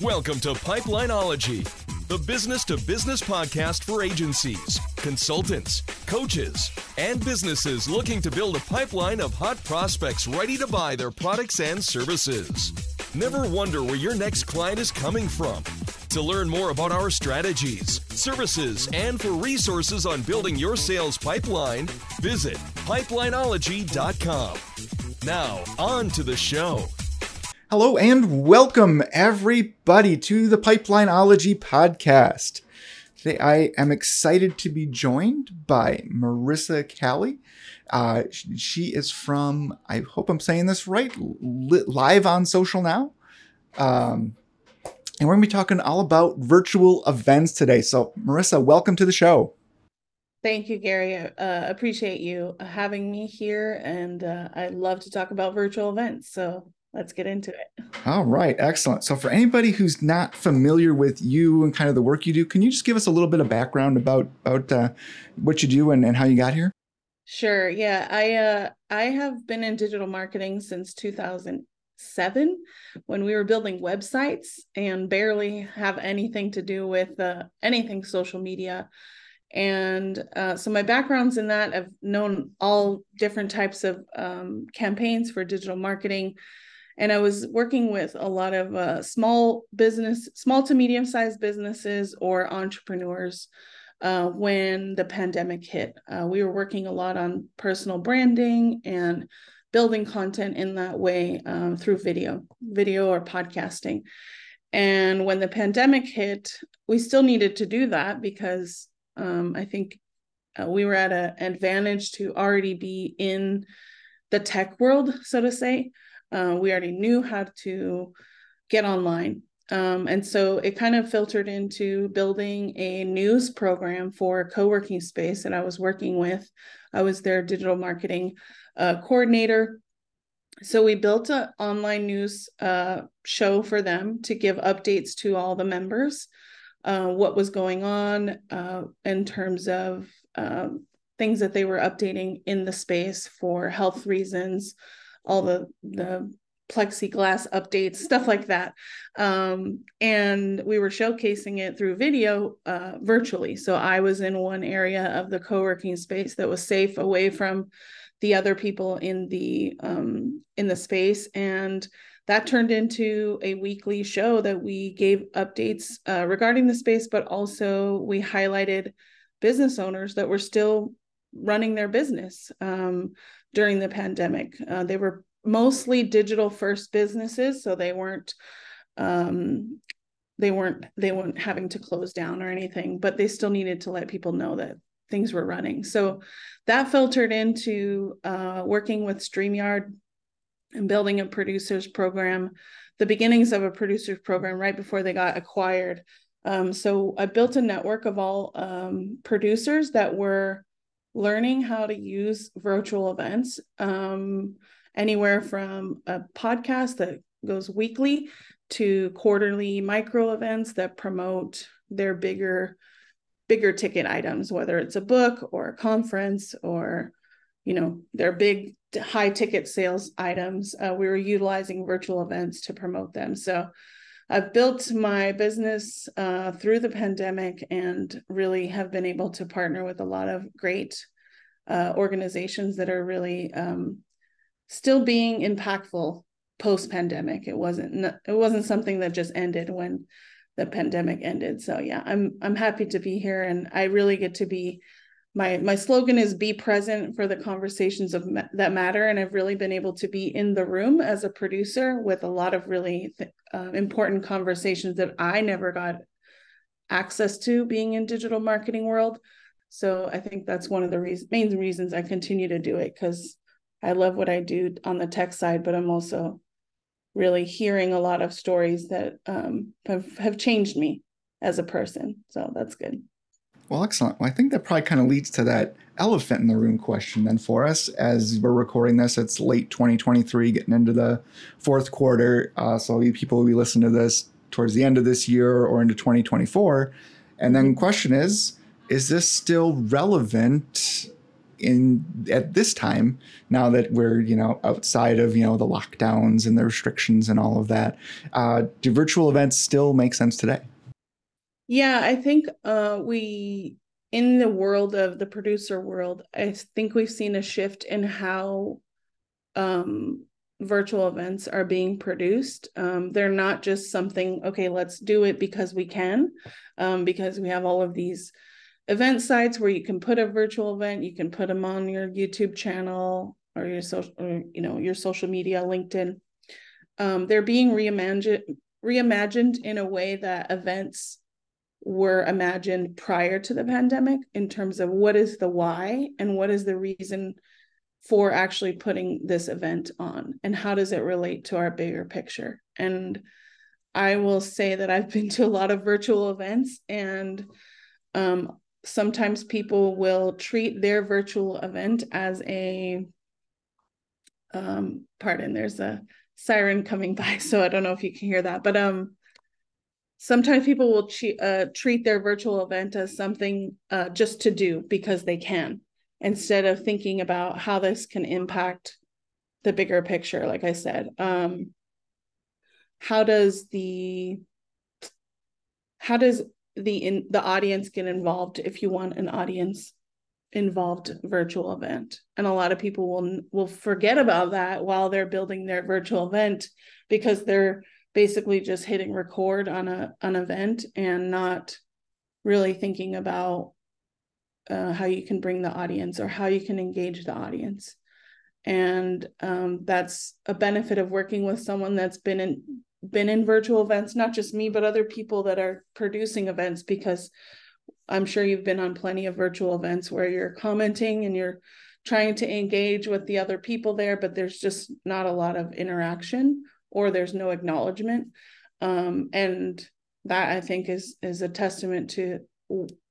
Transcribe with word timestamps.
Welcome 0.00 0.40
to 0.40 0.54
Pipelineology, 0.54 1.62
the 2.08 2.18
business 2.18 2.64
to 2.64 2.76
business 2.78 3.20
podcast 3.20 3.84
for 3.84 4.02
agencies, 4.02 4.80
consultants, 4.96 5.82
coaches, 6.06 6.70
and 6.98 7.24
businesses 7.24 7.88
looking 7.88 8.20
to 8.22 8.30
build 8.30 8.56
a 8.56 8.60
pipeline 8.60 9.20
of 9.20 9.32
hot 9.32 9.62
prospects 9.62 10.26
ready 10.26 10.56
to 10.56 10.66
buy 10.66 10.96
their 10.96 11.12
products 11.12 11.60
and 11.60 11.82
services. 11.82 12.72
Never 13.14 13.48
wonder 13.48 13.84
where 13.84 13.94
your 13.94 14.16
next 14.16 14.44
client 14.44 14.80
is 14.80 14.90
coming 14.90 15.28
from. 15.28 15.62
To 16.10 16.20
learn 16.20 16.48
more 16.48 16.70
about 16.70 16.90
our 16.90 17.08
strategies, 17.08 18.00
services, 18.10 18.88
and 18.92 19.20
for 19.20 19.30
resources 19.30 20.06
on 20.06 20.22
building 20.22 20.56
your 20.56 20.76
sales 20.76 21.16
pipeline, 21.16 21.86
visit 22.20 22.56
pipelineology.com. 22.86 24.58
Now, 25.24 25.64
on 25.78 26.08
to 26.10 26.22
the 26.24 26.36
show. 26.36 26.84
Hello 27.70 27.96
and 27.96 28.44
welcome 28.44 29.02
everybody 29.10 30.18
to 30.18 30.48
the 30.48 30.58
Pipelineology 30.58 31.58
podcast. 31.58 32.60
Today 33.16 33.38
I 33.38 33.70
am 33.78 33.90
excited 33.90 34.58
to 34.58 34.68
be 34.68 34.84
joined 34.84 35.66
by 35.66 36.06
Marisa 36.14 36.86
Cali. 36.86 37.38
Uh, 37.88 38.24
she 38.30 38.94
is 38.94 39.10
from, 39.10 39.78
I 39.88 40.00
hope 40.00 40.28
I'm 40.28 40.40
saying 40.40 40.66
this 40.66 40.86
right, 40.86 41.10
live 41.40 42.26
on 42.26 42.44
social 42.44 42.82
now. 42.82 43.12
Um, 43.78 44.36
and 45.18 45.26
we're 45.26 45.34
going 45.34 45.42
to 45.42 45.48
be 45.48 45.52
talking 45.52 45.80
all 45.80 46.00
about 46.00 46.38
virtual 46.38 47.02
events 47.06 47.52
today. 47.52 47.80
So, 47.80 48.12
Marissa, 48.18 48.62
welcome 48.62 48.94
to 48.96 49.06
the 49.06 49.10
show. 49.12 49.54
Thank 50.42 50.68
you, 50.68 50.76
Gary. 50.76 51.16
Uh, 51.16 51.30
appreciate 51.70 52.20
you 52.20 52.56
having 52.60 53.10
me 53.10 53.26
here, 53.26 53.80
and 53.82 54.22
uh, 54.22 54.50
I 54.54 54.68
love 54.68 55.00
to 55.00 55.10
talk 55.10 55.30
about 55.30 55.54
virtual 55.54 55.88
events. 55.88 56.28
So 56.28 56.70
let's 56.94 57.12
get 57.12 57.26
into 57.26 57.50
it. 57.50 57.84
All 58.06 58.24
right, 58.24 58.56
excellent. 58.58 59.04
So, 59.04 59.16
for 59.16 59.30
anybody 59.30 59.70
who's 59.72 60.00
not 60.00 60.34
familiar 60.34 60.94
with 60.94 61.20
you 61.20 61.64
and 61.64 61.74
kind 61.74 61.88
of 61.88 61.94
the 61.94 62.02
work 62.02 62.26
you 62.26 62.32
do, 62.32 62.44
can 62.44 62.62
you 62.62 62.70
just 62.70 62.84
give 62.84 62.96
us 62.96 63.06
a 63.06 63.10
little 63.10 63.28
bit 63.28 63.40
of 63.40 63.48
background 63.48 63.96
about 63.96 64.28
about 64.44 64.70
uh, 64.72 64.90
what 65.36 65.62
you 65.62 65.68
do 65.68 65.90
and, 65.90 66.04
and 66.04 66.16
how 66.16 66.24
you 66.24 66.36
got 66.36 66.54
here? 66.54 66.72
Sure. 67.24 67.68
Yeah, 67.68 68.06
I 68.10 68.34
uh, 68.34 68.70
I 68.90 69.04
have 69.04 69.46
been 69.46 69.64
in 69.64 69.76
digital 69.76 70.06
marketing 70.06 70.60
since 70.60 70.94
2007 70.94 72.62
when 73.06 73.24
we 73.24 73.34
were 73.34 73.44
building 73.44 73.80
websites 73.80 74.60
and 74.76 75.08
barely 75.08 75.62
have 75.74 75.98
anything 75.98 76.52
to 76.52 76.62
do 76.62 76.86
with 76.86 77.18
uh, 77.18 77.44
anything 77.62 78.04
social 78.04 78.40
media. 78.40 78.88
And 79.52 80.22
uh, 80.34 80.56
so 80.56 80.70
my 80.70 80.82
background's 80.82 81.38
in 81.38 81.46
that. 81.46 81.74
I've 81.74 81.90
known 82.02 82.50
all 82.60 83.02
different 83.16 83.52
types 83.52 83.84
of 83.84 84.04
um, 84.16 84.66
campaigns 84.74 85.30
for 85.30 85.44
digital 85.44 85.76
marketing 85.76 86.34
and 86.96 87.12
I 87.12 87.18
was 87.18 87.46
working 87.46 87.90
with 87.90 88.14
a 88.18 88.28
lot 88.28 88.54
of 88.54 88.74
uh, 88.74 89.02
small 89.02 89.64
business, 89.74 90.28
small 90.34 90.62
to 90.64 90.74
medium 90.74 91.04
sized 91.04 91.40
businesses 91.40 92.14
or 92.20 92.52
entrepreneurs 92.52 93.48
uh, 94.00 94.28
when 94.28 94.94
the 94.94 95.04
pandemic 95.04 95.64
hit. 95.64 95.94
Uh, 96.08 96.26
we 96.26 96.42
were 96.42 96.52
working 96.52 96.86
a 96.86 96.92
lot 96.92 97.16
on 97.16 97.48
personal 97.56 97.98
branding 97.98 98.82
and 98.84 99.28
building 99.72 100.04
content 100.04 100.56
in 100.56 100.76
that 100.76 100.98
way 100.98 101.40
um, 101.46 101.76
through 101.76 101.98
video, 101.98 102.42
video 102.62 103.08
or 103.08 103.20
podcasting. 103.20 104.02
And 104.72 105.24
when 105.24 105.40
the 105.40 105.48
pandemic 105.48 106.04
hit, 106.04 106.52
we 106.86 106.98
still 106.98 107.22
needed 107.22 107.56
to 107.56 107.66
do 107.66 107.88
that 107.88 108.20
because 108.20 108.88
um, 109.16 109.54
I 109.56 109.64
think 109.64 109.98
uh, 110.60 110.66
we 110.66 110.84
were 110.84 110.94
at 110.94 111.12
an 111.12 111.34
advantage 111.38 112.12
to 112.12 112.34
already 112.34 112.74
be 112.74 113.14
in 113.18 113.66
the 114.30 114.38
tech 114.38 114.78
world, 114.78 115.12
so 115.22 115.40
to 115.40 115.50
say. 115.50 115.90
Uh, 116.34 116.56
we 116.60 116.72
already 116.72 116.92
knew 116.92 117.22
how 117.22 117.46
to 117.62 118.12
get 118.68 118.84
online. 118.84 119.42
Um, 119.70 120.08
and 120.08 120.26
so 120.26 120.58
it 120.58 120.76
kind 120.76 120.94
of 120.94 121.10
filtered 121.10 121.48
into 121.48 122.08
building 122.10 122.76
a 122.76 123.04
news 123.04 123.50
program 123.50 124.10
for 124.12 124.40
a 124.40 124.50
co 124.50 124.68
working 124.68 125.00
space 125.00 125.44
that 125.44 125.54
I 125.54 125.62
was 125.62 125.78
working 125.78 126.18
with. 126.18 126.50
I 126.92 127.02
was 127.02 127.22
their 127.22 127.42
digital 127.42 127.76
marketing 127.76 128.34
uh, 128.76 129.00
coordinator. 129.00 129.80
So 130.62 130.84
we 130.84 130.94
built 130.94 131.30
an 131.30 131.48
online 131.58 132.06
news 132.06 132.48
uh, 132.60 133.02
show 133.24 133.62
for 133.62 133.80
them 133.80 134.20
to 134.22 134.34
give 134.34 134.56
updates 134.56 135.14
to 135.16 135.36
all 135.36 135.56
the 135.56 135.64
members, 135.64 136.28
uh, 136.84 137.06
what 137.06 137.36
was 137.36 137.50
going 137.50 137.82
on 137.82 138.38
uh, 138.50 138.82
in 139.04 139.24
terms 139.24 139.66
of 139.66 140.08
um, 140.36 140.86
things 141.18 141.40
that 141.40 141.52
they 141.54 141.64
were 141.64 141.78
updating 141.78 142.42
in 142.46 142.64
the 142.64 142.72
space 142.72 143.26
for 143.26 143.68
health 143.68 144.06
reasons, 144.06 144.74
all 145.24 145.42
the 145.42 145.66
the 145.82 146.32
plexiglass 146.70 147.46
updates, 147.52 147.96
stuff 147.96 148.26
like 148.26 148.46
that. 148.46 148.74
Um, 149.18 149.84
and 150.00 150.62
we 150.64 150.78
were 150.78 150.88
showcasing 150.88 151.58
it 151.58 151.76
through 151.76 151.96
video 151.96 152.56
uh, 152.64 152.92
virtually. 153.02 153.56
So 153.56 153.74
I 153.74 154.00
was 154.00 154.20
in 154.20 154.38
one 154.38 154.64
area 154.64 155.06
of 155.18 155.30
the 155.30 155.40
co 155.40 155.60
working 155.62 155.96
space 155.96 156.34
that 156.36 156.48
was 156.48 156.66
safe 156.66 156.98
away 156.98 157.30
from 157.30 157.70
the 158.20 158.34
other 158.34 158.54
people 158.54 158.96
in 158.96 159.28
the 159.28 159.78
um, 159.82 160.42
in 160.56 160.66
the 160.66 160.76
space, 160.76 161.28
and 161.34 161.86
that 162.26 162.46
turned 162.46 162.70
into 162.70 163.38
a 163.42 163.54
weekly 163.54 164.02
show 164.02 164.40
that 164.40 164.62
we 164.62 164.94
gave 164.94 165.26
updates 165.34 165.98
uh, 166.08 166.26
regarding 166.26 166.66
the 166.66 166.74
space, 166.74 167.08
but 167.08 167.26
also 167.26 167.98
we 167.98 168.22
highlighted 168.22 168.92
business 169.42 169.78
owners 169.78 170.14
that 170.14 170.28
were 170.28 170.38
still 170.38 170.92
running 171.34 171.74
their 171.74 171.88
business 171.88 172.50
um, 172.60 173.12
during 173.54 173.78
the 173.78 173.88
pandemic. 173.88 174.54
Uh, 174.68 174.84
they 174.84 174.96
were 174.96 175.24
mostly 175.44 176.02
digital 176.02 176.50
first 176.50 176.92
businesses, 176.92 177.62
so 177.62 177.74
they 177.74 177.92
weren't 177.92 178.34
um, 178.96 179.80
they 180.38 180.50
weren't 180.50 180.86
they 180.96 181.12
weren't 181.12 181.38
having 181.38 181.68
to 181.70 181.78
close 181.78 182.12
down 182.12 182.42
or 182.42 182.50
anything, 182.50 182.98
but 182.98 183.16
they 183.16 183.28
still 183.28 183.50
needed 183.50 183.82
to 183.82 183.90
let 183.90 184.08
people 184.08 184.32
know 184.32 184.56
that 184.56 184.76
things 185.10 185.32
were 185.32 185.46
running. 185.46 185.84
So 185.84 186.20
that 186.66 186.90
filtered 186.90 187.32
into 187.32 188.18
uh, 188.24 188.62
working 188.64 189.04
with 189.04 189.18
StreamYard 189.18 189.94
and 190.72 190.88
building 190.88 191.20
a 191.20 191.26
producers 191.26 191.86
program, 191.86 192.50
the 192.98 193.06
beginnings 193.06 193.52
of 193.52 193.62
a 193.62 193.70
producers 193.70 194.18
program 194.24 194.56
right 194.56 194.76
before 194.76 195.02
they 195.02 195.12
got 195.12 195.36
acquired. 195.36 196.02
Um, 196.44 196.72
so 196.72 197.14
I 197.16 197.26
built 197.26 197.56
a 197.56 197.62
network 197.62 198.04
of 198.06 198.18
all 198.18 198.50
um, 198.54 199.18
producers 199.24 199.92
that 199.92 200.14
were 200.14 200.64
learning 201.14 201.62
how 201.62 201.86
to 201.86 201.96
use 201.96 202.50
virtual 202.56 203.10
events. 203.10 203.60
Um, 203.78 204.56
anywhere 204.96 205.40
from 205.40 206.02
a 206.06 206.20
podcast 206.34 206.98
that 206.98 207.20
goes 207.44 207.68
weekly 207.68 208.28
to 208.70 209.10
quarterly 209.10 209.80
micro 209.80 210.32
events 210.32 210.74
that 210.74 210.96
promote 210.96 211.66
their 211.90 212.14
bigger 212.14 212.76
bigger 213.46 213.72
ticket 213.72 214.06
items 214.06 214.50
whether 214.50 214.78
it's 214.78 214.96
a 214.96 215.00
book 215.00 215.50
or 215.52 215.68
a 215.68 215.76
conference 215.76 216.54
or 216.62 217.12
you 217.64 217.74
know 217.74 218.00
their 218.14 218.32
big 218.32 218.74
high 218.98 219.28
ticket 219.28 219.68
sales 219.68 220.12
items 220.16 220.74
uh, 220.80 220.94
we 220.96 221.06
were 221.06 221.16
utilizing 221.16 221.86
virtual 221.86 222.22
events 222.22 222.62
to 222.62 222.72
promote 222.72 223.12
them 223.12 223.36
so 223.36 223.68
i've 224.30 224.52
built 224.52 224.92
my 224.92 225.32
business 225.32 226.08
uh, 226.16 226.52
through 226.52 226.80
the 226.80 226.88
pandemic 226.88 227.64
and 227.70 228.22
really 228.28 228.66
have 228.66 228.90
been 228.90 229.06
able 229.06 229.30
to 229.30 229.46
partner 229.46 229.84
with 229.84 230.00
a 230.00 230.04
lot 230.04 230.28
of 230.28 230.44
great 230.56 231.04
uh, 231.68 231.92
organizations 231.96 232.76
that 232.76 232.90
are 232.90 233.04
really 233.04 233.52
um, 233.54 233.98
still 234.68 235.04
being 235.04 235.40
impactful 235.40 236.22
post 236.58 236.90
pandemic. 236.90 237.46
It 237.46 237.56
wasn't 237.56 238.04
it 238.04 238.32
wasn't 238.32 238.64
something 238.64 239.00
that 239.00 239.12
just 239.12 239.32
ended 239.34 239.70
when 239.70 240.06
the 240.56 240.66
pandemic 240.66 241.20
ended. 241.22 241.60
So 241.60 241.78
yeah, 241.78 242.02
I'm 242.04 242.38
I'm 242.42 242.56
happy 242.56 242.86
to 242.86 242.98
be 242.98 243.18
here 243.18 243.42
and 243.42 243.68
I 243.72 243.84
really 243.84 244.16
get 244.16 244.36
to 244.36 244.46
be 244.46 244.80
my 245.34 245.58
my 245.58 245.74
slogan 245.74 246.18
is 246.18 246.34
be 246.34 246.52
present 246.52 247.16
for 247.16 247.26
the 247.26 247.36
conversations 247.36 248.14
of 248.14 248.26
ma- 248.26 248.42
that 248.52 248.72
matter 248.72 249.08
and 249.08 249.18
I've 249.18 249.34
really 249.34 249.56
been 249.56 249.72
able 249.72 249.92
to 249.94 250.08
be 250.08 250.34
in 250.34 250.54
the 250.54 250.64
room 250.64 251.00
as 251.00 251.24
a 251.24 251.28
producer 251.28 252.00
with 252.00 252.22
a 252.22 252.28
lot 252.28 252.54
of 252.54 252.68
really 252.68 253.14
th- 253.18 253.30
uh, 253.52 253.72
important 253.72 254.24
conversations 254.24 254.96
that 254.96 255.14
I 255.18 255.40
never 255.40 255.72
got 255.72 255.96
access 256.90 257.38
to 257.38 257.64
being 257.64 257.94
in 257.94 258.06
digital 258.06 258.40
marketing 258.40 258.84
world. 258.84 259.18
So 259.70 260.08
I 260.12 260.20
think 260.20 260.46
that's 260.46 260.68
one 260.68 260.84
of 260.84 260.90
the 260.90 261.00
re- 261.00 261.26
main 261.30 261.56
reasons 261.58 261.92
I 261.92 262.02
continue 262.02 262.48
to 262.48 262.58
do 262.58 262.76
it 262.76 262.94
cuz 262.98 263.36
I 263.82 263.92
love 263.92 264.14
what 264.14 264.28
I 264.28 264.40
do 264.40 264.76
on 264.84 264.98
the 264.98 265.06
tech 265.06 265.32
side, 265.32 265.64
but 265.64 265.74
I'm 265.74 265.90
also 265.90 266.40
really 267.14 267.44
hearing 267.44 267.92
a 267.92 268.00
lot 268.00 268.22
of 268.22 268.32
stories 268.32 268.88
that 268.88 269.14
um, 269.26 269.74
have, 269.86 270.16
have 270.18 270.36
changed 270.38 270.76
me 270.76 271.02
as 271.42 271.58
a 271.58 271.64
person. 271.64 272.24
So 272.30 272.50
that's 272.54 272.76
good. 272.76 273.02
Well, 273.68 273.82
excellent. 273.82 274.20
Well, 274.20 274.28
I 274.28 274.32
think 274.32 274.52
that 274.52 274.64
probably 274.64 274.82
kind 274.82 275.00
of 275.00 275.06
leads 275.06 275.30
to 275.30 275.44
that 275.44 275.74
elephant 275.96 276.40
in 276.40 276.48
the 276.48 276.56
room 276.56 276.78
question 276.78 277.24
then 277.24 277.38
for 277.38 277.64
us 277.64 277.88
as 277.90 278.38
we're 278.40 278.52
recording 278.52 278.96
this. 278.96 279.16
It's 279.16 279.40
late 279.40 279.70
2023, 279.70 280.52
getting 280.52 280.74
into 280.74 280.92
the 280.92 281.22
fourth 281.58 281.90
quarter. 281.90 282.52
Uh, 282.56 282.78
so 282.78 283.00
people 283.12 283.38
will 283.38 283.46
be 283.46 283.54
listening 283.54 283.90
to 283.90 283.98
this 283.98 284.28
towards 284.50 284.74
the 284.74 284.84
end 284.84 284.98
of 284.98 285.04
this 285.04 285.28
year 285.28 285.64
or 285.64 285.80
into 285.80 285.94
2024. 285.94 286.92
And 287.38 287.56
then 287.56 287.74
question 287.74 288.12
is, 288.12 288.58
is 288.88 289.08
this 289.08 289.28
still 289.28 289.74
relevant 289.74 291.10
in 291.58 292.04
at 292.30 292.54
this 292.54 292.74
time 292.74 293.18
now 293.48 293.70
that 293.70 293.90
we're 293.92 294.20
you 294.20 294.36
know 294.36 294.60
outside 294.64 295.18
of 295.18 295.36
you 295.36 295.44
know 295.44 295.56
the 295.56 295.66
lockdowns 295.66 296.46
and 296.46 296.58
the 296.58 296.64
restrictions 296.64 297.28
and 297.28 297.38
all 297.38 297.60
of 297.60 297.68
that 297.68 297.96
uh, 298.32 298.62
do 298.82 298.92
virtual 298.92 299.30
events 299.30 299.58
still 299.58 299.94
make 299.94 300.14
sense 300.14 300.36
today 300.36 300.60
yeah 301.66 302.00
i 302.02 302.14
think 302.14 302.46
uh, 302.64 302.98
we 303.02 303.76
in 304.12 304.38
the 304.38 304.48
world 304.48 304.94
of 304.94 305.18
the 305.18 305.26
producer 305.26 305.80
world 305.80 306.22
i 306.34 306.52
think 306.74 306.94
we've 306.94 307.10
seen 307.10 307.36
a 307.36 307.42
shift 307.42 307.84
in 307.84 308.02
how 308.02 308.78
um, 309.56 310.24
virtual 310.60 311.08
events 311.08 311.48
are 311.48 311.64
being 311.64 311.98
produced. 311.98 312.68
Um, 312.76 313.12
they're 313.12 313.28
not 313.28 313.62
just 313.62 313.90
something 313.90 314.40
okay 314.44 314.68
let's 314.68 314.98
do 314.98 315.24
it 315.24 315.38
because 315.38 315.74
we 315.74 315.86
can 315.86 316.30
um, 316.78 317.04
because 317.04 317.38
we 317.38 317.48
have 317.48 317.64
all 317.64 317.82
of 317.82 317.94
these 317.94 318.32
event 318.88 319.22
sites 319.22 319.58
where 319.58 319.70
you 319.70 319.82
can 319.82 319.98
put 320.00 320.18
a 320.18 320.26
virtual 320.26 320.74
event 320.74 321.04
you 321.04 321.14
can 321.14 321.30
put 321.30 321.48
them 321.48 321.64
on 321.64 321.88
your 321.88 322.06
youtube 322.08 322.54
channel 322.54 323.34
or 323.56 323.66
your 323.66 323.80
social 323.80 324.12
or, 324.18 324.42
you 324.52 324.60
know 324.60 324.78
your 324.78 324.94
social 324.94 325.28
media 325.28 325.62
linkedin. 325.62 326.20
Um, 326.98 327.26
they're 327.26 327.42
being 327.42 327.70
reimagined 327.70 328.42
reimagined 328.84 329.58
in 329.62 329.78
a 329.78 329.84
way 329.84 330.16
that 330.16 330.50
events 330.50 331.18
were 331.84 332.24
imagined 332.24 332.96
prior 332.96 333.38
to 333.38 333.54
the 333.54 333.64
pandemic 333.64 334.20
in 334.34 334.48
terms 334.48 334.80
of 334.80 334.88
what 334.90 335.16
is 335.16 335.38
the 335.38 335.48
why 335.48 336.08
and 336.18 336.34
what 336.36 336.50
is 336.50 336.64
the 336.64 336.76
reason 336.76 337.34
for 338.08 338.32
actually 338.32 338.72
putting 338.72 339.20
this 339.24 339.48
event 339.48 339.90
on 339.98 340.38
and 340.42 340.54
how 340.54 340.74
does 340.74 340.92
it 340.92 341.02
relate 341.02 341.46
to 341.46 341.56
our 341.56 341.70
bigger 341.70 342.04
picture? 342.04 342.60
And 342.78 343.22
i 343.94 344.16
will 344.16 344.40
say 344.40 344.74
that 344.74 344.90
i've 344.90 345.10
been 345.10 345.28
to 345.28 345.44
a 345.44 345.46
lot 345.46 345.70
of 345.70 345.84
virtual 345.84 346.30
events 346.30 346.80
and 346.88 347.46
um, 348.14 348.58
sometimes 348.84 349.42
people 349.44 349.96
will 349.96 350.34
treat 350.34 350.80
their 350.80 351.04
virtual 351.04 351.56
event 351.58 352.04
as 352.12 352.42
a 352.46 353.06
um 354.52 355.04
pardon 355.18 355.52
there's 355.52 355.80
a 355.80 356.00
siren 356.36 356.82
coming 356.82 357.14
by 357.14 357.38
so 357.38 357.62
i 357.62 357.68
don't 357.68 357.82
know 357.82 357.92
if 357.92 358.02
you 358.02 358.12
can 358.12 358.28
hear 358.28 358.42
that 358.42 358.62
but 358.62 358.76
um 358.76 359.14
sometimes 360.24 360.64
people 360.64 360.90
will 360.90 361.06
che- 361.06 361.36
uh, 361.36 361.66
treat 361.74 362.02
their 362.02 362.18
virtual 362.18 362.64
event 362.64 362.96
as 362.96 363.14
something 363.14 363.76
uh, 363.90 364.08
just 364.08 364.40
to 364.40 364.50
do 364.50 364.82
because 364.88 365.22
they 365.22 365.36
can 365.36 365.82
instead 366.18 366.64
of 366.64 366.82
thinking 366.82 367.20
about 367.20 367.58
how 367.58 367.78
this 367.78 368.06
can 368.06 368.24
impact 368.24 368.96
the 369.64 369.72
bigger 369.72 370.00
picture 370.02 370.46
like 370.46 370.64
i 370.64 370.72
said. 370.72 371.08
Um 371.18 371.74
how 373.00 373.22
does 373.22 373.66
the 373.68 374.38
how 375.98 376.16
does 376.16 376.42
the 376.74 376.96
in 376.96 377.26
the 377.28 377.42
audience 377.42 377.90
get 377.90 378.06
involved 378.06 378.58
if 378.58 378.80
you 378.80 378.88
want 378.88 379.18
an 379.18 379.28
audience 379.28 379.92
involved 380.52 381.12
virtual 381.22 381.74
event? 381.74 382.20
And 382.38 382.46
a 382.46 382.52
lot 382.52 382.72
of 382.72 382.78
people 382.78 383.10
will 383.10 383.40
will 383.52 383.66
forget 383.66 384.16
about 384.16 384.52
that 384.52 384.86
while 384.86 385.10
they're 385.10 385.26
building 385.26 385.66
their 385.66 385.84
virtual 385.86 386.28
event 386.28 386.68
because 387.10 387.44
they're 387.44 387.82
basically 388.14 388.60
just 388.60 388.84
hitting 388.84 389.12
record 389.12 389.68
on 389.68 389.88
a 389.88 390.14
an 390.22 390.36
event 390.36 390.84
and 390.96 391.30
not 391.30 391.76
really 392.44 392.72
thinking 392.72 393.16
about 393.16 393.72
uh, 394.70 394.92
how 394.92 395.06
you 395.06 395.26
can 395.26 395.40
bring 395.40 395.62
the 395.62 395.72
audience 395.72 396.20
or 396.20 396.28
how 396.28 396.46
you 396.46 396.60
can 396.60 396.78
engage 396.78 397.24
the 397.24 397.34
audience. 397.34 397.96
And 398.64 399.28
um, 399.40 399.80
that's 399.84 400.34
a 400.46 400.54
benefit 400.54 400.96
of 400.96 401.10
working 401.10 401.44
with 401.44 401.60
someone 401.60 401.96
that's 401.96 402.18
been 402.18 402.40
in 402.40 402.62
been 403.10 403.28
in 403.28 403.44
virtual 403.44 403.82
events, 403.82 404.16
not 404.16 404.32
just 404.32 404.54
me, 404.54 404.70
but 404.70 404.84
other 404.84 405.04
people 405.04 405.42
that 405.42 405.58
are 405.58 405.84
producing 405.94 406.48
events, 406.48 406.82
because 406.82 407.30
I'm 408.08 408.24
sure 408.24 408.44
you've 408.44 408.64
been 408.64 408.80
on 408.80 408.94
plenty 408.94 409.26
of 409.26 409.36
virtual 409.36 409.74
events 409.74 410.10
where 410.10 410.28
you're 410.28 410.54
commenting 410.54 411.26
and 411.26 411.36
you're 411.36 411.60
trying 412.06 412.34
to 412.36 412.50
engage 412.50 413.06
with 413.06 413.26
the 413.26 413.38
other 413.38 413.58
people 413.58 413.94
there, 413.94 414.16
but 414.16 414.34
there's 414.34 414.58
just 414.58 414.90
not 415.04 415.26
a 415.26 415.32
lot 415.32 415.56
of 415.56 415.74
interaction 415.74 416.62
or 416.94 417.10
there's 417.10 417.34
no 417.34 417.50
acknowledgement. 417.50 418.28
Um, 418.80 419.28
and 419.34 419.86
that 420.24 420.56
I 420.56 420.60
think 420.62 420.88
is 420.88 421.16
is 421.22 421.42
a 421.42 421.48
testament 421.48 422.10
to 422.10 422.40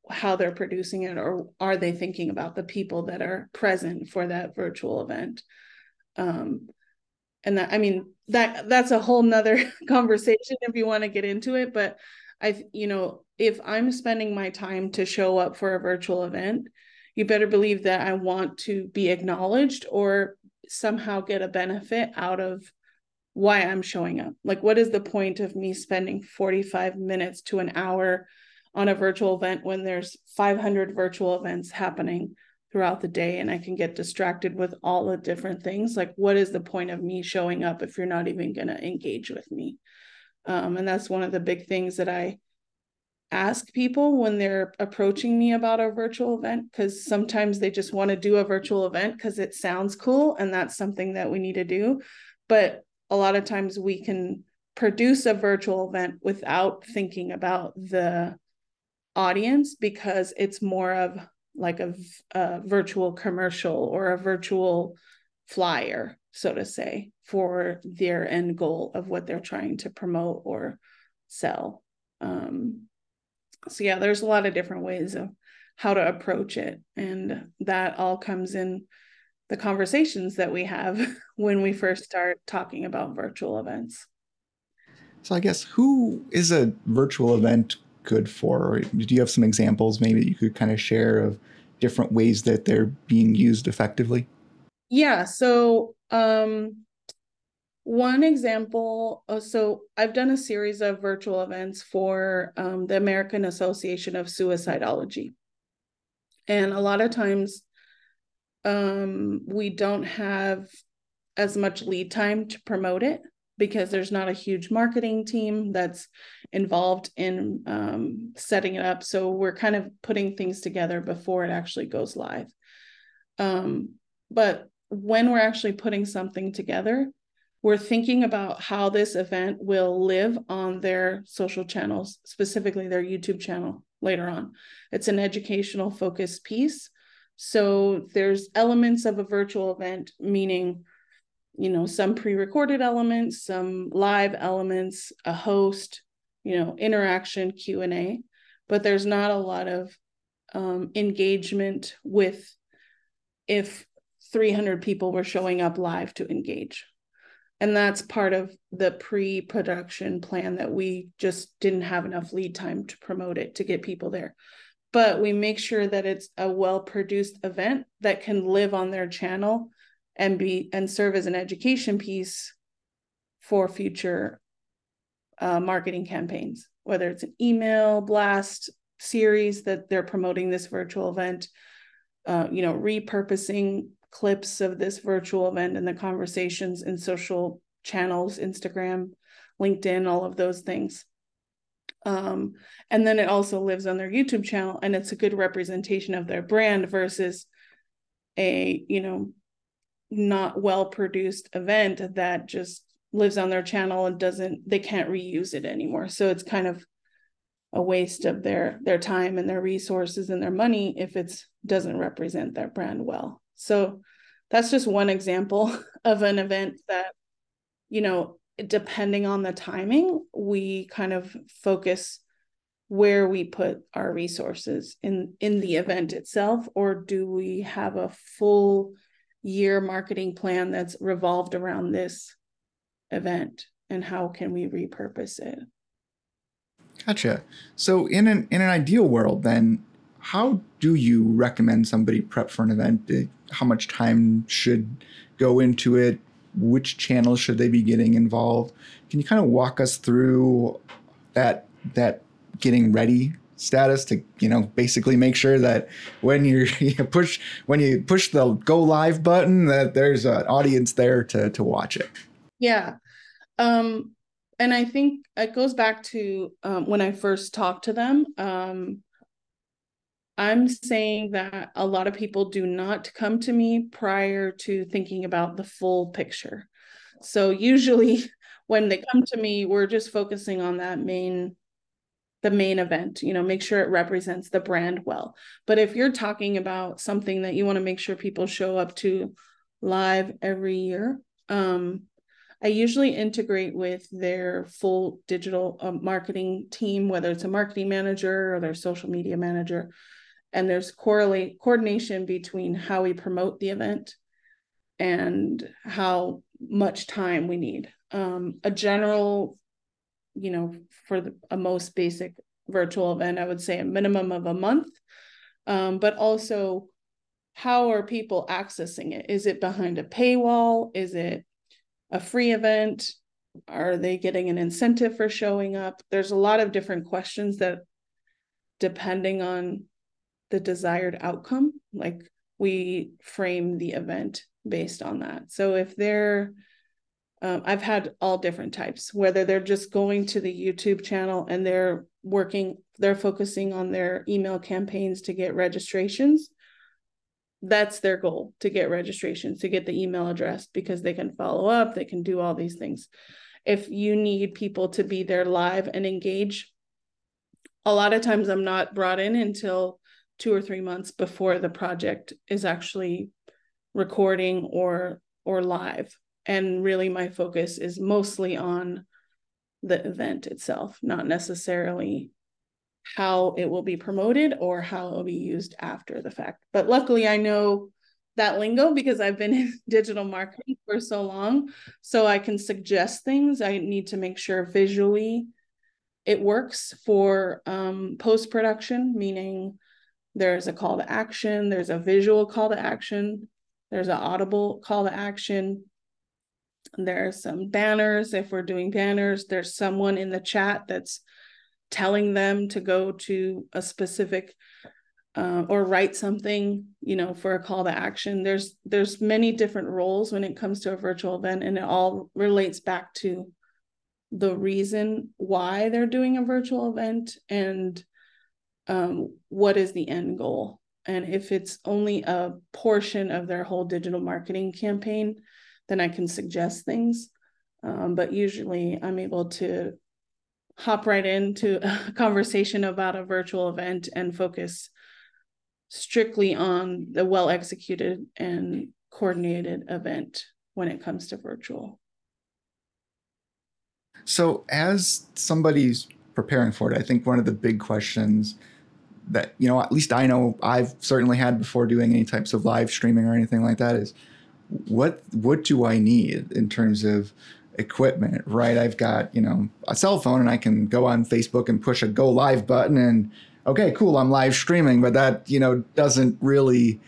how 0.10 0.36
they're 0.36 0.52
producing 0.52 1.04
it 1.04 1.18
or 1.18 1.48
are 1.60 1.78
they 1.78 1.92
thinking 1.92 2.30
about 2.30 2.56
the 2.56 2.64
people 2.64 3.04
that 3.04 3.22
are 3.22 3.50
present 3.54 4.10
for 4.10 4.28
that 4.28 4.56
virtual 4.56 5.02
event 5.02 5.42
um, 6.18 6.68
and 7.44 7.58
that 7.58 7.72
i 7.72 7.78
mean 7.78 8.12
that 8.28 8.68
that's 8.68 8.92
a 8.92 9.00
whole 9.00 9.24
nother 9.24 9.64
conversation 9.88 10.58
if 10.62 10.76
you 10.76 10.86
want 10.86 11.04
to 11.04 11.08
get 11.08 11.24
into 11.24 11.56
it 11.56 11.74
but 11.74 11.98
i 12.42 12.64
you 12.74 12.88
know 12.88 13.24
if 13.38 13.60
i'm 13.64 13.92
spending 13.92 14.36
my 14.36 14.50
time 14.50 14.92
to 14.92 15.06
show 15.06 15.38
up 15.38 15.56
for 15.56 15.76
a 15.76 15.80
virtual 15.80 16.26
event 16.26 16.68
you 17.16 17.24
better 17.24 17.48
believe 17.48 17.84
that 17.84 18.02
i 18.02 18.12
want 18.12 18.58
to 18.58 18.88
be 18.88 19.10
acknowledged 19.10 19.86
or 19.90 20.36
somehow 20.68 21.22
get 21.22 21.42
a 21.42 21.48
benefit 21.48 22.10
out 22.16 22.42
of 22.42 22.70
why 23.34 23.62
i'm 23.62 23.82
showing 23.82 24.20
up 24.20 24.34
like 24.44 24.62
what 24.62 24.78
is 24.78 24.92
the 24.92 25.00
point 25.00 25.40
of 25.40 25.56
me 25.56 25.74
spending 25.74 26.22
45 26.22 26.96
minutes 26.98 27.42
to 27.42 27.60
an 27.60 27.72
hour 27.76 28.28
on 28.76 28.88
a 28.88 28.96
virtual 28.96 29.36
event 29.36 29.64
when 29.64 29.84
there's 29.84 30.18
500 30.36 30.96
virtual 30.96 31.40
events 31.40 31.72
happening 31.72 32.36
throughout 32.74 33.02
the 33.02 33.08
day 33.08 33.40
and 33.40 33.52
I 33.52 33.60
can 33.60 33.76
get 33.76 33.96
distracted 33.96 34.56
with 34.56 34.74
all 34.84 35.06
the 35.06 35.16
different 35.16 35.62
things. 35.62 35.96
Like, 35.96 36.12
what 36.16 36.36
is 36.36 36.52
the 36.52 36.60
point 36.60 36.90
of 36.90 37.02
me 37.02 37.22
showing 37.22 37.64
up 37.64 37.84
if 37.84 37.98
you're 37.98 38.08
not 38.08 38.28
even 38.28 38.52
going 38.52 38.68
to 38.68 38.84
engage 38.84 39.30
with 39.30 39.50
me? 39.52 39.78
Um, 40.46 40.76
and 40.76 40.88
that's 40.88 41.10
one 41.10 41.22
of 41.22 41.32
the 41.32 41.40
big 41.40 41.68
things 41.68 41.98
that 41.98 42.10
I 42.10 42.40
ask 43.32 43.72
people 43.74 44.18
when 44.18 44.40
they're 44.40 44.74
approaching 44.80 45.38
me 45.38 45.54
about 45.54 45.80
a 45.80 45.92
virtual 45.92 46.38
event 46.38 46.72
because 46.72 47.06
sometimes 47.06 47.60
they 47.60 47.72
just 47.72 47.94
want 47.94 48.10
to 48.10 48.16
do 48.16 48.38
a 48.38 48.44
virtual 48.44 48.88
event 48.88 49.18
because 49.18 49.38
it 49.40 49.54
sounds 49.54 49.96
cool 49.96 50.36
and 50.38 50.54
that's 50.54 50.76
something 50.76 51.14
that 51.14 51.30
we 51.30 51.40
need 51.40 51.54
to 51.54 51.64
do. 51.64 52.02
But 52.50 52.84
a 53.14 53.16
lot 53.16 53.36
of 53.36 53.46
times 53.46 53.78
we 53.78 54.04
can 54.04 54.44
produce 54.74 55.28
a 55.28 55.36
virtual 55.36 55.88
event 55.88 56.16
without 56.24 56.84
thinking 56.84 57.32
about 57.32 57.76
the 57.76 58.36
audience 59.16 59.76
because 59.76 60.34
it's 60.36 60.64
more 60.64 60.92
of 60.92 61.20
like 61.56 61.80
a, 61.80 61.94
a 62.32 62.62
virtual 62.66 63.14
commercial 63.14 63.76
or 63.76 64.14
a 64.14 64.18
virtual 64.18 64.96
flyer, 65.48 66.18
so 66.32 66.56
to 66.56 66.66
say, 66.66 67.12
for 67.24 67.82
their 67.84 68.28
end 68.28 68.58
goal 68.58 68.92
of 68.96 69.08
what 69.08 69.28
they're 69.28 69.40
trying 69.40 69.78
to 69.78 69.92
promote 69.92 70.42
or 70.44 70.80
sell. 71.28 71.84
Um, 72.20 72.88
so 73.70 73.84
yeah, 73.84 74.00
there's 74.00 74.24
a 74.24 74.26
lot 74.26 74.48
of 74.48 74.56
different 74.56 74.82
ways 74.82 75.14
of 75.14 75.30
how 75.76 75.94
to 75.94 76.08
approach 76.08 76.58
it, 76.58 76.82
and 76.96 77.50
that 77.60 78.00
all 78.00 78.18
comes 78.18 78.56
in 78.56 78.86
the 79.54 79.58
conversations 79.58 80.36
that 80.36 80.52
we 80.52 80.64
have 80.64 81.16
when 81.36 81.62
we 81.62 81.72
first 81.72 82.04
start 82.04 82.40
talking 82.48 82.86
about 82.86 83.16
virtual 83.16 83.60
events. 83.60 84.08
So 85.22 85.36
I 85.36 85.40
guess 85.40 85.62
who 85.62 86.26
is 86.32 86.52
a 86.52 86.74
virtual 86.88 87.36
event 87.36 87.76
good 88.02 88.28
for? 88.28 88.58
Or 88.66 88.80
do 88.80 89.14
you 89.14 89.22
have 89.22 89.30
some 89.30 89.44
examples 89.44 90.02
maybe 90.02 90.26
you 90.26 90.34
could 90.34 90.56
kind 90.56 90.72
of 90.72 90.82
share 90.82 91.20
of 91.20 91.38
different 91.80 92.12
ways 92.12 92.42
that 92.44 92.66
they're 92.66 92.88
being 93.06 93.36
used 93.36 93.68
effectively? 93.68 94.26
Yeah. 94.90 95.24
So, 95.24 95.94
um, 96.10 96.78
one 97.84 98.24
example 98.24 99.24
uh, 99.28 99.40
so 99.40 99.82
I've 99.98 100.14
done 100.14 100.32
a 100.32 100.38
series 100.38 100.82
of 100.82 101.00
virtual 101.00 101.44
events 101.44 101.84
for 101.84 102.54
um, 102.58 102.88
the 102.88 102.98
American 102.98 103.46
Association 103.46 104.16
of 104.16 104.26
Suicidology. 104.26 105.34
And 106.48 106.74
a 106.74 106.80
lot 106.80 107.02
of 107.02 107.12
times 107.12 107.62
um, 108.66 109.42
we 109.48 109.70
don't 109.70 110.04
have 110.04 110.68
as 111.36 111.58
much 111.58 111.82
lead 111.82 112.12
time 112.12 112.48
to 112.48 112.62
promote 112.62 113.04
it 113.04 113.22
because 113.58 113.92
there's 113.92 114.12
not 114.12 114.30
a 114.30 114.34
huge 114.34 114.72
marketing 114.72 115.26
team 115.26 115.72
that's 115.72 116.08
involved 116.52 117.10
in 117.16 117.64
um, 117.68 118.34
setting 118.36 118.76
it 118.76 118.86
up. 118.86 119.04
So 119.04 119.32
we're 119.32 119.56
kind 119.56 119.76
of 119.76 119.90
putting 120.02 120.36
things 120.36 120.62
together 120.62 121.02
before 121.02 121.46
it 121.46 121.52
actually 121.52 121.86
goes 121.86 122.16
live. 122.16 122.48
Um, 123.40 123.96
but 124.32 124.70
when 124.90 125.32
we're 125.32 125.40
actually 125.40 125.74
putting 125.74 126.06
something 126.06 126.52
together, 126.54 127.10
we're 127.62 127.78
thinking 127.78 128.24
about 128.24 128.62
how 128.62 128.90
this 128.90 129.16
event 129.16 129.58
will 129.62 130.06
live 130.06 130.38
on 130.50 130.82
their 130.82 131.24
social 131.26 131.64
channels, 131.64 132.20
specifically 132.26 132.88
their 132.88 133.04
YouTube 133.04 133.40
channel 133.40 133.84
later 134.02 134.28
on. 134.28 134.52
It's 134.92 135.08
an 135.08 135.18
educational 135.18 135.90
focused 135.90 136.44
piece. 136.44 136.90
So 137.36 138.08
there's 138.14 138.50
elements 138.56 139.06
of 139.06 139.20
a 139.20 139.24
virtual 139.24 139.76
event, 139.76 140.12
meaning 140.20 140.86
you 141.56 141.70
know 141.70 141.86
some 141.86 142.16
pre-recorded 142.16 142.82
elements 142.82 143.46
some 143.46 143.88
live 143.92 144.34
elements 144.36 145.12
a 145.24 145.32
host 145.32 146.02
you 146.44 146.58
know 146.58 146.76
interaction 146.80 147.52
q&a 147.52 148.20
but 148.68 148.82
there's 148.82 149.06
not 149.06 149.30
a 149.30 149.38
lot 149.38 149.68
of 149.68 149.96
um, 150.54 150.92
engagement 150.96 151.96
with 152.04 152.56
if 153.48 153.86
300 154.32 154.82
people 154.82 155.12
were 155.12 155.24
showing 155.24 155.62
up 155.62 155.78
live 155.78 156.14
to 156.16 156.30
engage. 156.30 156.86
And 157.60 157.76
that's 157.76 158.02
part 158.02 158.34
of 158.34 158.56
the 158.72 158.92
pre-production 158.92 160.22
plan 160.22 160.58
that 160.58 160.72
we 160.72 161.10
just 161.18 161.54
didn't 161.60 161.84
have 161.84 162.06
enough 162.06 162.34
lead 162.34 162.56
time 162.56 162.88
to 162.88 162.98
promote 162.98 163.38
it 163.38 163.56
to 163.56 163.64
get 163.64 163.84
people 163.84 164.10
there 164.10 164.36
but 164.94 165.20
we 165.20 165.34
make 165.34 165.60
sure 165.60 165.86
that 165.86 166.06
it's 166.06 166.30
a 166.38 166.50
well 166.50 166.80
produced 166.80 167.40
event 167.44 167.86
that 168.00 168.22
can 168.22 168.46
live 168.46 168.74
on 168.74 168.92
their 168.92 169.08
channel 169.08 169.70
and 170.16 170.40
be 170.40 170.70
and 170.72 170.90
serve 170.90 171.16
as 171.16 171.26
an 171.26 171.36
education 171.36 171.98
piece 171.98 172.54
for 173.42 173.68
future 173.68 174.40
uh, 175.42 175.60
marketing 175.60 176.06
campaigns 176.06 176.70
whether 176.84 177.10
it's 177.10 177.24
an 177.24 177.34
email 177.42 178.00
blast 178.00 178.70
series 179.00 179.64
that 179.64 179.90
they're 179.90 180.04
promoting 180.04 180.50
this 180.50 180.68
virtual 180.68 181.10
event 181.10 181.50
uh, 182.26 182.48
you 182.52 182.62
know 182.62 182.74
repurposing 182.74 183.88
clips 184.12 184.62
of 184.62 184.78
this 184.78 185.00
virtual 185.00 185.50
event 185.50 185.76
and 185.76 185.88
the 185.88 185.94
conversations 185.94 186.84
in 186.84 186.98
social 186.98 187.60
channels 187.84 188.38
instagram 188.38 189.10
linkedin 189.60 190.08
all 190.08 190.24
of 190.24 190.36
those 190.36 190.62
things 190.62 191.06
um, 192.06 192.54
and 192.90 193.06
then 193.08 193.20
it 193.20 193.30
also 193.30 193.62
lives 193.62 193.88
on 193.88 193.98
their 193.98 194.10
youtube 194.10 194.44
channel 194.44 194.80
and 194.82 194.96
it's 194.96 195.12
a 195.12 195.18
good 195.18 195.34
representation 195.34 196.14
of 196.14 196.28
their 196.28 196.42
brand 196.42 196.90
versus 196.90 197.46
a 198.38 198.84
you 198.88 199.02
know 199.02 199.32
not 200.10 200.62
well 200.62 200.86
produced 200.86 201.50
event 201.54 202.16
that 202.16 202.48
just 202.48 202.84
lives 203.12 203.38
on 203.38 203.50
their 203.50 203.62
channel 203.62 204.06
and 204.06 204.20
doesn't 204.20 204.68
they 204.68 204.80
can't 204.80 205.10
reuse 205.10 205.54
it 205.54 205.66
anymore. 205.66 206.10
So 206.10 206.30
it's 206.30 206.44
kind 206.44 206.68
of 206.68 206.86
a 207.72 207.82
waste 207.82 208.26
of 208.26 208.44
their 208.44 208.80
their 208.84 208.98
time 208.98 209.38
and 209.38 209.50
their 209.50 209.62
resources 209.62 210.30
and 210.30 210.42
their 210.42 210.52
money 210.52 210.96
if 210.98 211.16
it 211.16 211.34
doesn't 211.66 211.98
represent 211.98 212.54
their 212.54 212.68
brand 212.68 213.06
well. 213.06 213.42
So 213.56 214.02
that's 214.52 214.72
just 214.72 214.88
one 214.88 215.10
example 215.10 215.76
of 216.04 216.22
an 216.22 216.40
event 216.40 216.82
that 216.90 217.14
you 217.90 218.02
know 218.02 218.38
depending 218.68 219.26
on 219.26 219.42
the 219.42 219.54
timing 219.54 220.24
we 220.34 220.86
kind 220.88 221.12
of 221.14 221.36
focus 221.64 222.20
where 222.88 223.28
we 223.28 223.44
put 223.44 223.82
our 223.96 224.14
resources 224.14 224.98
in 225.02 225.34
in 225.40 225.60
the 225.60 225.78
event 225.78 226.14
itself 226.14 226.68
or 226.76 226.94
do 226.94 227.28
we 227.28 227.62
have 227.62 227.96
a 227.96 228.14
full 228.38 228.94
year 229.42 229.82
marketing 229.82 230.36
plan 230.36 230.70
that's 230.72 230.96
revolved 231.02 231.56
around 231.56 231.92
this 231.92 232.36
event 233.12 233.66
and 233.90 234.04
how 234.04 234.28
can 234.28 234.52
we 234.52 234.68
repurpose 234.68 235.40
it? 235.40 235.60
Gotcha. 237.06 237.44
So 237.76 238.06
in 238.06 238.28
an 238.28 238.48
in 238.52 238.62
an 238.62 238.70
ideal 238.70 239.08
world 239.08 239.42
then 239.42 239.84
how 240.20 240.62
do 240.80 240.94
you 240.94 241.24
recommend 241.24 241.88
somebody 241.88 242.22
prep 242.22 242.50
for 242.50 242.64
an 242.64 242.72
event? 242.72 243.10
How 243.52 243.66
much 243.66 243.88
time 243.88 244.48
should 244.48 245.04
go 245.38 245.60
into 245.60 245.96
it 245.96 246.20
which 246.56 246.98
channels 246.98 247.40
should 247.40 247.58
they 247.58 247.70
be 247.70 247.82
getting 247.82 248.14
involved? 248.14 248.74
Can 249.10 249.20
you 249.20 249.26
kind 249.26 249.44
of 249.44 249.50
walk 249.50 249.80
us 249.80 249.98
through 249.98 250.80
that 251.34 251.68
that 251.94 252.22
getting 252.60 252.92
ready 252.92 253.34
status 253.58 254.04
to 254.06 254.22
you 254.40 254.50
know 254.50 254.64
basically 254.76 255.16
make 255.16 255.36
sure 255.36 255.58
that 255.58 255.88
when 256.22 256.46
you 256.46 256.66
push 257.12 257.40
when 257.66 257.80
you 257.80 258.02
push 258.02 258.32
the 258.32 258.54
go 258.54 258.82
live 258.82 259.24
button 259.24 259.66
that 259.66 259.94
there's 259.94 260.26
an 260.26 260.46
audience 260.48 260.94
there 260.94 261.24
to 261.24 261.50
to 261.50 261.64
watch 261.64 261.98
it? 261.98 262.10
Yeah. 262.60 262.96
Um 263.58 264.14
and 264.60 264.74
i 264.74 264.86
think 264.86 265.26
it 265.36 265.54
goes 265.54 265.74
back 265.74 266.04
to 266.04 266.52
um, 266.64 266.86
when 266.86 267.02
i 267.02 267.12
first 267.12 267.54
talked 267.54 267.86
to 267.86 267.94
them 267.94 268.26
um 268.38 269.00
i'm 270.38 270.68
saying 270.68 271.32
that 271.32 271.70
a 271.76 271.86
lot 271.86 272.08
of 272.08 272.14
people 272.14 272.50
do 272.50 272.66
not 272.66 273.12
come 273.14 273.40
to 273.40 273.54
me 273.54 273.88
prior 273.92 274.52
to 274.52 274.86
thinking 274.86 275.26
about 275.26 275.58
the 275.58 275.64
full 275.64 276.08
picture. 276.08 276.68
So 277.22 277.52
usually 277.52 278.24
when 278.68 278.90
they 278.90 279.04
come 279.12 279.24
to 279.28 279.38
me 279.38 279.66
we're 279.66 279.88
just 279.88 280.12
focusing 280.12 280.62
on 280.62 280.78
that 280.78 281.00
main 281.00 281.56
the 282.42 282.52
main 282.52 282.80
event 282.80 283.22
you 283.22 283.34
know 283.34 283.44
make 283.44 283.62
sure 283.62 283.82
it 283.82 283.90
represents 283.90 284.50
the 284.50 284.60
brand 284.60 285.02
well. 285.06 285.36
But 285.66 285.80
if 285.80 285.96
you're 285.96 286.12
talking 286.12 286.58
about 286.58 287.00
something 287.00 287.44
that 287.44 287.54
you 287.54 287.66
want 287.66 287.78
to 287.78 287.84
make 287.84 288.00
sure 288.00 288.16
people 288.16 288.48
show 288.48 288.78
up 288.78 288.96
to 288.98 289.34
live 289.84 290.32
every 290.42 290.78
year 290.78 291.20
um, 291.50 292.04
i 292.64 292.68
usually 292.68 293.16
integrate 293.16 293.76
with 293.76 294.08
their 294.12 294.66
full 294.80 295.20
digital 295.28 295.78
uh, 295.82 295.92
marketing 295.92 296.68
team 296.72 297.10
whether 297.10 297.30
it's 297.30 297.44
a 297.44 297.50
marketing 297.50 297.90
manager 297.90 298.56
or 298.56 298.60
their 298.62 298.74
social 298.74 299.10
media 299.10 299.36
manager 299.36 299.90
and 300.54 300.70
there's 300.70 300.92
correlate 300.92 301.60
coordination 301.60 302.26
between 302.26 302.76
how 302.76 303.04
we 303.04 303.14
promote 303.14 303.60
the 303.60 303.70
event 303.70 304.16
and 305.00 305.68
how 305.84 306.44
much 306.60 307.08
time 307.08 307.48
we 307.48 307.58
need 307.58 307.90
um, 308.12 308.60
a 308.64 308.72
general 308.72 309.58
you 310.36 310.52
know, 310.52 310.74
for 311.08 311.22
the, 311.22 311.36
a 311.52 311.58
most 311.58 311.96
basic 311.96 312.34
virtual 312.68 313.12
event, 313.14 313.40
I 313.40 313.46
would 313.46 313.62
say 313.62 313.80
a 313.80 313.86
minimum 313.86 314.32
of 314.32 314.46
a 314.46 314.54
month. 314.54 314.88
Um, 315.68 316.00
but 316.00 316.18
also, 316.18 316.88
how 317.54 317.92
are 317.92 318.04
people 318.04 318.46
accessing 318.50 319.14
it? 319.14 319.28
Is 319.30 319.46
it 319.46 319.62
behind 319.62 320.00
a 320.00 320.04
paywall? 320.04 320.92
Is 320.96 321.14
it 321.14 321.46
a 322.12 322.20
free 322.20 322.52
event? 322.52 323.12
Are 323.68 323.98
they 323.98 324.18
getting 324.18 324.50
an 324.50 324.58
incentive 324.58 325.16
for 325.16 325.30
showing 325.30 325.76
up? 325.76 326.02
There's 326.10 326.32
a 326.32 326.36
lot 326.36 326.60
of 326.60 326.72
different 326.72 327.06
questions 327.06 327.58
that, 327.58 327.80
depending 328.80 329.42
on 329.42 329.84
the 330.54 330.60
desired 330.60 331.18
outcome, 331.20 331.74
like 331.94 332.22
we 332.60 333.14
frame 333.24 333.80
the 333.80 333.94
event 333.94 334.44
based 334.68 335.02
on 335.02 335.22
that. 335.22 335.52
So 335.52 335.74
if 335.74 335.96
they're 335.96 336.54
um, 337.42 337.64
I've 337.66 337.82
had 337.82 338.14
all 338.22 338.38
different 338.38 338.74
types, 338.74 339.14
whether 339.14 339.44
they're 339.44 339.60
just 339.60 339.92
going 339.92 340.28
to 340.28 340.40
the 340.40 340.54
YouTube 340.54 341.04
channel 341.04 341.48
and 341.50 341.66
they're 341.66 342.06
working, 342.22 342.78
they're 343.00 343.16
focusing 343.16 343.74
on 343.74 343.92
their 343.92 344.24
email 344.30 344.60
campaigns 344.60 345.24
to 345.24 345.34
get 345.34 345.56
registrations. 345.56 346.50
That's 347.64 348.00
their 348.00 348.16
goal 348.16 348.54
to 348.60 348.70
get 348.70 348.92
registrations, 348.92 349.60
to 349.62 349.70
get 349.70 349.88
the 349.88 350.02
email 350.02 350.28
address 350.28 350.68
because 350.68 351.02
they 351.02 351.14
can 351.14 351.36
follow 351.36 351.68
up, 351.68 351.96
they 351.96 352.06
can 352.06 352.22
do 352.22 352.40
all 352.40 352.54
these 352.54 352.76
things. 352.76 353.10
If 353.66 353.90
you 353.90 354.16
need 354.16 354.54
people 354.54 354.90
to 354.90 355.04
be 355.04 355.24
there 355.24 355.46
live 355.46 355.90
and 355.94 356.06
engage, 356.06 356.72
a 357.86 357.94
lot 357.94 358.14
of 358.14 358.22
times 358.22 358.48
I'm 358.48 358.64
not 358.64 358.96
brought 358.96 359.20
in 359.20 359.36
until 359.36 360.00
two 360.44 360.54
or 360.54 360.62
three 360.62 360.82
months 360.82 361.12
before 361.12 361.58
the 361.58 361.70
project 361.70 362.34
is 362.50 362.66
actually 362.66 363.30
recording 363.94 364.66
or 364.66 365.22
or 365.46 365.64
live. 365.64 366.18
And 366.46 366.84
really 366.84 367.08
my 367.08 367.30
focus 367.30 367.78
is 367.78 367.98
mostly 367.98 368.58
on 368.58 369.06
the 369.84 370.06
event 370.06 370.48
itself 370.48 371.00
not 371.02 371.26
necessarily 371.26 372.32
how 373.16 373.56
it 373.58 373.70
will 373.70 373.84
be 373.84 373.96
promoted 373.96 374.54
or 374.60 374.82
how 374.82 375.08
it 375.08 375.12
will 375.12 375.24
be 375.24 375.34
used 375.34 375.76
after 375.80 376.22
the 376.22 376.32
fact. 376.32 376.66
But 376.74 376.90
luckily 376.90 377.26
i 377.26 377.38
know 377.38 377.90
that 378.36 378.60
lingo 378.60 378.94
because 378.94 379.22
i've 379.22 379.38
been 379.38 379.54
in 379.62 379.74
digital 379.88 380.26
marketing 380.26 380.76
for 380.86 381.00
so 381.00 381.22
long. 381.22 381.70
So 382.02 382.28
i 382.28 382.38
can 382.38 382.58
suggest 382.58 383.24
things. 383.24 383.62
I 383.62 383.78
need 383.78 384.08
to 384.08 384.18
make 384.18 384.38
sure 384.38 384.66
visually 384.66 385.46
it 386.26 386.42
works 386.42 386.94
for 387.06 387.62
um, 387.66 388.18
post 388.20 388.52
production 388.52 389.14
meaning 389.16 389.78
there's 390.36 390.68
a 390.68 390.74
call 390.74 390.98
to 390.98 391.12
action 391.12 391.70
there's 391.70 391.90
a 391.90 392.00
visual 392.00 392.46
call 392.46 392.70
to 392.70 392.80
action 392.80 393.48
there's 393.92 394.08
an 394.08 394.18
audible 394.18 394.82
call 394.84 395.06
to 395.06 395.14
action 395.14 395.84
there's 396.98 397.42
some 397.42 397.70
banners. 397.70 398.34
If 398.34 398.52
we're 398.52 398.62
doing 398.62 398.92
banners, 398.92 399.46
there's 399.46 399.76
someone 399.76 400.18
in 400.18 400.30
the 400.30 400.40
chat 400.40 400.84
that's 400.88 401.22
telling 401.90 402.34
them 402.34 402.68
to 402.70 402.80
go 402.80 403.12
to 403.12 403.66
a 403.74 403.82
specific 403.82 404.54
uh, 405.36 405.66
or 405.68 405.84
write 405.84 406.16
something, 406.16 406.86
you 407.02 407.16
know, 407.16 407.34
for 407.34 407.56
a 407.56 407.64
call 407.64 407.84
to 407.86 407.98
action. 407.98 408.44
There's 408.44 408.76
there's 408.86 409.22
many 409.22 409.52
different 409.52 409.88
roles 409.88 410.32
when 410.32 410.44
it 410.44 410.58
comes 410.58 410.82
to 410.82 410.94
a 410.94 410.98
virtual 410.98 411.36
event, 411.36 411.64
and 411.64 411.78
it 411.78 411.84
all 411.84 412.30
relates 412.36 412.80
back 412.80 413.14
to 413.16 413.52
the 414.32 414.56
reason 414.56 415.30
why 415.38 415.90
they're 415.90 416.06
doing 416.06 416.38
a 416.38 416.44
virtual 416.44 416.92
event 416.92 417.38
and 417.50 418.04
um, 418.88 419.38
what 419.50 419.78
is 419.78 419.94
the 419.94 420.08
end 420.08 420.38
goal. 420.38 420.80
And 421.06 421.34
if 421.34 421.52
it's 421.52 421.80
only 421.86 422.24
a 422.24 422.54
portion 422.72 423.32
of 423.32 423.48
their 423.48 423.64
whole 423.64 423.86
digital 423.86 424.20
marketing 424.20 424.72
campaign, 424.72 425.42
then 425.90 426.00
I 426.00 426.08
can 426.08 426.28
suggest 426.28 426.86
things. 426.86 427.30
Um, 427.84 428.16
but 428.16 428.32
usually 428.32 429.00
I'm 429.02 429.20
able 429.20 429.50
to 429.50 429.94
hop 430.78 431.06
right 431.06 431.26
into 431.26 431.80
a 432.08 432.12
conversation 432.14 432.84
about 432.84 433.16
a 433.16 433.26
virtual 433.26 433.70
event 433.70 434.10
and 434.16 434.36
focus 434.36 434.90
strictly 435.90 436.56
on 436.56 437.08
the 437.12 437.26
well 437.26 437.50
executed 437.50 438.26
and 438.38 438.90
coordinated 439.12 439.84
event 439.90 440.44
when 440.74 440.88
it 440.88 441.04
comes 441.04 441.28
to 441.28 441.38
virtual. 441.38 442.00
So, 444.26 444.64
as 444.70 445.28
somebody's 445.36 446.08
preparing 446.34 446.72
for 446.72 446.92
it, 446.92 446.98
I 446.98 447.02
think 447.02 447.26
one 447.26 447.40
of 447.40 447.46
the 447.46 447.52
big 447.52 447.80
questions 447.80 448.56
that, 449.34 449.54
you 449.58 449.68
know, 449.68 449.82
at 449.82 449.92
least 449.92 450.14
I 450.14 450.26
know 450.26 450.58
I've 450.64 450.96
certainly 451.00 451.38
had 451.38 451.60
before 451.60 451.86
doing 451.86 452.12
any 452.12 452.24
types 452.24 452.54
of 452.54 452.66
live 452.66 452.90
streaming 452.90 453.26
or 453.26 453.34
anything 453.34 453.64
like 453.64 453.78
that 453.80 453.96
is 453.96 454.14
what 454.88 455.22
what 455.34 455.64
do 455.64 455.86
I 455.86 456.00
need 456.00 456.52
in 456.52 456.70
terms 456.70 457.04
of 457.04 457.34
equipment, 457.78 458.44
right? 458.46 458.78
I've 458.78 458.98
got, 458.98 459.34
you 459.36 459.42
know, 459.42 459.70
a 459.88 459.96
cell 459.96 460.20
phone 460.20 460.40
and 460.40 460.50
I 460.50 460.58
can 460.58 460.88
go 460.88 461.06
on 461.06 461.26
Facebook 461.26 461.70
and 461.70 461.82
push 461.82 462.04
a 462.04 462.08
go 462.08 462.30
live 462.30 462.66
button 462.66 462.98
and 462.98 463.32
okay, 463.66 463.92
cool, 463.92 464.18
I'm 464.18 464.30
live 464.30 464.56
streaming, 464.56 465.02
but 465.02 465.14
that, 465.14 465.50
you 465.50 465.60
know, 465.60 465.84
doesn't 465.96 466.38
really 466.42 467.00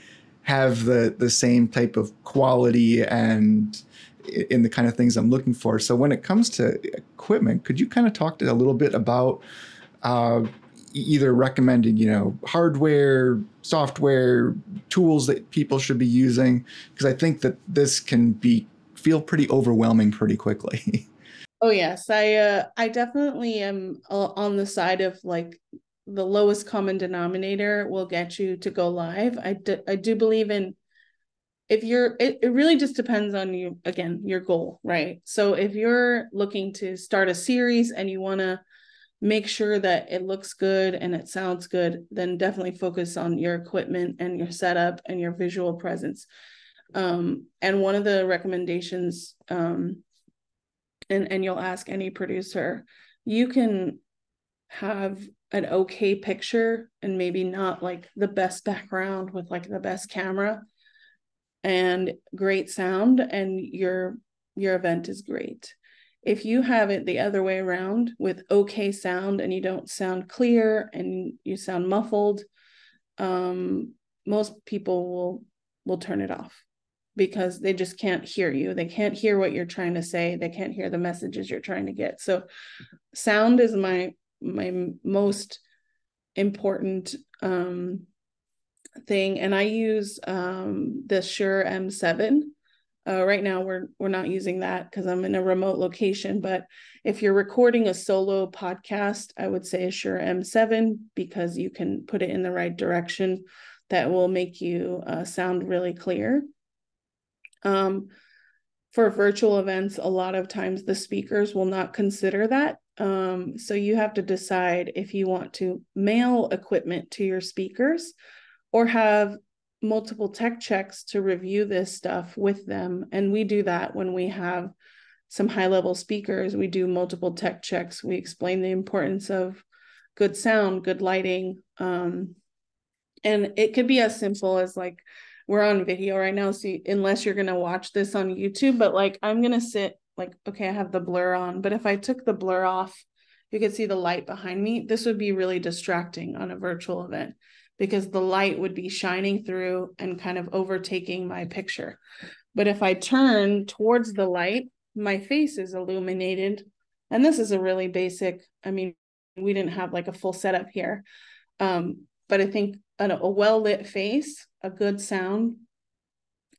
have 0.44 0.86
the 0.86 1.16
the 1.18 1.30
same 1.30 1.68
type 1.68 1.98
of 1.98 2.12
quality 2.24 3.04
and 3.04 3.82
in 4.50 4.64
the 4.64 4.70
kind 4.70 4.88
of 4.88 4.96
things 4.96 5.18
I'm 5.18 5.30
looking 5.30 5.54
for. 5.54 5.78
So 5.80 5.96
when 5.96 6.12
it 6.12 6.24
comes 6.24 6.50
to 6.52 6.80
equipment, 6.98 7.64
could 7.64 7.80
you 7.80 7.88
kind 7.88 8.08
of 8.08 8.14
talk 8.14 8.40
to 8.40 8.52
a 8.52 8.54
little 8.54 8.74
bit 8.74 8.94
about 8.94 9.42
uh, 10.04 10.44
either 10.96 11.34
recommending, 11.34 11.98
you 11.98 12.08
know, 12.08 12.38
hardware, 12.46 13.42
software, 13.62 14.56
tools 14.90 15.28
that 15.28 15.50
people 15.52 15.80
should 15.80 15.98
be 15.98 16.06
using? 16.06 16.66
Because 16.94 17.06
I 17.06 17.14
think 17.16 17.42
that 17.42 17.58
this 17.68 18.00
can 18.00 18.32
be 18.32 18.68
feel 18.96 19.22
pretty 19.22 19.50
overwhelming 19.50 20.12
pretty 20.12 20.38
quickly. 20.38 21.08
oh 21.62 21.70
yes, 21.70 22.10
I 22.10 22.34
uh, 22.36 22.64
I 22.78 22.88
definitely 22.88 23.60
am 23.60 24.02
on 24.10 24.58
the 24.58 24.66
side 24.66 25.02
of 25.02 25.20
like 25.24 25.60
the 26.08 26.26
lowest 26.26 26.68
common 26.68 26.98
denominator 26.98 27.88
will 27.90 28.06
get 28.06 28.38
you 28.40 28.58
to 28.58 28.70
go 28.70 28.90
live. 28.90 29.38
I 29.38 29.54
do, 29.54 29.80
I 29.88 29.96
do 29.96 30.16
believe 30.16 30.52
in 30.52 30.76
if 31.70 31.84
you're 31.84 32.16
it, 32.20 32.40
it 32.42 32.50
really 32.50 32.78
just 32.78 32.96
depends 32.96 33.34
on 33.34 33.54
you 33.54 33.80
again 33.86 34.22
your 34.24 34.40
goal 34.40 34.80
right 34.84 35.22
so 35.24 35.54
if 35.54 35.74
you're 35.74 36.28
looking 36.32 36.72
to 36.74 36.96
start 36.96 37.28
a 37.28 37.34
series 37.34 37.92
and 37.92 38.10
you 38.10 38.22
want 38.22 38.40
to 38.40 38.60
make 39.22 39.48
sure 39.48 39.80
that 39.80 40.12
it 40.12 40.24
looks 40.24 40.54
good 40.54 40.94
and 40.94 41.16
it 41.16 41.28
sounds 41.28 41.68
good 41.68 42.06
then 42.12 42.38
definitely 42.38 42.78
focus 42.78 43.18
on 43.18 43.40
your 43.40 43.56
equipment 43.56 44.18
and 44.20 44.38
your 44.38 44.52
setup 44.52 45.02
and 45.06 45.20
your 45.20 45.32
visual 45.32 45.74
presence. 45.76 46.28
Um, 46.94 47.48
and 47.62 47.82
one 47.82 47.96
of 47.96 48.04
the 48.04 48.26
recommendations 48.26 49.36
um, 49.50 50.04
and 51.10 51.32
and 51.32 51.44
you'll 51.44 51.60
ask 51.60 51.90
any 51.90 52.10
producer 52.10 52.86
you 53.26 53.48
can 53.48 54.00
have 54.68 55.20
an 55.52 55.66
okay 55.66 56.16
picture 56.16 56.90
and 57.02 57.18
maybe 57.18 57.44
not 57.44 57.82
like 57.82 58.10
the 58.16 58.28
best 58.28 58.66
background 58.66 59.32
with 59.32 59.50
like 59.50 59.68
the 59.68 59.80
best 59.80 60.10
camera 60.10 60.62
and 61.64 62.14
great 62.36 62.70
sound 62.70 63.20
and 63.20 63.60
your 63.60 64.18
your 64.56 64.76
event 64.76 65.10
is 65.10 65.22
great 65.22 65.74
if 66.26 66.44
you 66.44 66.62
have 66.62 66.90
it 66.90 67.06
the 67.06 67.20
other 67.20 67.44
way 67.44 67.60
around 67.60 68.12
with 68.20 68.44
okay 68.50 68.92
sound 68.92 69.40
and 69.40 69.54
you 69.54 69.62
don't 69.62 69.90
sound 69.90 70.28
clear 70.28 70.90
and 70.94 71.34
you 71.44 71.56
sound 71.56 71.88
muffled 71.88 72.42
um, 73.18 73.94
most 74.26 74.66
people 74.66 75.14
will 75.14 75.44
will 75.86 75.98
turn 75.98 76.22
it 76.22 76.32
off 76.32 76.64
because 77.16 77.60
they 77.60 77.74
just 77.74 77.98
can't 77.98 78.26
hear 78.26 78.52
you. 78.52 78.74
They 78.74 78.86
can't 78.86 79.18
hear 79.18 79.40
what 79.40 79.54
you're 79.54 79.66
trying 79.66 79.94
to 79.94 80.04
say. 80.04 80.36
They 80.36 80.50
can't 80.50 80.74
hear 80.74 80.90
the 80.90 80.98
messages 80.98 81.50
you're 81.50 81.60
trying 81.60 81.86
to 81.86 81.94
get. 81.94 82.20
So 82.20 82.44
sound 83.14 83.60
is 83.60 83.76
my 83.76 84.14
my 84.42 84.90
most 85.04 85.60
important 86.36 87.16
um, 87.42 88.02
thing. 89.08 89.40
And 89.40 89.56
I 89.56 89.64
use 89.64 90.20
um, 90.28 91.04
the 91.06 91.22
Shure 91.22 91.64
M7. 91.64 92.42
Uh, 93.08 93.24
right 93.24 93.44
now 93.44 93.62
we're 93.62 93.88
we're 94.00 94.08
not 94.08 94.28
using 94.28 94.60
that 94.60 94.90
because 94.90 95.06
I'm 95.06 95.26
in 95.26 95.36
a 95.36 95.42
remote 95.42 95.78
location. 95.78 96.42
But 96.42 96.66
if 97.04 97.22
you're 97.22 97.34
recording 97.34 97.88
a 97.88 97.94
solo 97.94 98.50
podcast, 98.50 99.32
I 99.38 99.48
would 99.48 99.66
say 99.66 99.86
a 99.86 99.92
Shure 99.92 100.20
M7 100.20 100.98
because 101.14 101.58
you 101.58 101.70
can 101.70 102.06
put 102.08 102.22
it 102.22 102.30
in 102.30 102.44
the 102.44 102.52
right 102.52 102.76
direction. 102.76 103.46
That 103.92 104.10
will 104.10 104.28
make 104.28 104.62
you 104.62 105.04
uh, 105.06 105.26
sound 105.26 105.70
really 105.70 105.94
clear. 105.94 106.44
Um, 107.64 108.08
for 108.94 109.10
virtual 109.10 109.60
events, 109.60 110.00
a 110.02 110.08
lot 110.08 110.36
of 110.36 110.48
times 110.48 110.84
the 110.84 110.96
speakers 110.96 111.54
will 111.54 111.66
not 111.66 111.94
consider 111.94 112.48
that. 112.48 112.78
Um, 112.98 113.58
so 113.58 113.74
you 113.74 113.98
have 113.98 114.14
to 114.14 114.22
decide 114.22 114.94
if 114.96 115.14
you 115.14 115.28
want 115.28 115.54
to 115.56 115.82
mail 115.96 116.48
equipment 116.52 117.12
to 117.12 117.24
your 117.26 117.42
speakers 117.42 118.14
or 118.72 118.86
have 118.86 119.36
multiple 119.88 120.30
tech 120.30 120.60
checks 120.60 121.04
to 121.06 121.22
review 121.22 121.66
this 121.66 121.96
stuff 121.96 122.36
with 122.38 122.66
them. 122.66 123.06
And 123.12 123.32
we 123.32 123.44
do 123.44 123.64
that 123.64 123.96
when 123.96 124.14
we 124.14 124.28
have 124.30 124.72
some 125.30 125.48
high 125.48 125.68
level 125.68 125.96
speakers. 125.96 126.56
We 126.56 126.68
do 126.68 126.88
multiple 126.88 127.34
tech 127.34 127.62
checks. 127.62 128.04
We 128.04 128.16
explain 128.16 128.62
the 128.62 128.72
importance 128.72 129.30
of 129.30 129.64
good 130.16 130.36
sound, 130.38 130.84
good 130.84 131.02
lighting. 131.02 131.62
Um, 131.78 132.36
and 133.24 133.54
it 133.58 133.74
could 133.74 133.88
be 133.88 134.00
as 134.00 134.20
simple 134.20 134.58
as 134.58 134.78
like, 134.78 135.00
we're 135.48 135.64
on 135.64 135.86
video 135.86 136.18
right 136.18 136.34
now. 136.34 136.52
So 136.52 136.70
unless 136.86 137.26
you're 137.26 137.36
going 137.36 137.48
to 137.48 137.56
watch 137.56 137.94
this 137.94 138.16
on 138.16 138.36
YouTube, 138.36 138.78
but 138.78 138.94
like 138.94 139.20
I'm 139.22 139.42
going 139.42 139.54
to 139.54 139.62
sit 139.62 140.00
like, 140.18 140.34
okay, 140.48 140.70
I 140.70 140.72
have 140.72 140.92
the 140.92 141.00
blur 141.00 141.34
on, 141.36 141.62
but 141.62 141.74
if 141.74 141.86
I 141.86 141.98
took 141.98 142.26
the 142.26 142.34
blur 142.34 142.64
off, 142.64 142.96
you 143.52 143.60
could 143.60 143.76
see 143.76 143.86
the 143.86 143.96
light 143.96 144.26
behind 144.26 144.62
me. 144.62 144.86
This 144.88 145.06
would 145.06 145.18
be 145.18 145.32
really 145.32 145.60
distracting 145.60 146.36
on 146.36 146.52
a 146.52 146.58
virtual 146.58 147.06
event 147.06 147.36
because 147.78 148.10
the 148.10 148.22
light 148.22 148.58
would 148.58 148.74
be 148.74 148.90
shining 148.90 149.44
through 149.44 149.94
and 150.00 150.20
kind 150.20 150.38
of 150.38 150.50
overtaking 150.54 151.28
my 151.28 151.46
picture. 151.46 152.00
But 152.54 152.68
if 152.68 152.82
I 152.82 152.94
turn 152.94 153.66
towards 153.66 154.14
the 154.14 154.26
light, 154.26 154.68
my 154.96 155.20
face 155.20 155.58
is 155.58 155.74
illuminated. 155.74 156.64
And 157.12 157.24
this 157.24 157.38
is 157.38 157.52
a 157.52 157.60
really 157.60 157.88
basic, 157.88 158.42
I 158.64 158.72
mean, 158.72 158.96
we 159.36 159.54
didn't 159.54 159.74
have 159.74 159.94
like 159.94 160.08
a 160.08 160.14
full 160.14 160.34
setup 160.34 160.68
here. 160.72 161.04
Um, 161.60 162.04
but 162.30 162.42
I 162.42 162.48
think 162.48 162.78
a, 162.98 163.10
a 163.10 163.30
well 163.30 163.62
lit 163.62 163.88
face, 163.88 164.48
a 164.64 164.70
good 164.70 165.02
sound, 165.02 165.58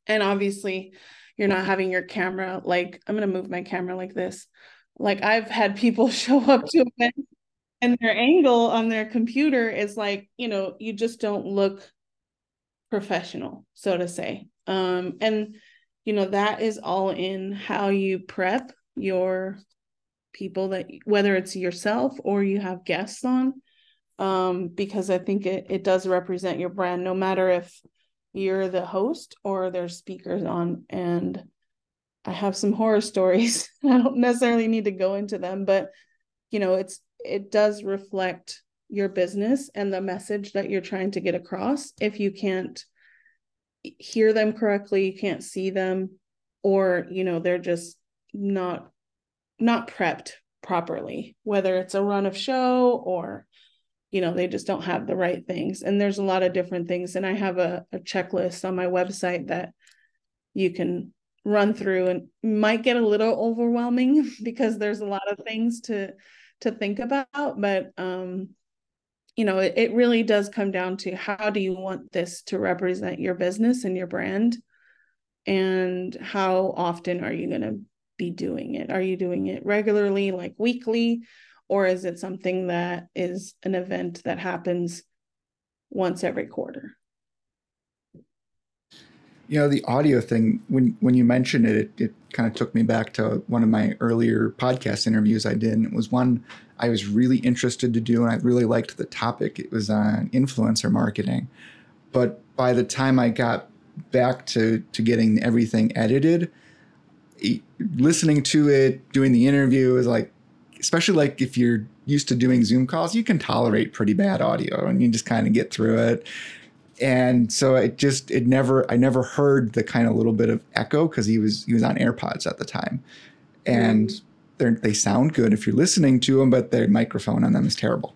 and 0.06 0.22
obviously 0.22 0.92
you're 1.36 1.48
not 1.48 1.66
having 1.66 1.90
your 1.90 2.02
camera 2.02 2.60
like, 2.62 3.02
I'm 3.06 3.16
going 3.16 3.28
to 3.28 3.34
move 3.34 3.50
my 3.50 3.62
camera 3.62 3.96
like 3.96 4.14
this. 4.14 4.46
Like 4.98 5.22
I've 5.22 5.48
had 5.48 5.76
people 5.76 6.08
show 6.10 6.40
up 6.40 6.66
to 6.66 6.84
events 6.98 7.28
and 7.82 7.96
their 8.00 8.16
angle 8.16 8.70
on 8.70 8.88
their 8.88 9.04
computer 9.04 9.68
is 9.68 9.96
like 9.96 10.28
you 10.36 10.48
know 10.48 10.76
you 10.78 10.92
just 10.92 11.20
don't 11.20 11.46
look 11.46 11.88
professional 12.90 13.66
so 13.74 13.96
to 13.96 14.08
say. 14.08 14.46
Um 14.66 15.18
and 15.20 15.56
you 16.04 16.12
know 16.12 16.26
that 16.26 16.60
is 16.62 16.78
all 16.78 17.10
in 17.10 17.52
how 17.52 17.88
you 17.88 18.20
prep 18.20 18.72
your 18.94 19.58
people 20.32 20.68
that 20.68 20.86
whether 21.04 21.34
it's 21.34 21.56
yourself 21.56 22.16
or 22.24 22.42
you 22.42 22.60
have 22.60 22.84
guests 22.84 23.24
on. 23.24 23.54
Um 24.18 24.68
because 24.68 25.10
i 25.10 25.18
think 25.18 25.44
it, 25.46 25.66
it 25.68 25.84
does 25.84 26.06
represent 26.06 26.58
your 26.60 26.70
brand 26.70 27.04
no 27.04 27.14
matter 27.14 27.50
if 27.50 27.80
you're 28.32 28.68
the 28.68 28.84
host 28.84 29.34
or 29.44 29.70
there's 29.70 29.96
speakers 29.98 30.44
on. 30.44 30.84
And 30.88 31.42
i 32.24 32.32
have 32.32 32.56
some 32.56 32.72
horror 32.72 33.00
stories. 33.00 33.68
I 33.84 33.98
don't 33.98 34.18
necessarily 34.18 34.68
need 34.68 34.84
to 34.84 34.92
go 34.92 35.16
into 35.16 35.38
them 35.38 35.64
but 35.64 35.90
you 36.50 36.60
know 36.60 36.74
it's 36.74 37.00
it 37.26 37.50
does 37.50 37.82
reflect 37.82 38.62
your 38.88 39.08
business 39.08 39.68
and 39.74 39.92
the 39.92 40.00
message 40.00 40.52
that 40.52 40.70
you're 40.70 40.80
trying 40.80 41.10
to 41.12 41.20
get 41.20 41.34
across. 41.34 41.92
If 42.00 42.20
you 42.20 42.30
can't 42.30 42.82
hear 43.98 44.32
them 44.32 44.52
correctly 44.52 45.06
you 45.06 45.16
can't 45.16 45.44
see 45.44 45.70
them 45.70 46.10
or 46.64 47.06
you 47.08 47.22
know 47.22 47.38
they're 47.38 47.56
just 47.56 47.96
not 48.34 48.90
not 49.60 49.86
prepped 49.86 50.32
properly 50.60 51.36
whether 51.44 51.76
it's 51.76 51.94
a 51.94 52.02
run 52.02 52.26
of 52.26 52.36
show 52.36 53.00
or 53.04 53.46
you 54.10 54.20
know 54.20 54.32
they 54.32 54.46
just 54.46 54.66
don't 54.66 54.84
have 54.84 55.06
the 55.06 55.16
right 55.16 55.46
things. 55.46 55.82
And 55.82 56.00
there's 56.00 56.18
a 56.18 56.24
lot 56.24 56.42
of 56.42 56.52
different 56.52 56.88
things. 56.88 57.16
And 57.16 57.26
i 57.26 57.34
have 57.34 57.58
a, 57.58 57.84
a 57.92 57.98
checklist 57.98 58.66
on 58.66 58.76
my 58.76 58.86
website 58.86 59.48
that 59.48 59.74
you 60.54 60.70
can 60.70 61.12
run 61.44 61.74
through 61.74 62.06
and 62.06 62.28
might 62.42 62.82
get 62.82 62.96
a 62.96 63.06
little 63.06 63.34
overwhelming 63.34 64.30
because 64.42 64.78
there's 64.78 65.00
a 65.00 65.06
lot 65.06 65.30
of 65.30 65.44
things 65.44 65.82
to 65.82 66.12
to 66.60 66.70
think 66.70 66.98
about 66.98 67.60
but 67.60 67.92
um 67.98 68.48
you 69.36 69.44
know 69.44 69.58
it, 69.58 69.74
it 69.76 69.92
really 69.92 70.22
does 70.22 70.48
come 70.48 70.70
down 70.70 70.96
to 70.96 71.14
how 71.14 71.50
do 71.50 71.60
you 71.60 71.74
want 71.74 72.10
this 72.12 72.42
to 72.42 72.58
represent 72.58 73.20
your 73.20 73.34
business 73.34 73.84
and 73.84 73.96
your 73.96 74.06
brand? 74.06 74.56
And 75.46 76.16
how 76.16 76.74
often 76.76 77.22
are 77.22 77.32
you 77.32 77.48
going 77.48 77.60
to 77.60 77.80
be 78.16 78.30
doing 78.30 78.74
it? 78.74 78.90
Are 78.90 79.00
you 79.00 79.16
doing 79.16 79.46
it 79.46 79.64
regularly 79.64 80.32
like 80.32 80.54
weekly? 80.58 81.22
Or 81.68 81.86
is 81.86 82.04
it 82.04 82.18
something 82.18 82.68
that 82.68 83.06
is 83.14 83.54
an 83.62 83.74
event 83.74 84.22
that 84.24 84.38
happens 84.38 85.02
once 85.90 86.24
every 86.24 86.46
quarter 86.46 86.96
you 89.48 89.58
know 89.58 89.68
the 89.68 89.84
audio 89.84 90.20
thing 90.20 90.60
when 90.68 90.96
when 91.00 91.14
you 91.14 91.24
mentioned 91.24 91.66
it, 91.66 91.76
it, 91.76 91.90
it 91.98 92.14
kind 92.32 92.48
of 92.48 92.54
took 92.54 92.74
me 92.74 92.82
back 92.82 93.12
to 93.14 93.42
one 93.46 93.62
of 93.62 93.68
my 93.68 93.96
earlier 94.00 94.50
podcast 94.58 95.06
interviews 95.06 95.46
i 95.46 95.54
did 95.54 95.72
and 95.72 95.86
it 95.86 95.92
was 95.92 96.10
one 96.10 96.44
i 96.78 96.88
was 96.88 97.06
really 97.06 97.38
interested 97.38 97.94
to 97.94 98.00
do 98.00 98.22
and 98.22 98.32
i 98.32 98.36
really 98.36 98.64
liked 98.64 98.96
the 98.96 99.04
topic. 99.04 99.58
It 99.58 99.70
was 99.70 99.88
on 99.88 100.28
influencer 100.30 100.90
marketing. 100.90 101.48
But 102.12 102.40
by 102.56 102.72
the 102.72 102.84
time 102.84 103.18
i 103.18 103.28
got 103.28 103.68
back 104.10 104.46
to 104.46 104.82
to 104.92 105.02
getting 105.02 105.42
everything 105.42 105.96
edited 105.96 106.50
listening 107.96 108.42
to 108.42 108.68
it 108.68 109.12
doing 109.12 109.32
the 109.32 109.46
interview 109.46 109.96
is 109.96 110.06
like 110.06 110.32
especially 110.80 111.14
like 111.14 111.40
if 111.40 111.56
you're 111.56 111.86
used 112.06 112.28
to 112.28 112.34
doing 112.34 112.64
zoom 112.64 112.86
calls 112.86 113.14
you 113.14 113.22
can 113.22 113.38
tolerate 113.38 113.92
pretty 113.92 114.14
bad 114.14 114.40
audio 114.40 114.86
and 114.86 115.02
you 115.02 115.08
just 115.08 115.26
kind 115.26 115.46
of 115.46 115.52
get 115.52 115.72
through 115.72 115.98
it 115.98 116.26
and 117.00 117.52
so 117.52 117.74
it 117.74 117.98
just 117.98 118.30
it 118.30 118.46
never 118.46 118.90
I 118.90 118.96
never 118.96 119.22
heard 119.22 119.72
the 119.72 119.84
kind 119.84 120.08
of 120.08 120.16
little 120.16 120.32
bit 120.32 120.48
of 120.48 120.62
echo 120.74 121.08
because 121.08 121.26
he 121.26 121.38
was 121.38 121.64
he 121.64 121.74
was 121.74 121.82
on 121.82 121.96
AirPods 121.96 122.46
at 122.46 122.58
the 122.58 122.64
time, 122.64 123.02
and 123.64 124.08
mm. 124.08 124.20
they 124.58 124.70
they 124.70 124.92
sound 124.92 125.34
good 125.34 125.52
if 125.52 125.66
you're 125.66 125.76
listening 125.76 126.20
to 126.20 126.38
them, 126.38 126.50
but 126.50 126.70
their 126.70 126.88
microphone 126.88 127.44
on 127.44 127.52
them 127.52 127.66
is 127.66 127.74
terrible. 127.74 128.14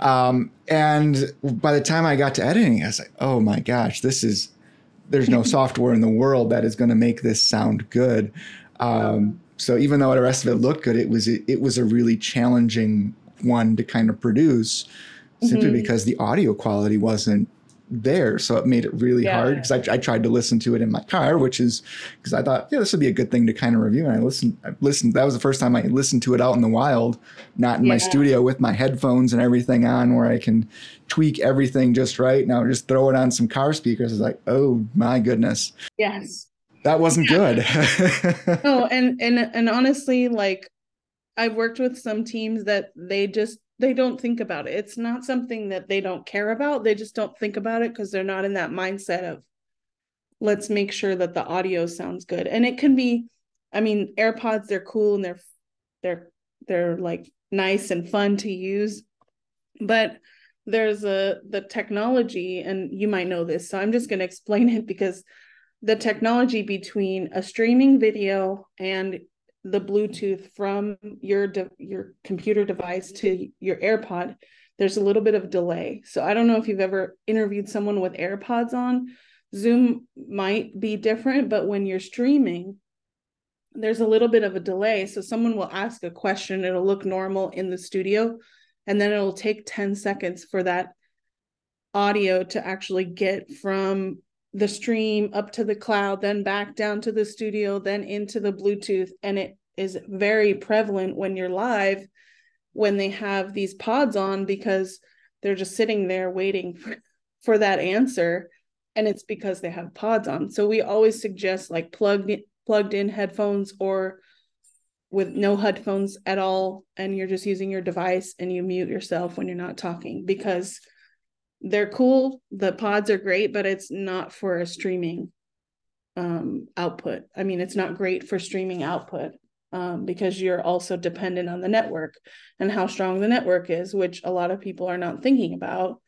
Um, 0.00 0.50
and 0.68 1.32
by 1.42 1.72
the 1.72 1.80
time 1.80 2.04
I 2.04 2.16
got 2.16 2.34
to 2.36 2.44
editing, 2.44 2.82
I 2.82 2.86
was 2.86 2.98
like, 2.98 3.12
oh 3.20 3.40
my 3.40 3.60
gosh, 3.60 4.00
this 4.00 4.24
is, 4.24 4.50
there's 5.10 5.28
no 5.28 5.42
software 5.42 5.92
in 5.92 6.00
the 6.00 6.08
world 6.08 6.50
that 6.50 6.64
is 6.64 6.76
going 6.76 6.90
to 6.90 6.96
make 6.96 7.22
this 7.22 7.40
sound 7.40 7.88
good. 7.90 8.32
Um, 8.80 9.40
so 9.56 9.76
even 9.76 10.00
though 10.00 10.14
the 10.14 10.22
rest 10.22 10.44
of 10.44 10.52
it 10.52 10.56
looked 10.56 10.82
good, 10.82 10.96
it 10.96 11.08
was, 11.08 11.28
it, 11.28 11.42
it 11.46 11.60
was 11.60 11.78
a 11.78 11.84
really 11.84 12.16
challenging 12.16 13.14
one 13.42 13.76
to 13.76 13.84
kind 13.84 14.10
of 14.10 14.20
produce 14.20 14.86
simply 15.42 15.68
mm-hmm. 15.68 15.76
because 15.76 16.04
the 16.04 16.16
audio 16.18 16.54
quality 16.54 16.96
wasn't 16.96 17.48
there. 17.92 18.38
So 18.38 18.56
it 18.56 18.66
made 18.66 18.86
it 18.86 18.94
really 18.94 19.24
yeah. 19.24 19.36
hard 19.36 19.56
because 19.56 19.70
I, 19.70 19.92
I, 19.92 19.98
tried 19.98 20.22
to 20.22 20.30
listen 20.30 20.58
to 20.60 20.74
it 20.74 20.80
in 20.80 20.90
my 20.90 21.02
car, 21.02 21.36
which 21.36 21.60
is 21.60 21.82
because 22.16 22.32
I 22.32 22.42
thought, 22.42 22.68
yeah, 22.72 22.78
this 22.78 22.92
would 22.92 23.00
be 23.00 23.08
a 23.08 23.12
good 23.12 23.30
thing 23.30 23.46
to 23.46 23.52
kind 23.52 23.76
of 23.76 23.82
review. 23.82 24.06
And 24.06 24.16
I 24.16 24.18
listened, 24.18 24.56
I 24.64 24.70
listened, 24.80 25.12
that 25.12 25.24
was 25.24 25.34
the 25.34 25.40
first 25.40 25.60
time 25.60 25.76
I 25.76 25.82
listened 25.82 26.22
to 26.22 26.34
it 26.34 26.40
out 26.40 26.54
in 26.54 26.62
the 26.62 26.68
wild, 26.68 27.18
not 27.58 27.78
in 27.78 27.84
yeah. 27.84 27.90
my 27.90 27.98
studio 27.98 28.40
with 28.40 28.60
my 28.60 28.72
headphones 28.72 29.34
and 29.34 29.42
everything 29.42 29.86
on 29.86 30.16
where 30.16 30.26
I 30.26 30.38
can 30.38 30.68
tweak 31.08 31.38
everything 31.40 31.92
just 31.92 32.18
right. 32.18 32.46
Now 32.46 32.64
just 32.64 32.88
throw 32.88 33.10
it 33.10 33.14
on 33.14 33.30
some 33.30 33.46
car 33.46 33.74
speakers. 33.74 34.12
It's 34.12 34.22
like, 34.22 34.40
oh 34.46 34.86
my 34.94 35.18
goodness. 35.18 35.74
Yes. 35.98 36.48
That 36.84 36.98
wasn't 36.98 37.28
good. 37.28 37.64
oh, 38.64 38.86
and, 38.90 39.20
and, 39.20 39.38
and 39.38 39.68
honestly, 39.68 40.28
like 40.28 40.66
I've 41.36 41.54
worked 41.54 41.78
with 41.78 41.98
some 41.98 42.24
teams 42.24 42.64
that 42.64 42.92
they 42.96 43.26
just 43.26 43.58
they 43.78 43.94
don't 43.94 44.20
think 44.20 44.40
about 44.40 44.68
it. 44.68 44.74
It's 44.74 44.96
not 44.96 45.24
something 45.24 45.70
that 45.70 45.88
they 45.88 46.00
don't 46.00 46.26
care 46.26 46.50
about. 46.50 46.84
They 46.84 46.94
just 46.94 47.14
don't 47.14 47.36
think 47.38 47.56
about 47.56 47.82
it 47.82 47.92
because 47.92 48.10
they're 48.10 48.22
not 48.22 48.44
in 48.44 48.54
that 48.54 48.70
mindset 48.70 49.24
of 49.24 49.42
let's 50.40 50.68
make 50.68 50.92
sure 50.92 51.14
that 51.14 51.34
the 51.34 51.44
audio 51.44 51.86
sounds 51.86 52.24
good. 52.24 52.46
And 52.46 52.66
it 52.66 52.78
can 52.78 52.96
be, 52.96 53.26
I 53.72 53.80
mean, 53.80 54.14
AirPods, 54.18 54.66
they're 54.66 54.84
cool 54.84 55.14
and 55.14 55.24
they're 55.24 55.40
they're 56.02 56.28
they're 56.66 56.96
like 56.96 57.32
nice 57.50 57.90
and 57.90 58.08
fun 58.08 58.36
to 58.38 58.50
use. 58.50 59.04
But 59.80 60.18
there's 60.66 61.04
a 61.04 61.38
the 61.48 61.60
technology, 61.60 62.60
and 62.60 62.90
you 62.92 63.08
might 63.08 63.28
know 63.28 63.44
this, 63.44 63.68
so 63.68 63.78
I'm 63.78 63.92
just 63.92 64.10
gonna 64.10 64.24
explain 64.32 64.68
it 64.68 64.86
because 64.86 65.22
the 65.80 65.96
technology 65.96 66.62
between 66.62 67.30
a 67.32 67.42
streaming 67.42 67.98
video 67.98 68.68
and 68.78 69.20
the 69.64 69.80
Bluetooth 69.80 70.54
from 70.56 70.96
your 71.20 71.46
de- 71.46 71.70
your 71.78 72.14
computer 72.24 72.64
device 72.64 73.12
to 73.12 73.48
your 73.60 73.76
AirPod, 73.76 74.36
there's 74.78 74.96
a 74.96 75.02
little 75.02 75.22
bit 75.22 75.34
of 75.34 75.50
delay. 75.50 76.02
So 76.04 76.22
I 76.22 76.34
don't 76.34 76.46
know 76.46 76.56
if 76.56 76.68
you've 76.68 76.80
ever 76.80 77.16
interviewed 77.26 77.68
someone 77.68 78.00
with 78.00 78.14
AirPods 78.14 78.72
on. 78.72 79.08
Zoom 79.54 80.08
might 80.16 80.78
be 80.78 80.96
different, 80.96 81.48
but 81.48 81.68
when 81.68 81.86
you're 81.86 82.00
streaming, 82.00 82.78
there's 83.74 84.00
a 84.00 84.06
little 84.06 84.28
bit 84.28 84.42
of 84.42 84.56
a 84.56 84.60
delay. 84.60 85.06
So 85.06 85.20
someone 85.20 85.56
will 85.56 85.70
ask 85.70 86.02
a 86.02 86.10
question, 86.10 86.64
it'll 86.64 86.84
look 86.84 87.04
normal 87.04 87.50
in 87.50 87.70
the 87.70 87.78
studio, 87.78 88.38
and 88.86 89.00
then 89.00 89.12
it'll 89.12 89.32
take 89.32 89.64
10 89.66 89.94
seconds 89.94 90.44
for 90.44 90.62
that 90.62 90.88
audio 91.94 92.42
to 92.42 92.66
actually 92.66 93.04
get 93.04 93.50
from 93.60 94.18
the 94.54 94.68
stream 94.68 95.30
up 95.32 95.52
to 95.52 95.64
the 95.64 95.74
cloud, 95.74 96.20
then 96.20 96.42
back 96.42 96.76
down 96.76 97.00
to 97.02 97.12
the 97.12 97.24
studio, 97.24 97.78
then 97.78 98.04
into 98.04 98.40
the 98.40 98.52
Bluetooth. 98.52 99.10
And 99.22 99.38
it 99.38 99.56
is 99.76 99.98
very 100.06 100.54
prevalent 100.54 101.16
when 101.16 101.36
you're 101.36 101.48
live 101.48 102.06
when 102.74 102.96
they 102.96 103.10
have 103.10 103.52
these 103.52 103.74
pods 103.74 104.16
on 104.16 104.44
because 104.44 104.98
they're 105.42 105.54
just 105.54 105.76
sitting 105.76 106.08
there 106.08 106.30
waiting 106.30 106.74
for, 106.76 106.96
for 107.42 107.58
that 107.58 107.78
answer. 107.78 108.48
And 108.94 109.08
it's 109.08 109.22
because 109.22 109.60
they 109.60 109.70
have 109.70 109.94
pods 109.94 110.28
on. 110.28 110.50
So 110.50 110.66
we 110.66 110.82
always 110.82 111.20
suggest 111.20 111.70
like 111.70 111.92
plugged 111.92 112.30
plugged 112.66 112.94
in 112.94 113.08
headphones 113.08 113.72
or 113.80 114.20
with 115.10 115.28
no 115.28 115.56
headphones 115.56 116.16
at 116.24 116.38
all 116.38 116.84
and 116.96 117.16
you're 117.16 117.26
just 117.26 117.44
using 117.44 117.70
your 117.70 117.80
device 117.80 118.34
and 118.38 118.52
you 118.52 118.62
mute 118.62 118.88
yourself 118.88 119.36
when 119.36 119.48
you're 119.48 119.56
not 119.56 119.76
talking 119.76 120.24
because 120.24 120.80
they're 121.62 121.88
cool. 121.88 122.42
The 122.50 122.72
pods 122.72 123.08
are 123.10 123.18
great, 123.18 123.52
but 123.52 123.66
it's 123.66 123.90
not 123.90 124.32
for 124.32 124.58
a 124.58 124.66
streaming 124.66 125.32
um, 126.16 126.66
output. 126.76 127.22
I 127.36 127.44
mean, 127.44 127.60
it's 127.60 127.76
not 127.76 127.96
great 127.96 128.28
for 128.28 128.38
streaming 128.38 128.82
output 128.82 129.32
um, 129.72 130.04
because 130.04 130.40
you're 130.40 130.60
also 130.60 130.96
dependent 130.96 131.48
on 131.48 131.60
the 131.60 131.68
network 131.68 132.14
and 132.58 132.70
how 132.70 132.86
strong 132.86 133.20
the 133.20 133.28
network 133.28 133.70
is, 133.70 133.94
which 133.94 134.20
a 134.24 134.30
lot 134.30 134.50
of 134.50 134.60
people 134.60 134.88
are 134.88 134.98
not 134.98 135.22
thinking 135.22 135.54
about 135.54 136.00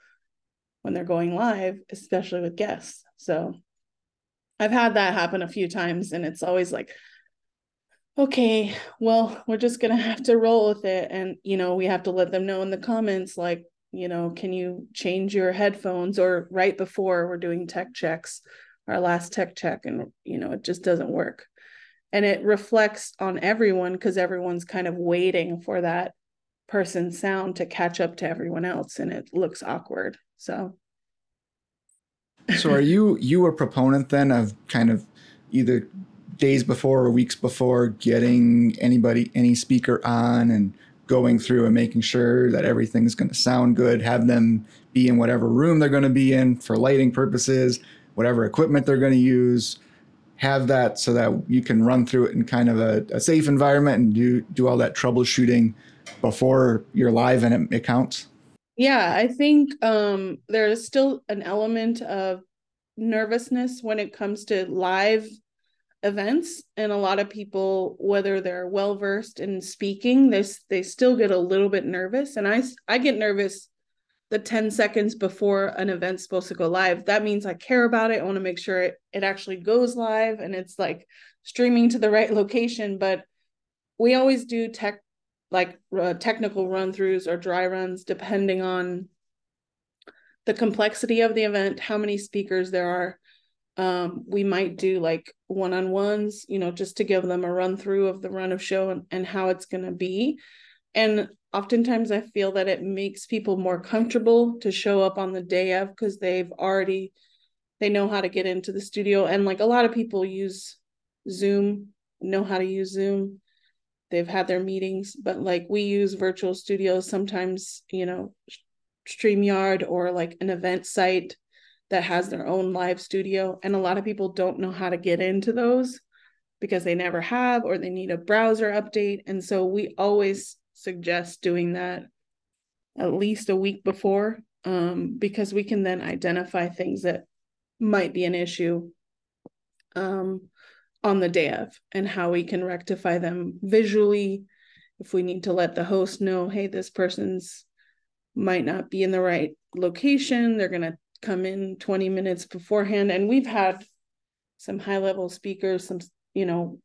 when 0.83 0.93
they're 0.93 1.05
going 1.05 1.35
live, 1.35 1.79
especially 1.91 2.41
with 2.41 2.57
guests. 2.57 3.05
So 3.17 3.55
I've 4.61 4.71
had 4.71 4.95
that 4.95 5.15
happen 5.15 5.41
a 5.41 5.49
few 5.49 5.69
times, 5.69 6.13
and 6.13 6.25
it's 6.25 6.43
always 6.43 6.73
like, 6.73 6.91
okay, 8.19 8.75
well, 9.01 9.43
we're 9.47 9.57
just 9.57 9.81
going 9.81 9.91
to 9.97 10.03
have 10.03 10.23
to 10.25 10.37
roll 10.37 10.69
with 10.69 10.85
it. 10.85 11.09
And, 11.11 11.37
you 11.43 11.57
know, 11.57 11.75
we 11.75 11.87
have 11.87 12.03
to 12.05 12.11
let 12.11 12.33
them 12.33 12.45
know 12.45 12.61
in 12.63 12.71
the 12.71 12.79
comments, 12.79 13.39
like, 13.39 13.65
you 13.97 14.09
know, 14.09 14.31
can 14.31 14.53
you 14.53 14.87
change 14.93 15.35
your 15.35 15.53
headphones 15.53 16.19
or 16.19 16.49
right 16.51 16.77
before 16.77 17.27
we're 17.27 17.37
doing 17.37 17.67
tech 17.67 17.95
checks, 17.95 18.41
our 18.89 19.01
last 19.01 19.33
tech 19.33 19.57
check, 19.57 19.81
and, 19.85 20.13
you 20.25 20.39
know, 20.39 20.53
it 20.53 20.65
just 20.65 20.83
doesn't 20.83 21.11
work. 21.11 21.47
And 22.13 22.25
it 22.25 22.45
reflects 22.45 23.13
on 23.19 23.39
everyone 23.41 23.93
because 23.93 24.17
everyone's 24.17 24.65
kind 24.65 24.87
of 24.87 24.95
waiting 24.95 25.61
for 25.61 25.81
that 25.81 26.13
person's 26.69 27.19
sound 27.19 27.57
to 27.57 27.67
catch 27.67 28.01
up 28.01 28.17
to 28.17 28.29
everyone 28.29 28.65
else 28.65 28.99
and 28.99 29.13
it 29.13 29.29
looks 29.33 29.63
awkward. 29.63 30.17
So, 30.39 30.75
so 32.59 32.71
are 32.73 32.81
you 32.81 33.17
you 33.21 33.47
a 33.47 33.53
proponent 33.53 34.11
then 34.11 34.31
of 34.31 34.55
kind 34.69 34.91
of 34.91 35.07
either 35.51 35.89
days 36.37 36.65
before 36.65 37.05
or 37.05 37.11
weeks 37.11 37.35
before 37.35 37.89
getting 37.89 38.77
anybody 38.81 39.31
any 39.35 39.55
speaker 39.55 40.01
on 40.05 40.51
and 40.51 40.75
going 41.07 41.39
through 41.39 41.67
and 41.67 41.75
making 41.75 42.01
sure 42.01 42.51
that 42.51 42.65
everything's 42.65 43.15
going 43.15 43.29
to 43.29 43.35
sound 43.35 43.77
good, 43.77 44.01
have 44.01 44.27
them 44.27 44.65
be 44.93 45.09
in 45.09 45.17
whatever 45.17 45.49
room 45.49 45.79
they're 45.79 45.89
going 45.89 46.03
to 46.03 46.09
be 46.09 46.33
in 46.33 46.57
for 46.57 46.77
lighting 46.77 47.11
purposes, 47.11 47.81
whatever 48.15 48.45
equipment 48.45 48.87
they're 48.87 48.97
going 48.97 49.13
to 49.13 49.19
use, 49.19 49.79
have 50.37 50.67
that 50.67 50.99
so 50.99 51.13
that 51.13 51.33
you 51.49 51.63
can 51.63 51.85
run 51.85 52.07
through 52.07 52.27
it 52.27 52.33
in 52.33 52.45
kind 52.45 52.69
of 52.69 52.81
a, 52.81 53.05
a 53.13 53.21
safe 53.21 53.49
environment 53.49 53.99
and 53.99 54.15
do 54.15 54.41
do 54.53 54.67
all 54.67 54.77
that 54.77 54.95
troubleshooting 54.95 55.75
before 56.21 56.85
you're 56.93 57.13
live 57.13 57.45
and 57.45 57.55
it, 57.73 57.77
it 57.77 57.85
counts. 57.85 58.29
Yeah, 58.77 59.15
I 59.15 59.29
think 59.29 59.73
um, 59.85 60.39
there 60.49 60.67
is 60.67 60.85
still 60.85 61.23
an 61.29 61.43
element 61.43 62.03
of 62.03 62.43
nervousness 62.97 63.83
when 63.83 63.99
it 63.99 64.13
comes 64.13 64.45
to 64.47 64.67
live 64.67 65.29
events 66.05 66.63
and 66.77 66.93
a 66.93 66.97
lot 66.97 67.19
of 67.19 67.31
people 67.31 67.97
whether 67.99 68.41
they're 68.41 68.69
well 68.69 68.95
versed 68.97 69.41
in 69.41 69.61
speaking 69.61 70.29
they 70.29 70.45
they 70.69 70.83
still 70.83 71.17
get 71.17 71.31
a 71.31 71.39
little 71.39 71.71
bit 71.71 71.87
nervous 71.87 72.37
and 72.37 72.47
I 72.47 72.63
I 72.87 72.99
get 72.99 73.17
nervous 73.17 73.69
the 74.31 74.39
10 74.39 74.71
seconds 74.71 75.15
before 75.15 75.69
an 75.69 75.89
event's 75.89 76.23
supposed 76.25 76.49
to 76.49 76.55
go 76.55 76.69
live. 76.69 77.05
That 77.05 77.23
means 77.23 77.47
I 77.47 77.55
care 77.55 77.85
about 77.85 78.11
it 78.11 78.21
I 78.21 78.25
want 78.25 78.37
to 78.37 78.43
make 78.43 78.59
sure 78.59 78.81
it 78.81 78.95
it 79.13 79.25
actually 79.25 79.57
goes 79.57 79.97
live 79.97 80.41
and 80.41 80.55
it's 80.55 80.79
like 80.79 81.07
streaming 81.43 81.89
to 81.91 81.99
the 81.99 82.11
right 82.11 82.33
location 82.33 82.99
but 82.99 83.25
we 83.99 84.15
always 84.15 84.45
do 84.45 84.69
tech 84.69 85.01
like 85.51 85.79
uh, 85.99 86.15
technical 86.15 86.69
run 86.69 86.93
throughs 86.93 87.27
or 87.27 87.37
dry 87.39 87.67
runs 87.67 88.05
depending 88.05 88.61
on 88.61 89.09
the 90.45 90.55
complexity 90.55 91.23
of 91.23 91.35
the 91.35 91.45
event 91.45 91.81
how 91.81 91.97
many 91.97 92.19
speakers 92.19 92.71
there 92.71 92.89
are 92.89 93.19
um, 93.77 94.25
we 94.27 94.45
might 94.45 94.77
do 94.77 95.01
like 95.01 95.33
one-on-ones 95.49 96.47
you 96.49 96.59
know 96.59 96.71
just 96.71 96.99
to 96.99 97.05
give 97.05 97.25
them 97.25 97.45
a 97.45 97.53
run 97.53 97.77
through 97.77 98.09
of 98.09 98.23
the 98.23 98.31
run 98.31 98.53
of 98.53 98.63
show 98.63 98.91
and, 98.91 99.03
and 99.11 99.27
how 99.27 99.49
it's 99.49 99.67
going 99.67 99.85
to 99.85 99.93
be. 99.93 100.39
And 100.95 101.29
oftentimes 101.53 102.11
i 102.11 102.21
feel 102.21 102.53
that 102.53 102.69
it 102.69 102.83
makes 102.83 103.27
people 103.27 103.57
more 103.57 103.81
comfortable 103.81 104.59
to 104.59 104.73
show 104.73 105.01
up 105.01 105.19
on 105.19 105.33
the 105.33 105.43
day 105.43 105.73
of 105.75 105.89
because 105.89 106.19
they've 106.19 106.51
already 106.53 107.13
they 107.81 107.89
know 107.89 108.09
how 108.09 108.21
to 108.21 108.29
get 108.29 108.47
into 108.47 108.73
the 108.73 108.81
studio. 108.81 109.27
And 109.27 109.45
like 109.45 109.61
a 109.61 109.65
lot 109.65 109.85
of 109.85 109.93
people 109.93 110.25
use 110.25 110.79
zoom 111.31 111.89
know 112.21 112.45
how 112.45 112.59
to 112.59 112.65
use 112.65 112.93
zoom. 112.93 113.41
They've 114.11 114.29
had 114.29 114.47
their 114.47 114.63
meetings 114.63 115.17
but 115.21 115.41
like 115.41 115.67
we 115.69 115.83
use 115.83 116.15
virtual 116.15 116.55
studios 116.55 117.09
sometimes 117.09 117.83
you 117.91 118.07
know 118.07 118.33
StreamYard 119.09 119.85
or 119.89 120.13
like 120.13 120.37
an 120.41 120.51
event 120.51 120.87
site 120.87 121.37
that 121.95 122.03
has 122.03 122.29
their 122.29 122.45
own 122.45 122.73
live 122.73 123.01
studio. 123.01 123.61
And 123.63 123.77
a 123.77 123.79
lot 123.79 123.99
of 123.99 124.05
people 124.05 124.31
don't 124.31 124.59
know 124.59 124.73
how 124.73 124.91
to 124.91 124.97
get 124.97 125.23
into 125.23 125.53
those 125.53 126.01
because 126.61 126.83
they 126.83 126.97
never 126.97 127.21
have 127.21 127.65
or 127.65 127.79
they 127.79 127.89
need 127.89 128.11
a 128.11 128.19
browser 128.19 128.73
update. 128.73 129.21
And 129.29 129.45
so 129.45 129.65
we 129.65 129.95
always 129.97 130.57
suggest 130.73 131.41
doing 131.41 131.75
that 131.75 132.07
at 132.99 133.13
least 133.13 133.49
a 133.49 133.55
week 133.55 133.85
before 133.85 134.41
um, 134.65 135.19
because 135.21 135.55
we 135.55 135.63
can 135.63 135.85
then 135.85 136.01
identify 136.01 136.69
things 136.69 137.03
that 137.03 137.27
might 137.79 138.13
be 138.13 138.25
an 138.25 138.35
issue 138.35 138.91
um, 139.95 140.49
on 141.05 141.21
the 141.21 141.29
day 141.29 141.51
of 141.51 141.79
and 141.93 142.09
how 142.09 142.33
we 142.33 142.43
can 142.43 142.65
rectify 142.65 143.19
them 143.19 143.61
visually. 143.63 144.43
If 144.99 145.15
we 145.15 145.23
need 145.23 145.45
to 145.45 145.53
let 145.53 145.77
the 145.77 145.85
host 145.85 146.21
know, 146.21 146.49
hey, 146.49 146.67
this 146.67 146.91
person's 146.91 147.65
might 148.35 148.65
not 148.65 148.91
be 148.91 149.05
in 149.05 149.13
the 149.13 149.21
right 149.21 149.53
location, 149.77 150.57
they're 150.57 150.69
going 150.69 150.83
to 150.83 150.99
come 151.25 151.47
in 151.47 151.77
20 151.77 152.09
minutes 152.09 152.47
beforehand 152.47 153.11
and 153.11 153.29
we've 153.29 153.47
had 153.47 153.85
some 154.59 154.79
high 154.79 154.99
level 154.99 155.29
speakers 155.29 155.87
some 155.87 155.99
you 156.35 156.47
know 156.47 156.79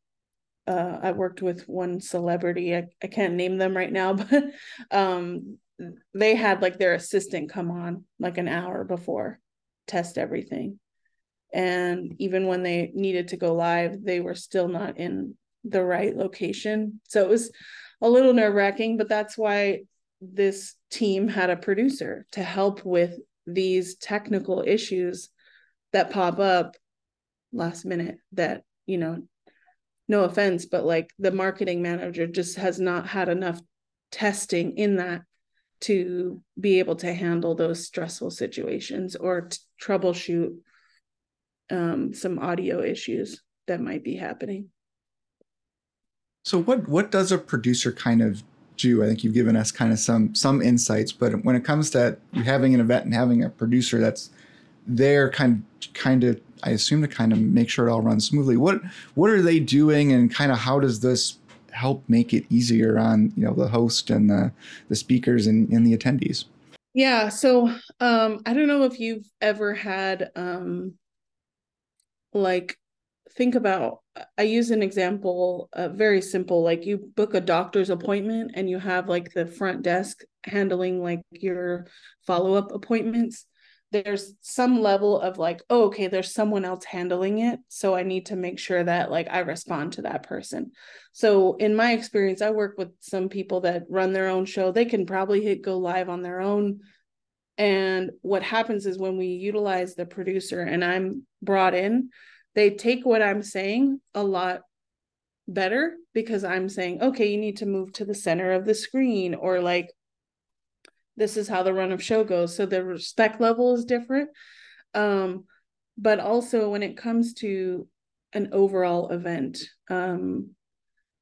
uh, 0.66 1.00
I 1.02 1.12
worked 1.12 1.42
with 1.42 1.68
one 1.68 2.00
celebrity. 2.00 2.76
I, 2.76 2.86
I 3.02 3.08
can't 3.08 3.34
name 3.34 3.58
them 3.58 3.76
right 3.76 3.92
now, 3.92 4.12
but 4.14 4.44
um, 4.90 5.58
they 6.14 6.34
had 6.34 6.62
like 6.62 6.78
their 6.78 6.94
assistant 6.94 7.50
come 7.50 7.70
on 7.70 8.04
like 8.18 8.38
an 8.38 8.48
hour 8.48 8.84
before, 8.84 9.40
test 9.86 10.18
everything. 10.18 10.78
And 11.52 12.14
even 12.18 12.46
when 12.46 12.62
they 12.62 12.92
needed 12.94 13.28
to 13.28 13.36
go 13.36 13.54
live, 13.54 14.04
they 14.04 14.20
were 14.20 14.36
still 14.36 14.68
not 14.68 14.98
in 14.98 15.34
the 15.64 15.82
right 15.82 16.16
location. 16.16 17.00
So 17.08 17.22
it 17.22 17.28
was 17.28 17.50
a 18.00 18.08
little 18.08 18.32
nerve 18.32 18.54
wracking, 18.54 18.96
but 18.96 19.08
that's 19.08 19.36
why 19.36 19.80
this 20.20 20.74
team 20.90 21.26
had 21.26 21.50
a 21.50 21.56
producer 21.56 22.26
to 22.32 22.42
help 22.42 22.84
with 22.84 23.18
these 23.54 23.96
technical 23.96 24.62
issues 24.66 25.30
that 25.92 26.10
pop 26.10 26.38
up 26.38 26.76
last 27.52 27.84
minute 27.84 28.18
that, 28.32 28.62
you 28.86 28.98
know, 28.98 29.22
no 30.08 30.24
offense, 30.24 30.66
but 30.66 30.84
like 30.84 31.12
the 31.18 31.30
marketing 31.30 31.82
manager 31.82 32.26
just 32.26 32.56
has 32.56 32.80
not 32.80 33.06
had 33.06 33.28
enough 33.28 33.60
testing 34.10 34.76
in 34.76 34.96
that 34.96 35.22
to 35.82 36.42
be 36.58 36.78
able 36.78 36.96
to 36.96 37.12
handle 37.12 37.54
those 37.54 37.86
stressful 37.86 38.30
situations 38.30 39.16
or 39.16 39.48
troubleshoot 39.82 40.56
um, 41.70 42.12
some 42.12 42.38
audio 42.38 42.82
issues 42.82 43.42
that 43.66 43.80
might 43.80 44.04
be 44.04 44.16
happening. 44.16 44.68
So 46.44 46.60
what 46.60 46.88
what 46.88 47.10
does 47.10 47.32
a 47.32 47.38
producer 47.38 47.92
kind 47.92 48.22
of 48.22 48.42
do? 48.80 49.02
I 49.02 49.06
think 49.06 49.24
you've 49.24 49.34
given 49.34 49.56
us 49.56 49.70
kind 49.70 49.92
of 49.92 49.98
some 49.98 50.34
some 50.34 50.62
insights, 50.62 51.12
but 51.12 51.44
when 51.44 51.56
it 51.56 51.64
comes 51.64 51.90
to 51.90 52.16
having 52.44 52.74
an 52.74 52.80
event 52.80 53.04
and 53.04 53.14
having 53.14 53.44
a 53.44 53.50
producer 53.50 53.98
that's 53.98 54.30
there 54.86 55.30
kind 55.30 55.62
kind 55.94 56.24
of 56.24 56.40
I 56.62 56.70
assume 56.70 57.00
to 57.02 57.08
kind 57.08 57.32
of 57.32 57.38
make 57.38 57.68
sure 57.68 57.88
it 57.88 57.92
all 57.92 58.02
runs 58.02 58.26
smoothly. 58.26 58.56
What 58.56 58.80
what 59.14 59.30
are 59.30 59.42
they 59.42 59.60
doing, 59.60 60.12
and 60.12 60.32
kind 60.32 60.52
of 60.52 60.58
how 60.58 60.80
does 60.80 61.00
this 61.00 61.38
help 61.72 62.02
make 62.08 62.34
it 62.34 62.44
easier 62.50 62.98
on 62.98 63.32
you 63.36 63.44
know 63.44 63.54
the 63.54 63.68
host 63.68 64.10
and 64.10 64.28
the 64.28 64.52
the 64.88 64.96
speakers 64.96 65.46
and, 65.46 65.68
and 65.70 65.86
the 65.86 65.96
attendees? 65.96 66.44
Yeah, 66.92 67.28
so 67.28 67.68
um, 68.00 68.42
I 68.46 68.52
don't 68.52 68.66
know 68.66 68.84
if 68.84 68.98
you've 68.98 69.26
ever 69.40 69.74
had 69.74 70.30
um, 70.34 70.94
like 72.32 72.76
think 73.36 73.54
about 73.54 74.00
i 74.38 74.42
use 74.42 74.70
an 74.70 74.82
example 74.82 75.68
uh, 75.72 75.88
very 75.88 76.20
simple 76.20 76.62
like 76.62 76.84
you 76.84 76.98
book 77.14 77.34
a 77.34 77.40
doctor's 77.40 77.90
appointment 77.90 78.50
and 78.54 78.68
you 78.68 78.78
have 78.78 79.08
like 79.08 79.32
the 79.32 79.46
front 79.46 79.82
desk 79.82 80.22
handling 80.44 81.02
like 81.02 81.20
your 81.30 81.86
follow-up 82.26 82.72
appointments. 82.72 83.46
There's 83.92 84.34
some 84.40 84.80
level 84.80 85.20
of 85.20 85.36
like 85.36 85.62
oh 85.68 85.86
okay 85.86 86.06
there's 86.06 86.32
someone 86.32 86.64
else 86.64 86.84
handling 86.84 87.40
it 87.40 87.58
so 87.66 87.96
i 87.96 88.04
need 88.04 88.26
to 88.26 88.36
make 88.36 88.60
sure 88.60 88.84
that 88.84 89.10
like 89.10 89.26
i 89.28 89.40
respond 89.40 89.94
to 89.94 90.02
that 90.02 90.22
person. 90.22 90.70
So 91.10 91.56
in 91.56 91.74
my 91.74 91.92
experience 91.92 92.40
i 92.40 92.50
work 92.50 92.76
with 92.78 92.90
some 93.00 93.28
people 93.28 93.62
that 93.62 93.82
run 93.90 94.12
their 94.12 94.28
own 94.28 94.44
show. 94.44 94.70
They 94.70 94.84
can 94.84 95.06
probably 95.06 95.42
hit 95.42 95.62
go 95.62 95.76
live 95.78 96.08
on 96.08 96.22
their 96.22 96.40
own. 96.40 96.80
And 97.58 98.12
what 98.22 98.44
happens 98.44 98.86
is 98.86 98.96
when 98.96 99.18
we 99.18 99.26
utilize 99.26 99.96
the 99.96 100.06
producer 100.06 100.62
and 100.62 100.84
i'm 100.84 101.26
brought 101.42 101.74
in 101.74 102.10
they 102.54 102.70
take 102.70 103.04
what 103.04 103.22
i'm 103.22 103.42
saying 103.42 104.00
a 104.14 104.22
lot 104.22 104.60
better 105.48 105.94
because 106.14 106.44
i'm 106.44 106.68
saying 106.68 107.02
okay 107.02 107.30
you 107.30 107.38
need 107.38 107.56
to 107.56 107.66
move 107.66 107.92
to 107.92 108.04
the 108.04 108.14
center 108.14 108.52
of 108.52 108.64
the 108.64 108.74
screen 108.74 109.34
or 109.34 109.60
like 109.60 109.90
this 111.20 111.36
is 111.36 111.48
how 111.48 111.62
the 111.62 111.74
run 111.74 111.92
of 111.92 112.02
show 112.02 112.24
goes. 112.24 112.56
So 112.56 112.66
the 112.66 112.82
respect 112.82 113.40
level 113.40 113.74
is 113.74 113.84
different. 113.84 114.30
Um 114.94 115.44
but 115.98 116.18
also 116.18 116.70
when 116.70 116.82
it 116.82 116.96
comes 116.96 117.34
to 117.34 117.86
an 118.32 118.48
overall 118.52 119.10
event 119.10 119.58
um 119.90 120.50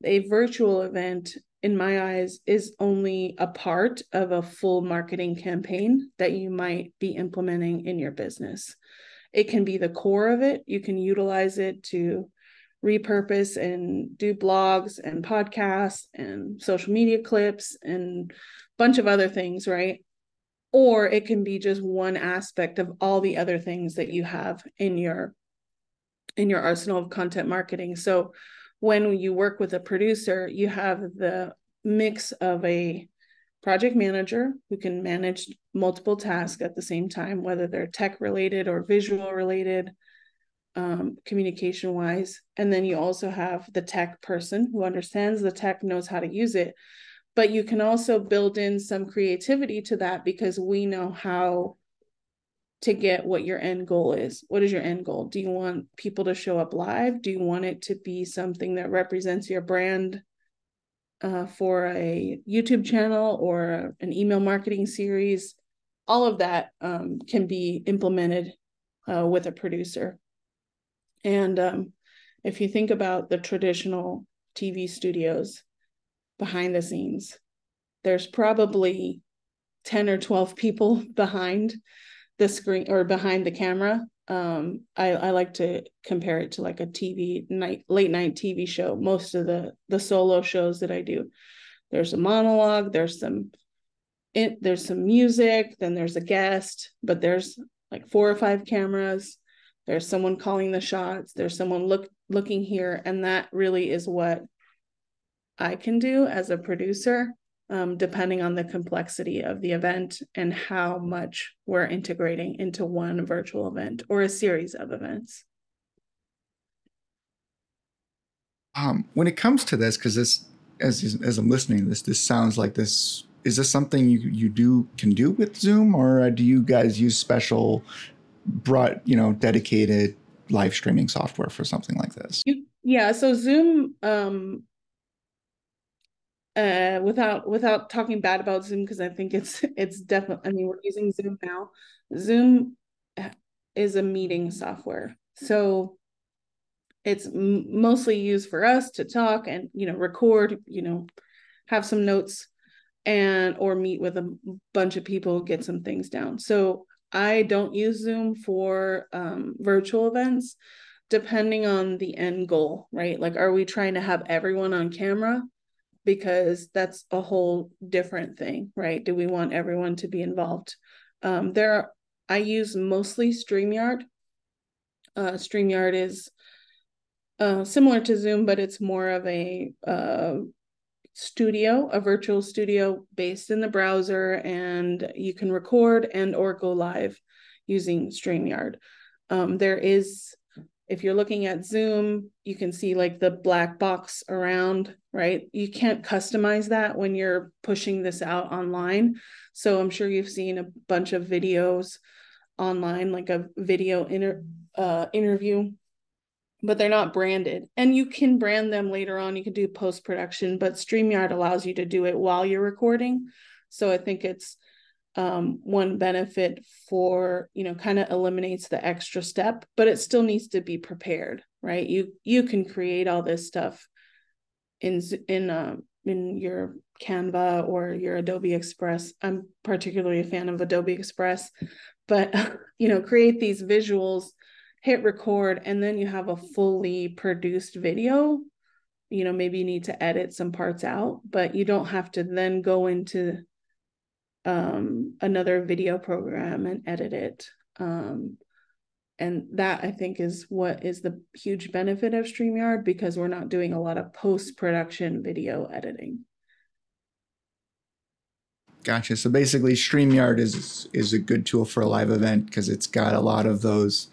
a 0.04 0.20
virtual 0.28 0.82
event 0.82 1.30
in 1.64 1.76
my 1.76 2.00
eyes 2.00 2.38
is 2.46 2.76
only 2.78 3.34
a 3.38 3.48
part 3.48 4.00
of 4.12 4.30
a 4.30 4.42
full 4.42 4.82
marketing 4.82 5.34
campaign 5.34 6.12
that 6.18 6.32
you 6.32 6.48
might 6.48 6.92
be 7.00 7.10
implementing 7.10 7.86
in 7.86 7.98
your 7.98 8.12
business 8.12 8.76
it 9.32 9.44
can 9.44 9.64
be 9.64 9.78
the 9.78 9.88
core 9.88 10.28
of 10.28 10.42
it 10.42 10.62
you 10.66 10.80
can 10.80 10.98
utilize 10.98 11.58
it 11.58 11.82
to 11.82 12.30
repurpose 12.84 13.56
and 13.56 14.16
do 14.16 14.34
blogs 14.34 14.98
and 15.02 15.24
podcasts 15.24 16.06
and 16.14 16.62
social 16.62 16.92
media 16.92 17.22
clips 17.22 17.76
and 17.82 18.30
a 18.30 18.34
bunch 18.76 18.98
of 18.98 19.06
other 19.06 19.28
things, 19.28 19.66
right? 19.66 20.04
Or 20.72 21.06
it 21.06 21.26
can 21.26 21.44
be 21.44 21.58
just 21.58 21.82
one 21.82 22.16
aspect 22.16 22.78
of 22.78 22.92
all 23.00 23.20
the 23.20 23.38
other 23.38 23.58
things 23.58 23.96
that 23.96 24.08
you 24.08 24.24
have 24.24 24.62
in 24.78 24.98
your 24.98 25.34
in 26.36 26.48
your 26.48 26.60
arsenal 26.60 26.98
of 26.98 27.10
content 27.10 27.48
marketing. 27.48 27.96
So 27.96 28.32
when 28.78 29.18
you 29.18 29.32
work 29.32 29.58
with 29.58 29.72
a 29.72 29.80
producer, 29.80 30.46
you 30.46 30.68
have 30.68 31.00
the 31.00 31.52
mix 31.82 32.30
of 32.32 32.64
a 32.64 33.08
project 33.62 33.96
manager 33.96 34.52
who 34.70 34.76
can 34.76 35.02
manage 35.02 35.48
multiple 35.78 36.16
tasks 36.16 36.62
at 36.62 36.74
the 36.74 36.82
same 36.82 37.08
time, 37.08 37.42
whether 37.42 37.66
they're 37.66 37.86
tech 37.86 38.20
related 38.20 38.68
or 38.68 38.82
visual 38.82 39.32
related, 39.32 39.90
um, 40.76 41.16
communication 41.24 41.94
wise. 41.94 42.40
And 42.56 42.72
then 42.72 42.84
you 42.84 42.98
also 42.98 43.30
have 43.30 43.68
the 43.72 43.82
tech 43.82 44.20
person 44.22 44.70
who 44.72 44.84
understands 44.84 45.40
the 45.40 45.50
tech, 45.50 45.82
knows 45.82 46.06
how 46.06 46.20
to 46.20 46.32
use 46.32 46.54
it, 46.54 46.74
but 47.34 47.50
you 47.50 47.64
can 47.64 47.80
also 47.80 48.18
build 48.18 48.58
in 48.58 48.80
some 48.80 49.06
creativity 49.06 49.82
to 49.82 49.96
that 49.98 50.24
because 50.24 50.58
we 50.58 50.86
know 50.86 51.10
how 51.10 51.76
to 52.82 52.92
get 52.92 53.24
what 53.24 53.44
your 53.44 53.60
end 53.60 53.88
goal 53.88 54.12
is. 54.12 54.44
What 54.48 54.62
is 54.62 54.70
your 54.70 54.82
end 54.82 55.04
goal? 55.04 55.26
Do 55.26 55.40
you 55.40 55.50
want 55.50 55.86
people 55.96 56.26
to 56.26 56.34
show 56.34 56.58
up 56.58 56.74
live? 56.74 57.22
Do 57.22 57.30
you 57.30 57.40
want 57.40 57.64
it 57.64 57.82
to 57.82 57.96
be 57.96 58.24
something 58.24 58.76
that 58.76 58.90
represents 58.90 59.50
your 59.50 59.62
brand 59.62 60.22
uh, 61.20 61.46
for 61.46 61.86
a 61.86 62.40
YouTube 62.48 62.84
channel 62.84 63.36
or 63.40 63.96
an 64.00 64.12
email 64.12 64.40
marketing 64.40 64.86
series? 64.86 65.56
All 66.08 66.24
of 66.24 66.38
that 66.38 66.70
um, 66.80 67.20
can 67.28 67.46
be 67.46 67.82
implemented 67.86 68.52
uh, 69.06 69.26
with 69.26 69.46
a 69.46 69.52
producer. 69.52 70.18
And 71.22 71.58
um, 71.60 71.92
if 72.42 72.60
you 72.60 72.68
think 72.68 72.90
about 72.90 73.30
the 73.30 73.38
traditional 73.38 74.24
TV 74.56 74.88
studios, 74.88 75.62
behind 76.38 76.74
the 76.74 76.82
scenes. 76.82 77.38
There's 78.04 78.26
probably 78.26 79.20
10 79.84 80.08
or 80.08 80.18
12 80.18 80.56
people 80.56 81.02
behind 81.14 81.74
the 82.38 82.48
screen 82.48 82.86
or 82.88 83.04
behind 83.04 83.44
the 83.44 83.50
camera. 83.50 84.00
Um, 84.28 84.82
I, 84.96 85.12
I 85.12 85.30
like 85.30 85.54
to 85.54 85.82
compare 86.04 86.40
it 86.40 86.52
to 86.52 86.62
like 86.62 86.80
a 86.80 86.86
TV 86.86 87.50
night, 87.50 87.84
late 87.88 88.10
night 88.10 88.36
TV 88.36 88.68
show. 88.68 88.94
Most 88.94 89.34
of 89.34 89.46
the 89.46 89.72
the 89.88 89.98
solo 89.98 90.42
shows 90.42 90.80
that 90.80 90.90
I 90.90 91.00
do, 91.00 91.30
there's 91.90 92.12
a 92.12 92.18
monologue, 92.18 92.92
there's 92.92 93.20
some 93.20 93.50
it, 94.38 94.62
there's 94.62 94.84
some 94.84 95.04
music, 95.04 95.76
then 95.80 95.94
there's 95.94 96.14
a 96.14 96.20
guest, 96.20 96.92
but 97.02 97.20
there's 97.20 97.58
like 97.90 98.08
four 98.08 98.30
or 98.30 98.36
five 98.36 98.64
cameras. 98.64 99.36
There's 99.86 100.06
someone 100.06 100.36
calling 100.36 100.70
the 100.70 100.80
shots. 100.80 101.32
There's 101.32 101.56
someone 101.56 101.86
look 101.86 102.08
looking 102.28 102.62
here, 102.62 103.02
and 103.04 103.24
that 103.24 103.48
really 103.52 103.90
is 103.90 104.06
what 104.06 104.44
I 105.58 105.74
can 105.74 105.98
do 105.98 106.26
as 106.26 106.50
a 106.50 106.58
producer, 106.58 107.32
um, 107.68 107.96
depending 107.96 108.42
on 108.42 108.54
the 108.54 108.62
complexity 108.64 109.40
of 109.40 109.60
the 109.60 109.72
event 109.72 110.22
and 110.36 110.54
how 110.54 110.98
much 110.98 111.54
we're 111.66 111.86
integrating 111.86 112.60
into 112.60 112.84
one 112.84 113.26
virtual 113.26 113.66
event 113.66 114.02
or 114.08 114.22
a 114.22 114.28
series 114.28 114.74
of 114.74 114.92
events. 114.92 115.44
Um, 118.76 119.06
when 119.14 119.26
it 119.26 119.36
comes 119.36 119.64
to 119.64 119.76
this, 119.76 119.96
because 119.96 120.14
this, 120.14 120.44
as 120.80 121.18
as 121.24 121.38
I'm 121.38 121.50
listening 121.50 121.80
to 121.80 121.86
this, 121.86 122.02
this 122.02 122.20
sounds 122.20 122.56
like 122.56 122.74
this. 122.74 123.24
Is 123.44 123.56
this 123.56 123.70
something 123.70 124.08
you 124.08 124.18
you 124.18 124.48
do 124.48 124.86
can 124.98 125.10
do 125.10 125.30
with 125.32 125.56
Zoom, 125.56 125.94
or 125.94 126.30
do 126.30 126.44
you 126.44 126.62
guys 126.62 127.00
use 127.00 127.16
special, 127.16 127.82
brought 128.46 129.06
you 129.06 129.16
know, 129.16 129.32
dedicated 129.32 130.16
live 130.50 130.74
streaming 130.74 131.08
software 131.08 131.48
for 131.48 131.64
something 131.64 131.96
like 131.96 132.14
this? 132.14 132.42
Yeah, 132.82 133.12
so 133.12 133.34
Zoom 133.34 133.94
um, 134.02 134.64
uh, 136.56 137.00
without 137.02 137.48
without 137.48 137.90
talking 137.90 138.20
bad 138.20 138.40
about 138.40 138.64
Zoom 138.64 138.84
because 138.84 139.00
I 139.00 139.08
think 139.08 139.34
it's 139.34 139.64
it's 139.76 140.00
definitely. 140.00 140.48
I 140.48 140.52
mean, 140.52 140.66
we're 140.66 140.80
using 140.82 141.12
Zoom 141.12 141.38
now. 141.42 141.70
Zoom 142.16 142.76
is 143.74 143.96
a 143.96 144.02
meeting 144.02 144.50
software, 144.50 145.16
so 145.34 145.96
it's 147.04 147.26
m- 147.26 147.80
mostly 147.80 148.18
used 148.18 148.50
for 148.50 148.64
us 148.64 148.90
to 148.92 149.04
talk 149.04 149.46
and 149.46 149.70
you 149.72 149.86
know 149.86 149.94
record, 149.94 150.58
you 150.66 150.82
know, 150.82 151.06
have 151.66 151.86
some 151.86 152.04
notes 152.04 152.48
and 153.06 153.56
or 153.58 153.74
meet 153.74 154.00
with 154.00 154.16
a 154.16 154.36
bunch 154.74 154.96
of 154.96 155.04
people, 155.04 155.42
get 155.42 155.64
some 155.64 155.82
things 155.82 156.08
down. 156.08 156.38
So 156.38 156.86
I 157.12 157.42
don't 157.42 157.74
use 157.74 158.02
Zoom 158.02 158.34
for 158.34 159.06
um, 159.12 159.54
virtual 159.58 160.08
events, 160.08 160.56
depending 161.08 161.66
on 161.66 161.98
the 161.98 162.16
end 162.16 162.48
goal, 162.48 162.88
right? 162.92 163.18
Like, 163.18 163.36
are 163.36 163.52
we 163.52 163.64
trying 163.64 163.94
to 163.94 164.00
have 164.00 164.24
everyone 164.26 164.74
on 164.74 164.90
camera? 164.90 165.42
because 166.08 166.68
that's 166.72 167.04
a 167.10 167.20
whole 167.20 167.70
different 167.86 168.38
thing, 168.38 168.72
right? 168.74 169.04
Do 169.04 169.14
we 169.14 169.26
want 169.26 169.52
everyone 169.52 169.94
to 169.96 170.08
be 170.08 170.22
involved? 170.22 170.74
Um, 171.22 171.52
there, 171.52 171.74
are, 171.74 171.92
I 172.30 172.38
use 172.38 172.74
mostly 172.74 173.28
StreamYard. 173.28 174.04
Uh, 175.14 175.32
StreamYard 175.32 175.92
is 175.92 176.30
uh, 177.38 177.62
similar 177.64 178.00
to 178.00 178.16
Zoom, 178.16 178.46
but 178.46 178.58
it's 178.58 178.80
more 178.80 179.10
of 179.10 179.26
a 179.26 179.70
uh, 179.86 180.36
studio, 181.18 181.88
a 181.88 182.00
virtual 182.00 182.40
studio 182.40 183.04
based 183.16 183.50
in 183.50 183.60
the 183.60 183.66
browser, 183.66 184.34
and 184.34 185.10
you 185.16 185.34
can 185.34 185.50
record 185.50 186.08
and 186.14 186.36
or 186.36 186.54
go 186.54 186.70
live 186.70 187.20
using 187.66 188.10
StreamYard. 188.10 188.76
Um, 189.28 189.58
there 189.58 189.76
is, 189.76 190.36
if 190.86 191.02
you're 191.02 191.14
looking 191.14 191.46
at 191.46 191.66
Zoom, 191.66 192.30
you 192.44 192.54
can 192.54 192.70
see 192.70 192.94
like 192.94 193.18
the 193.18 193.32
black 193.32 193.80
box 193.80 194.22
around, 194.28 194.94
right? 195.12 195.48
You 195.52 195.72
can't 195.72 196.04
customize 196.04 196.68
that 196.68 196.96
when 196.96 197.16
you're 197.16 197.50
pushing 197.64 198.04
this 198.04 198.22
out 198.22 198.52
online. 198.52 199.16
So 199.54 199.80
I'm 199.80 199.90
sure 199.90 200.08
you've 200.08 200.30
seen 200.30 200.56
a 200.56 200.68
bunch 200.86 201.12
of 201.14 201.24
videos 201.24 201.98
online, 202.58 203.10
like 203.10 203.28
a 203.28 203.46
video 203.56 204.04
inter, 204.04 204.44
uh, 204.76 205.06
interview 205.12 205.72
but 206.62 206.78
they're 206.78 206.88
not 206.88 207.12
branded. 207.12 207.64
And 207.76 207.94
you 207.94 208.06
can 208.06 208.38
brand 208.38 208.72
them 208.72 208.90
later 208.90 209.18
on. 209.18 209.36
You 209.36 209.44
can 209.44 209.52
do 209.52 209.68
post 209.68 210.04
production, 210.04 210.58
but 210.58 210.74
StreamYard 210.74 211.30
allows 211.30 211.64
you 211.64 211.74
to 211.74 211.84
do 211.84 212.06
it 212.06 212.18
while 212.18 212.44
you're 212.44 212.62
recording. 212.62 213.28
So 213.68 213.92
I 213.92 213.98
think 213.98 214.24
it's 214.24 214.56
um, 215.14 215.60
one 215.62 215.98
benefit 215.98 216.64
for, 216.88 217.48
you 217.54 217.64
know, 217.64 217.74
kind 217.74 217.98
of 217.98 218.10
eliminates 218.10 218.68
the 218.68 218.84
extra 218.84 219.22
step, 219.22 219.64
but 219.76 219.88
it 219.88 219.98
still 219.98 220.22
needs 220.22 220.48
to 220.48 220.60
be 220.60 220.78
prepared, 220.78 221.42
right? 221.62 221.86
You 221.86 222.12
you 222.24 222.44
can 222.44 222.64
create 222.64 223.08
all 223.08 223.22
this 223.22 223.46
stuff 223.46 223.86
in 224.80 225.00
in 225.28 225.50
uh, 225.50 225.76
in 226.04 226.38
your 226.38 226.76
Canva 227.02 227.68
or 227.68 227.94
your 227.94 228.16
Adobe 228.16 228.54
Express. 228.54 229.12
I'm 229.22 229.48
particularly 229.62 230.20
a 230.20 230.24
fan 230.24 230.48
of 230.48 230.60
Adobe 230.60 230.92
Express, 230.92 231.50
but 232.06 232.34
you 232.78 232.88
know, 232.88 233.00
create 233.00 233.40
these 233.40 233.62
visuals 233.62 234.26
hit 234.82 235.02
record 235.02 235.62
and 235.64 235.82
then 235.82 235.98
you 235.98 236.06
have 236.06 236.28
a 236.28 236.36
fully 236.36 237.08
produced 237.08 237.76
video. 237.76 238.40
You 239.10 239.24
know 239.24 239.32
maybe 239.32 239.58
you 239.58 239.64
need 239.64 239.84
to 239.84 240.02
edit 240.02 240.34
some 240.34 240.52
parts 240.52 240.84
out 240.84 241.20
but 241.28 241.54
you 241.54 241.64
don't 241.64 241.86
have 241.86 242.10
to 242.12 242.24
then 242.24 242.62
go 242.62 242.86
into 242.86 243.38
um, 244.44 245.14
another 245.20 245.62
video 245.64 245.98
program 245.98 246.66
and 246.66 246.82
edit 246.86 247.12
it. 247.12 247.48
Um, 247.78 248.38
and 249.20 249.48
that 249.54 249.82
i 249.82 249.90
think 249.90 250.20
is 250.20 250.46
what 250.48 250.84
is 250.84 251.00
the 251.00 251.20
huge 251.34 251.72
benefit 251.72 252.14
of 252.14 252.24
streamyard 252.24 252.84
because 252.84 253.18
we're 253.18 253.26
not 253.26 253.48
doing 253.48 253.72
a 253.72 253.80
lot 253.80 253.98
of 253.98 254.12
post-production 254.12 255.24
video 255.24 255.64
editing. 255.66 256.20
Gotcha. 258.84 259.16
So 259.16 259.28
basically 259.28 259.74
streamyard 259.74 260.38
is 260.38 260.88
is 260.92 261.12
a 261.12 261.18
good 261.18 261.44
tool 261.44 261.64
for 261.64 261.82
a 261.82 261.86
live 261.86 262.10
event 262.10 262.46
because 262.46 262.68
it's 262.68 262.86
got 262.86 263.12
a 263.12 263.20
lot 263.20 263.44
of 263.44 263.60
those 263.60 264.08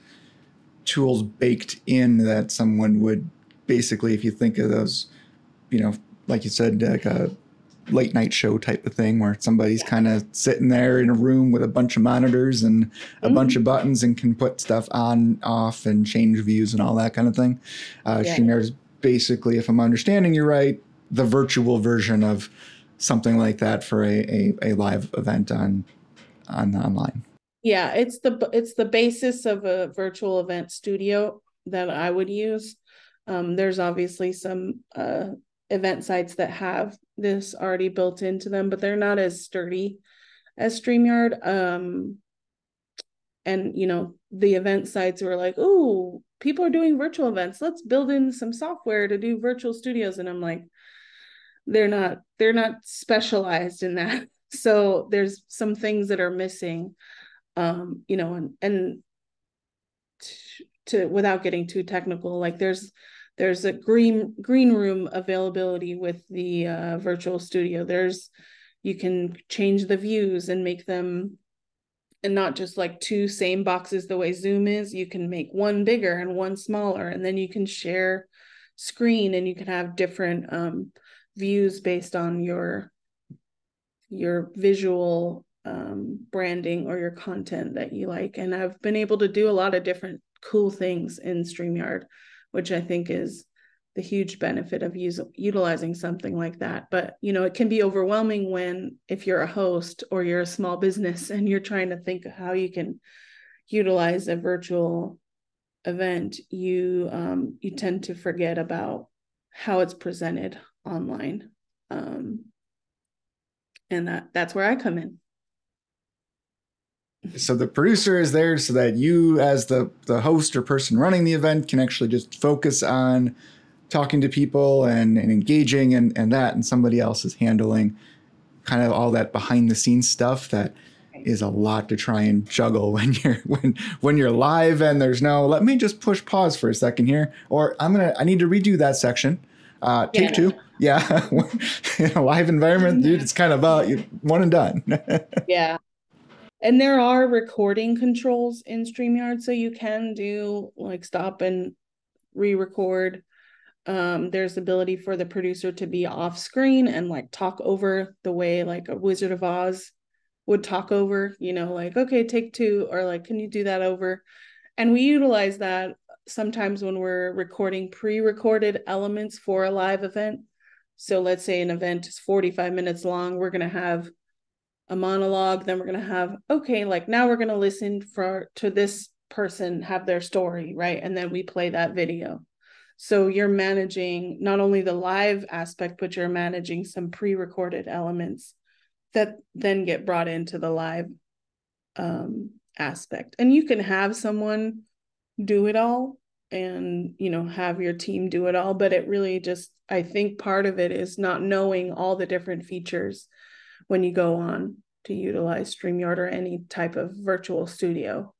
tools 0.86 1.24
baked 1.24 1.80
in 1.86 2.18
that 2.20 2.52
someone 2.52 3.02
would 3.02 3.30
basically, 3.68 4.14
if 4.14 4.24
you 4.24 4.32
think 4.32 4.58
of 4.58 4.70
those, 4.70 5.08
you 5.70 5.80
know, 5.80 5.94
like 6.28 6.44
you 6.44 6.50
said, 6.50 6.82
like 6.82 7.06
a 7.06 7.36
late 7.90 8.14
night 8.14 8.34
show 8.34 8.58
type 8.58 8.86
of 8.86 8.94
thing 8.94 9.20
where 9.20 9.36
somebody's 9.40 9.82
yeah. 9.82 9.90
kind 9.90 10.08
of 10.08 10.26
sitting 10.32 10.70
there 10.70 11.00
in 11.00 11.10
a 11.10 11.14
room 11.14 11.52
with 11.52 11.62
a 11.62 11.68
bunch 11.68 11.96
of 11.96 12.02
monitors 12.02 12.64
and 12.64 12.84
a 13.22 13.26
mm-hmm. 13.26 13.36
bunch 13.36 13.56
of 13.56 13.64
buttons 13.64 14.02
and 14.04 14.18
can 14.18 14.34
put 14.34 14.60
stuff 14.60 14.88
on, 14.92 15.40
off, 15.44 15.86
and 15.86 16.08
change 16.08 16.40
views 16.40 16.74
and 16.74 16.82
all 16.82 16.96
that 16.96 17.14
kind 17.14 17.28
of 17.28 17.36
thing. 17.36 17.60
Uh, 18.06 18.24
yeah. 18.26 18.56
is 18.56 18.72
basically, 19.02 19.58
if 19.58 19.70
I'm 19.70 19.80
understanding 19.80 20.34
you 20.34 20.44
right, 20.44 20.82
the 21.12 21.26
virtual 21.26 21.80
version 21.80 22.24
of 22.24 22.50
something 22.98 23.38
like 23.38 23.60
that 23.60 23.84
for 23.84 24.04
a, 24.04 24.20
a, 24.22 24.54
a 24.62 24.74
live 24.74 25.10
event 25.16 25.52
on 25.52 25.84
on 26.48 26.76
online 26.76 27.24
yeah 27.66 27.94
it's 27.94 28.20
the 28.20 28.50
it's 28.54 28.76
the 28.76 28.86
basis 28.86 29.46
of 29.48 29.66
a 29.66 29.88
virtual 29.88 30.40
event 30.40 30.72
studio 30.72 31.42
that 31.66 31.90
i 31.90 32.10
would 32.10 32.30
use. 32.30 32.78
Um, 33.28 33.56
there's 33.56 33.80
obviously 33.80 34.34
some 34.34 34.82
uh, 34.96 35.30
event 35.72 36.04
sites 36.04 36.36
that 36.36 36.52
have 36.52 36.96
this 37.18 37.56
already 37.56 37.90
built 37.90 38.22
into 38.22 38.50
them 38.50 38.70
but 38.70 38.80
they're 38.80 38.96
not 38.96 39.18
as 39.18 39.44
sturdy 39.44 39.98
as 40.58 40.80
streamyard. 40.80 41.46
Um, 41.46 42.18
and 43.46 43.78
you 43.78 43.88
know 43.88 44.14
the 44.32 44.54
event 44.54 44.88
sites 44.88 45.24
were 45.24 45.36
like 45.36 45.56
oh 45.58 46.22
people 46.40 46.66
are 46.66 46.70
doing 46.70 47.00
virtual 47.00 47.30
events. 47.30 47.62
Let's 47.62 47.82
build 47.82 48.12
in 48.12 48.32
some 48.32 48.54
software 48.54 49.08
to 49.08 49.18
do 49.18 49.40
virtual 49.40 49.74
studios. 49.74 50.20
And 50.20 50.30
i'm 50.30 50.42
like 50.42 50.66
they're 51.66 51.88
not 51.88 52.20
they're 52.38 52.54
not 52.54 52.76
specialized 52.84 53.82
in 53.82 53.96
that. 53.96 54.28
So 54.52 55.10
there's 55.12 55.44
some 55.50 55.76
things 55.76 56.08
that 56.10 56.22
are 56.22 56.30
missing 56.30 56.96
um 57.56 58.04
you 58.08 58.18
know 58.18 58.34
and 58.34 58.52
and 58.62 59.04
to, 60.88 61.08
without 61.08 61.44
getting 61.44 61.68
too 61.68 61.84
technical 61.84 62.40
like 62.40 62.60
there's 62.60 62.92
there's 63.38 63.66
a 63.66 63.74
green 63.74 64.34
green 64.42 64.74
room 64.74 65.10
availability 65.12 65.96
with 65.96 66.26
the 66.30 66.68
uh, 66.68 66.98
virtual 66.98 67.40
studio. 67.40 67.84
There's 67.84 68.30
you 68.84 68.96
can 68.96 69.36
change 69.50 69.86
the 69.86 69.98
views 69.98 70.50
and 70.50 70.64
make 70.64 70.86
them 70.86 71.38
and 72.24 72.34
not 72.34 72.56
just 72.56 72.78
like 72.78 73.00
two 73.00 73.28
same 73.28 73.64
boxes 73.64 74.08
the 74.08 74.18
way 74.18 74.32
zoom 74.32 74.68
is. 74.68 74.94
You 74.94 75.08
can 75.08 75.30
make 75.30 75.50
one 75.52 75.84
bigger 75.84 76.18
and 76.18 76.36
one 76.36 76.56
smaller 76.56 77.10
and 77.10 77.26
then 77.26 77.38
you 77.38 77.50
can 77.50 77.66
share 77.66 78.28
screen 78.78 79.34
and 79.34 79.48
you 79.48 79.56
can 79.56 79.68
have 79.68 79.96
different 79.96 80.52
um, 80.54 80.92
views 81.36 81.82
based 81.82 82.16
on 82.16 82.42
your 82.44 82.92
your 84.10 84.52
visual 84.56 85.45
um, 85.66 86.20
branding 86.32 86.88
or 86.88 86.98
your 86.98 87.12
content 87.12 87.76
that 87.76 87.94
you 87.94 88.08
like. 88.08 88.38
And 88.38 88.54
I've 88.54 88.80
been 88.82 88.96
able 88.96 89.18
to 89.20 89.28
do 89.28 89.50
a 89.50 89.52
lot 89.52 89.74
of 89.74 89.84
different 89.84 90.22
cool 90.44 90.70
things 90.70 91.20
in 91.20 91.44
StreamYard, 91.44 92.04
which 92.52 92.72
I 92.72 92.82
think 92.82 93.10
is 93.10 93.46
the 93.96 94.02
huge 94.02 94.40
benefit 94.40 94.84
of 94.84 94.96
use, 94.96 95.20
utilizing 95.34 95.96
something 95.96 96.38
like 96.38 96.60
that. 96.60 96.88
But 96.92 97.16
you 97.22 97.34
know, 97.34 97.44
it 97.44 97.54
can 97.54 97.70
be 97.70 97.84
overwhelming 97.84 98.52
when 98.52 98.98
if 99.08 99.26
you're 99.26 99.42
a 99.42 99.48
host 99.48 100.04
or 100.12 100.24
you're 100.24 100.42
a 100.42 100.46
small 100.46 100.78
business 100.78 101.30
and 101.32 101.50
you're 101.50 101.60
trying 101.60 101.90
to 101.90 101.98
think 101.98 102.28
how 102.28 102.54
you 102.54 102.72
can 102.72 103.00
utilize 103.68 104.28
a 104.28 104.36
virtual 104.36 105.18
event, 105.86 106.38
you 106.50 107.10
um, 107.12 107.58
you 107.62 107.72
tend 107.72 108.04
to 108.06 108.16
forget 108.16 108.58
about 108.58 109.08
how 109.52 109.80
it's 109.80 109.94
presented 109.94 110.60
online. 110.86 111.50
Um, 111.90 112.46
and 113.90 114.08
that 114.08 114.30
that's 114.34 114.54
where 114.54 114.70
I 114.70 114.76
come 114.76 114.98
in 114.98 115.20
so 117.38 117.56
the 117.56 117.68
producer 117.68 118.20
is 118.20 118.32
there 118.32 118.58
so 118.58 118.74
that 118.74 118.96
you 118.96 119.40
as 119.40 119.68
the 119.68 119.90
the 120.06 120.22
host 120.22 120.56
or 120.56 120.62
person 120.62 120.98
running 120.98 121.24
the 121.24 121.34
event 121.34 121.68
can 121.68 121.80
actually 121.80 122.10
just 122.10 122.40
focus 122.40 122.84
on 122.84 123.36
talking 123.90 124.22
to 124.22 124.30
people 124.30 124.86
and, 124.86 125.18
and 125.18 125.32
engaging 125.32 125.94
and, 125.94 126.18
and 126.18 126.32
that 126.32 126.54
and 126.54 126.66
somebody 126.66 127.00
else 127.00 127.24
is 127.24 127.36
handling 127.36 127.96
kind 128.64 128.82
of 128.82 128.92
all 128.92 129.12
that 129.12 129.32
behind 129.32 129.70
the 129.70 129.76
scenes 129.76 130.10
stuff 130.10 130.50
that 130.50 130.74
is 131.14 131.42
a 131.42 131.48
lot 131.48 131.88
to 131.90 131.96
try 131.96 132.22
and 132.22 132.50
juggle 132.50 132.92
when 132.94 133.14
you're 133.14 133.38
when 133.46 133.76
when 134.02 134.18
you're 134.18 134.32
live 134.32 134.82
and 134.82 135.02
there's 135.02 135.22
no 135.22 135.46
let 135.46 135.64
me 135.64 135.78
just 135.78 136.02
push 136.02 136.24
pause 136.26 136.58
for 136.58 136.70
a 136.70 136.76
second 136.76 137.08
here 137.08 137.34
or 137.50 137.76
i'm 137.80 137.94
gonna 137.94 138.14
i 138.18 138.24
need 138.24 138.40
to 138.40 138.48
redo 138.48 138.78
that 138.78 138.96
section. 138.96 139.40
Uh 139.82 140.08
take 140.08 140.30
yeah. 140.30 140.36
two. 140.36 140.54
Yeah. 140.80 141.30
In 142.00 142.12
a 142.14 142.22
live 142.22 142.50
environment 142.50 143.04
dude 143.04 143.22
it's 143.22 143.34
kind 143.34 143.54
of 143.54 143.64
uh 143.64 143.84
one 144.22 144.42
and 144.42 144.52
done. 144.52 144.84
Yeah 145.48 145.78
and 146.66 146.82
there 146.82 147.00
are 147.00 147.28
recording 147.28 147.96
controls 147.96 148.64
in 148.66 148.86
StreamYard, 148.86 149.40
so 149.40 149.52
you 149.52 149.70
can 149.70 150.16
do 150.16 150.72
like 150.76 151.06
stop 151.06 151.44
and 151.44 151.76
re-record. 152.34 153.22
Um, 153.86 154.32
there's 154.32 154.58
ability 154.58 154.98
for 154.98 155.16
the 155.16 155.28
producer 155.28 155.72
to 155.74 155.86
be 155.86 156.08
off 156.08 156.40
screen 156.40 156.88
and 156.88 157.08
like 157.08 157.30
talk 157.30 157.62
over 157.64 158.16
the 158.24 158.32
way 158.32 158.64
like 158.64 158.88
a 158.88 158.96
Wizard 158.96 159.32
of 159.32 159.44
Oz 159.44 159.92
would 160.48 160.64
talk 160.64 160.92
over, 160.92 161.36
you 161.40 161.54
know, 161.54 161.72
like, 161.72 161.96
okay, 161.96 162.24
take 162.24 162.54
two, 162.54 162.88
or 162.90 163.06
like, 163.06 163.26
can 163.26 163.40
you 163.40 163.48
do 163.48 163.66
that 163.66 163.84
over? 163.84 164.24
And 164.76 164.92
we 164.92 165.02
utilize 165.02 165.60
that 165.60 165.98
sometimes 166.28 166.84
when 166.84 166.98
we're 166.98 167.32
recording 167.34 167.92
pre-recorded 167.92 168.82
elements 168.88 169.38
for 169.38 169.66
a 169.66 169.72
live 169.72 170.04
event. 170.04 170.40
So 170.98 171.22
let's 171.22 171.46
say 171.46 171.62
an 171.62 171.70
event 171.70 172.08
is 172.08 172.18
45 172.18 172.74
minutes 172.74 173.06
long, 173.06 173.36
we're 173.36 173.52
going 173.52 173.62
to 173.62 173.70
have 173.70 174.10
a 174.90 174.96
monologue 174.96 175.66
then 175.66 175.80
we're 175.80 175.86
going 175.86 176.00
to 176.00 176.06
have 176.06 176.36
okay 176.50 176.86
like 176.86 177.08
now 177.08 177.28
we're 177.28 177.36
going 177.38 177.48
to 177.48 177.58
listen 177.58 178.02
for 178.02 178.50
to 178.56 178.70
this 178.70 179.10
person 179.30 179.82
have 179.82 180.06
their 180.06 180.22
story 180.22 180.74
right? 180.76 181.00
And 181.02 181.16
then 181.16 181.32
we 181.32 181.44
play 181.44 181.70
that 181.70 181.94
video. 181.94 182.42
So 182.98 183.28
you're 183.28 183.50
managing 183.50 184.38
not 184.40 184.60
only 184.60 184.82
the 184.82 184.94
live 184.94 185.46
aspect 185.50 186.00
but 186.00 186.16
you're 186.16 186.30
managing 186.30 186.86
some 186.86 187.12
pre-recorded 187.12 187.88
elements 187.88 188.54
that 189.14 189.38
then 189.54 189.86
get 189.86 190.06
brought 190.06 190.28
into 190.28 190.60
the 190.60 190.70
live 190.70 191.08
um, 191.98 192.52
aspect. 192.78 193.36
And 193.40 193.54
you 193.54 193.66
can 193.66 193.80
have 193.80 194.16
someone 194.16 194.82
do 195.44 195.68
it 195.68 195.76
all 195.76 196.18
and 196.52 197.16
you 197.18 197.30
know 197.30 197.46
have 197.46 197.82
your 197.82 197.94
team 197.94 198.30
do 198.30 198.46
it 198.46 198.56
all 198.56 198.74
but 198.76 198.94
it 198.94 199.08
really 199.08 199.40
just 199.40 199.72
i 199.90 200.04
think 200.04 200.38
part 200.38 200.68
of 200.68 200.80
it 200.80 200.92
is 200.92 201.18
not 201.18 201.42
knowing 201.42 201.92
all 201.92 202.16
the 202.16 202.28
different 202.28 202.64
features 202.64 203.28
when 203.88 204.04
you 204.04 204.12
go 204.12 204.36
on 204.36 204.78
to 205.06 205.14
utilize 205.14 205.76
StreamYard 205.76 206.18
or 206.18 206.28
any 206.28 206.64
type 206.70 206.96
of 206.96 207.16
virtual 207.16 207.68
studio. 207.68 208.34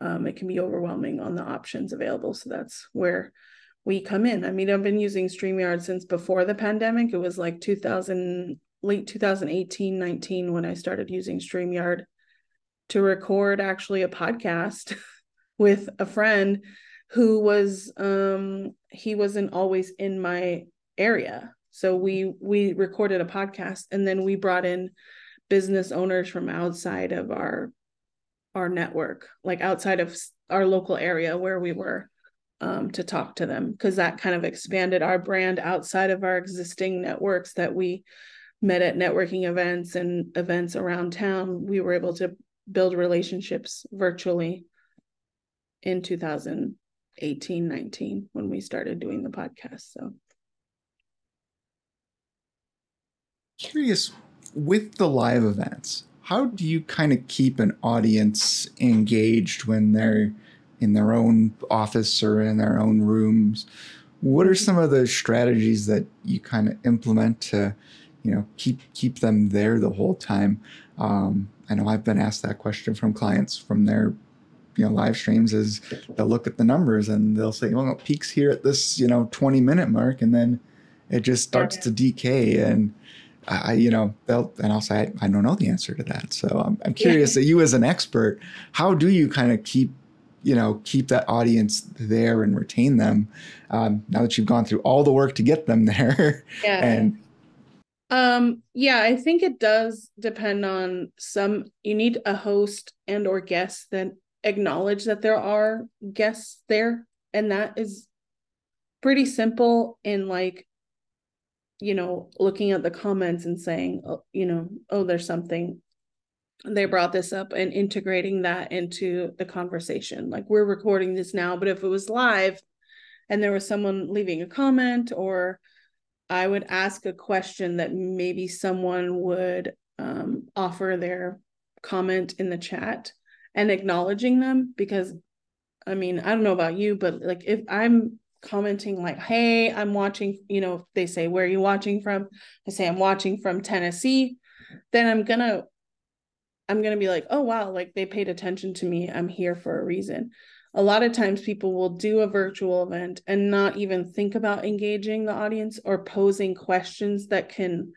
Um, 0.00 0.26
it 0.26 0.36
can 0.36 0.48
be 0.48 0.60
overwhelming 0.60 1.20
on 1.20 1.34
the 1.34 1.42
options 1.42 1.92
available. 1.92 2.34
So 2.34 2.50
that's 2.50 2.88
where 2.92 3.32
we 3.84 4.00
come 4.00 4.26
in. 4.26 4.44
I 4.44 4.50
mean, 4.50 4.70
I've 4.70 4.82
been 4.82 4.98
using 4.98 5.28
StreamYard 5.28 5.82
since 5.82 6.04
before 6.04 6.44
the 6.44 6.54
pandemic. 6.54 7.12
It 7.12 7.18
was 7.18 7.38
like 7.38 7.60
2000, 7.60 8.58
late 8.82 9.06
2018, 9.06 9.98
19 9.98 10.52
when 10.52 10.64
I 10.64 10.74
started 10.74 11.10
using 11.10 11.38
StreamYard 11.38 12.04
to 12.90 13.02
record 13.02 13.60
actually 13.60 14.02
a 14.02 14.08
podcast 14.08 14.96
with 15.58 15.88
a 15.98 16.06
friend 16.06 16.64
who 17.10 17.40
was 17.40 17.92
um 17.96 18.70
he 18.88 19.14
wasn't 19.14 19.52
always 19.52 19.90
in 19.98 20.20
my 20.20 20.64
area. 20.96 21.54
So 21.70 21.96
we 21.96 22.32
we 22.40 22.72
recorded 22.72 23.20
a 23.20 23.26
podcast 23.26 23.84
and 23.90 24.06
then 24.06 24.24
we 24.24 24.36
brought 24.36 24.64
in 24.64 24.90
business 25.48 25.92
owners 25.92 26.28
from 26.28 26.48
outside 26.48 27.12
of 27.12 27.30
our 27.30 27.72
our 28.54 28.68
network, 28.68 29.28
like 29.44 29.60
outside 29.60 30.00
of 30.00 30.16
our 30.48 30.66
local 30.66 30.96
area 30.96 31.38
where 31.38 31.60
we 31.60 31.72
were 31.72 32.10
um, 32.60 32.90
to 32.92 33.04
talk 33.04 33.36
to 33.36 33.46
them 33.46 33.70
because 33.72 33.96
that 33.96 34.18
kind 34.18 34.34
of 34.34 34.44
expanded 34.44 35.02
our 35.02 35.18
brand 35.18 35.58
outside 35.58 36.10
of 36.10 36.24
our 36.24 36.36
existing 36.36 37.00
networks 37.00 37.54
that 37.54 37.74
we 37.74 38.04
met 38.60 38.82
at 38.82 38.96
networking 38.96 39.48
events 39.48 39.94
and 39.94 40.36
events 40.36 40.76
around 40.76 41.12
town. 41.12 41.66
We 41.66 41.80
were 41.80 41.94
able 41.94 42.14
to 42.14 42.36
build 42.70 42.94
relationships 42.94 43.86
virtually 43.92 44.66
in 45.82 46.02
2018 46.02 47.68
19 47.68 48.28
when 48.32 48.50
we 48.50 48.60
started 48.60 49.00
doing 49.00 49.22
the 49.22 49.30
podcast 49.30 49.92
so 49.92 50.12
curious 53.60 54.12
with 54.54 54.96
the 54.96 55.08
live 55.08 55.44
events 55.44 56.04
how 56.22 56.46
do 56.46 56.66
you 56.66 56.80
kind 56.80 57.12
of 57.12 57.26
keep 57.28 57.58
an 57.58 57.76
audience 57.82 58.68
engaged 58.80 59.64
when 59.64 59.92
they're 59.92 60.32
in 60.80 60.92
their 60.94 61.12
own 61.12 61.52
office 61.70 62.22
or 62.22 62.40
in 62.40 62.56
their 62.56 62.80
own 62.80 63.02
rooms 63.02 63.66
what 64.22 64.46
are 64.46 64.54
some 64.54 64.78
of 64.78 64.90
the 64.90 65.06
strategies 65.06 65.86
that 65.86 66.06
you 66.24 66.40
kind 66.40 66.68
of 66.68 66.76
implement 66.86 67.40
to 67.40 67.74
you 68.22 68.30
know 68.30 68.46
keep 68.56 68.80
keep 68.94 69.18
them 69.18 69.50
there 69.50 69.78
the 69.78 69.90
whole 69.90 70.14
time 70.14 70.60
um, 70.98 71.48
i 71.68 71.74
know 71.74 71.86
i've 71.88 72.04
been 72.04 72.18
asked 72.18 72.42
that 72.42 72.58
question 72.58 72.94
from 72.94 73.12
clients 73.12 73.58
from 73.58 73.84
their 73.84 74.14
you 74.76 74.86
know 74.86 74.90
live 74.90 75.16
streams 75.16 75.52
is 75.52 75.80
they'll 76.16 76.26
look 76.26 76.46
at 76.46 76.56
the 76.56 76.64
numbers 76.64 77.08
and 77.08 77.36
they'll 77.36 77.52
say 77.52 77.74
well 77.74 77.90
it 77.90 78.04
peaks 78.04 78.30
here 78.30 78.50
at 78.50 78.62
this 78.62 78.98
you 78.98 79.06
know 79.06 79.28
20 79.32 79.60
minute 79.60 79.88
mark 79.88 80.22
and 80.22 80.34
then 80.34 80.58
it 81.10 81.20
just 81.20 81.42
starts 81.42 81.76
yeah. 81.76 81.82
to 81.82 81.90
decay 81.90 82.58
and 82.58 82.94
I, 83.50 83.72
you 83.72 83.90
know, 83.90 84.14
they'll, 84.26 84.52
and 84.62 84.72
I'll 84.72 84.80
say, 84.80 85.12
I, 85.20 85.24
I, 85.24 85.28
don't 85.28 85.42
know 85.42 85.56
the 85.56 85.68
answer 85.68 85.94
to 85.94 86.04
that. 86.04 86.32
So 86.32 86.48
I'm, 86.64 86.78
I'm 86.84 86.94
curious 86.94 87.34
yeah. 87.34 87.40
that 87.40 87.46
you 87.46 87.60
as 87.60 87.74
an 87.74 87.82
expert, 87.82 88.38
how 88.72 88.94
do 88.94 89.08
you 89.08 89.28
kind 89.28 89.50
of 89.50 89.64
keep, 89.64 89.90
you 90.44 90.54
know, 90.54 90.80
keep 90.84 91.08
that 91.08 91.28
audience 91.28 91.80
there 91.98 92.44
and 92.44 92.56
retain 92.56 92.96
them 92.96 93.28
um, 93.70 94.04
now 94.08 94.22
that 94.22 94.38
you've 94.38 94.46
gone 94.46 94.64
through 94.64 94.78
all 94.80 95.02
the 95.02 95.12
work 95.12 95.34
to 95.34 95.42
get 95.42 95.66
them 95.66 95.84
there? 95.86 96.44
Yeah. 96.62 96.84
and 96.84 97.18
um, 98.10 98.62
yeah, 98.74 99.02
I 99.02 99.16
think 99.16 99.42
it 99.42 99.60
does 99.60 100.10
depend 100.18 100.64
on 100.64 101.12
some, 101.18 101.66
you 101.82 101.94
need 101.94 102.18
a 102.26 102.34
host 102.34 102.92
and 103.06 103.26
or 103.26 103.40
guests 103.40 103.86
that 103.90 104.12
acknowledge 104.42 105.04
that 105.04 105.22
there 105.22 105.36
are 105.36 105.86
guests 106.12 106.62
there. 106.68 107.06
And 107.32 107.52
that 107.52 107.74
is 107.76 108.08
pretty 109.00 109.26
simple 109.26 109.98
in 110.02 110.28
like 110.28 110.66
you 111.80 111.94
know, 111.94 112.30
looking 112.38 112.72
at 112.72 112.82
the 112.82 112.90
comments 112.90 113.44
and 113.44 113.60
saying, 113.60 114.02
oh, 114.06 114.22
you 114.32 114.46
know, 114.46 114.68
oh, 114.90 115.04
there's 115.04 115.26
something. 115.26 115.80
They 116.64 116.84
brought 116.84 117.12
this 117.12 117.32
up 117.32 117.52
and 117.52 117.72
integrating 117.72 118.42
that 118.42 118.70
into 118.70 119.32
the 119.38 119.46
conversation. 119.46 120.28
Like 120.28 120.44
we're 120.48 120.64
recording 120.64 121.14
this 121.14 121.32
now, 121.32 121.56
but 121.56 121.68
if 121.68 121.82
it 121.82 121.88
was 121.88 122.10
live 122.10 122.60
and 123.30 123.42
there 123.42 123.52
was 123.52 123.66
someone 123.66 124.12
leaving 124.12 124.42
a 124.42 124.46
comment, 124.46 125.10
or 125.16 125.58
I 126.28 126.46
would 126.46 126.66
ask 126.68 127.06
a 127.06 127.14
question 127.14 127.78
that 127.78 127.94
maybe 127.94 128.46
someone 128.46 129.20
would 129.20 129.72
um, 129.98 130.48
offer 130.54 130.96
their 130.98 131.40
comment 131.82 132.34
in 132.38 132.50
the 132.50 132.58
chat 132.58 133.12
and 133.54 133.70
acknowledging 133.70 134.40
them 134.40 134.74
because 134.76 135.14
I 135.86 135.94
mean, 135.94 136.20
I 136.20 136.30
don't 136.30 136.44
know 136.44 136.52
about 136.52 136.76
you, 136.76 136.94
but 136.94 137.22
like 137.22 137.42
if 137.46 137.62
I'm 137.68 138.19
commenting 138.42 139.02
like 139.02 139.18
hey 139.18 139.72
i'm 139.72 139.92
watching 139.92 140.38
you 140.48 140.60
know 140.60 140.86
they 140.94 141.06
say 141.06 141.28
where 141.28 141.44
are 141.44 141.48
you 141.48 141.60
watching 141.60 142.00
from? 142.00 142.28
I 142.66 142.70
say 142.70 142.88
i'm 142.88 142.98
watching 142.98 143.38
from 143.38 143.60
tennessee. 143.60 144.38
Then 144.92 145.06
i'm 145.06 145.24
gonna 145.24 145.64
i'm 146.68 146.82
gonna 146.82 146.96
be 146.96 147.08
like 147.08 147.26
oh 147.30 147.40
wow 147.40 147.70
like 147.70 147.92
they 147.94 148.06
paid 148.06 148.28
attention 148.28 148.74
to 148.74 148.86
me. 148.86 149.10
I'm 149.10 149.28
here 149.28 149.54
for 149.54 149.80
a 149.80 149.84
reason. 149.84 150.30
A 150.74 150.82
lot 150.82 151.02
of 151.02 151.12
times 151.12 151.40
people 151.40 151.74
will 151.74 151.90
do 151.90 152.20
a 152.20 152.28
virtual 152.28 152.84
event 152.84 153.22
and 153.26 153.50
not 153.50 153.76
even 153.76 154.12
think 154.12 154.36
about 154.36 154.64
engaging 154.64 155.24
the 155.24 155.32
audience 155.32 155.80
or 155.84 156.04
posing 156.04 156.54
questions 156.54 157.26
that 157.28 157.48
can 157.48 157.92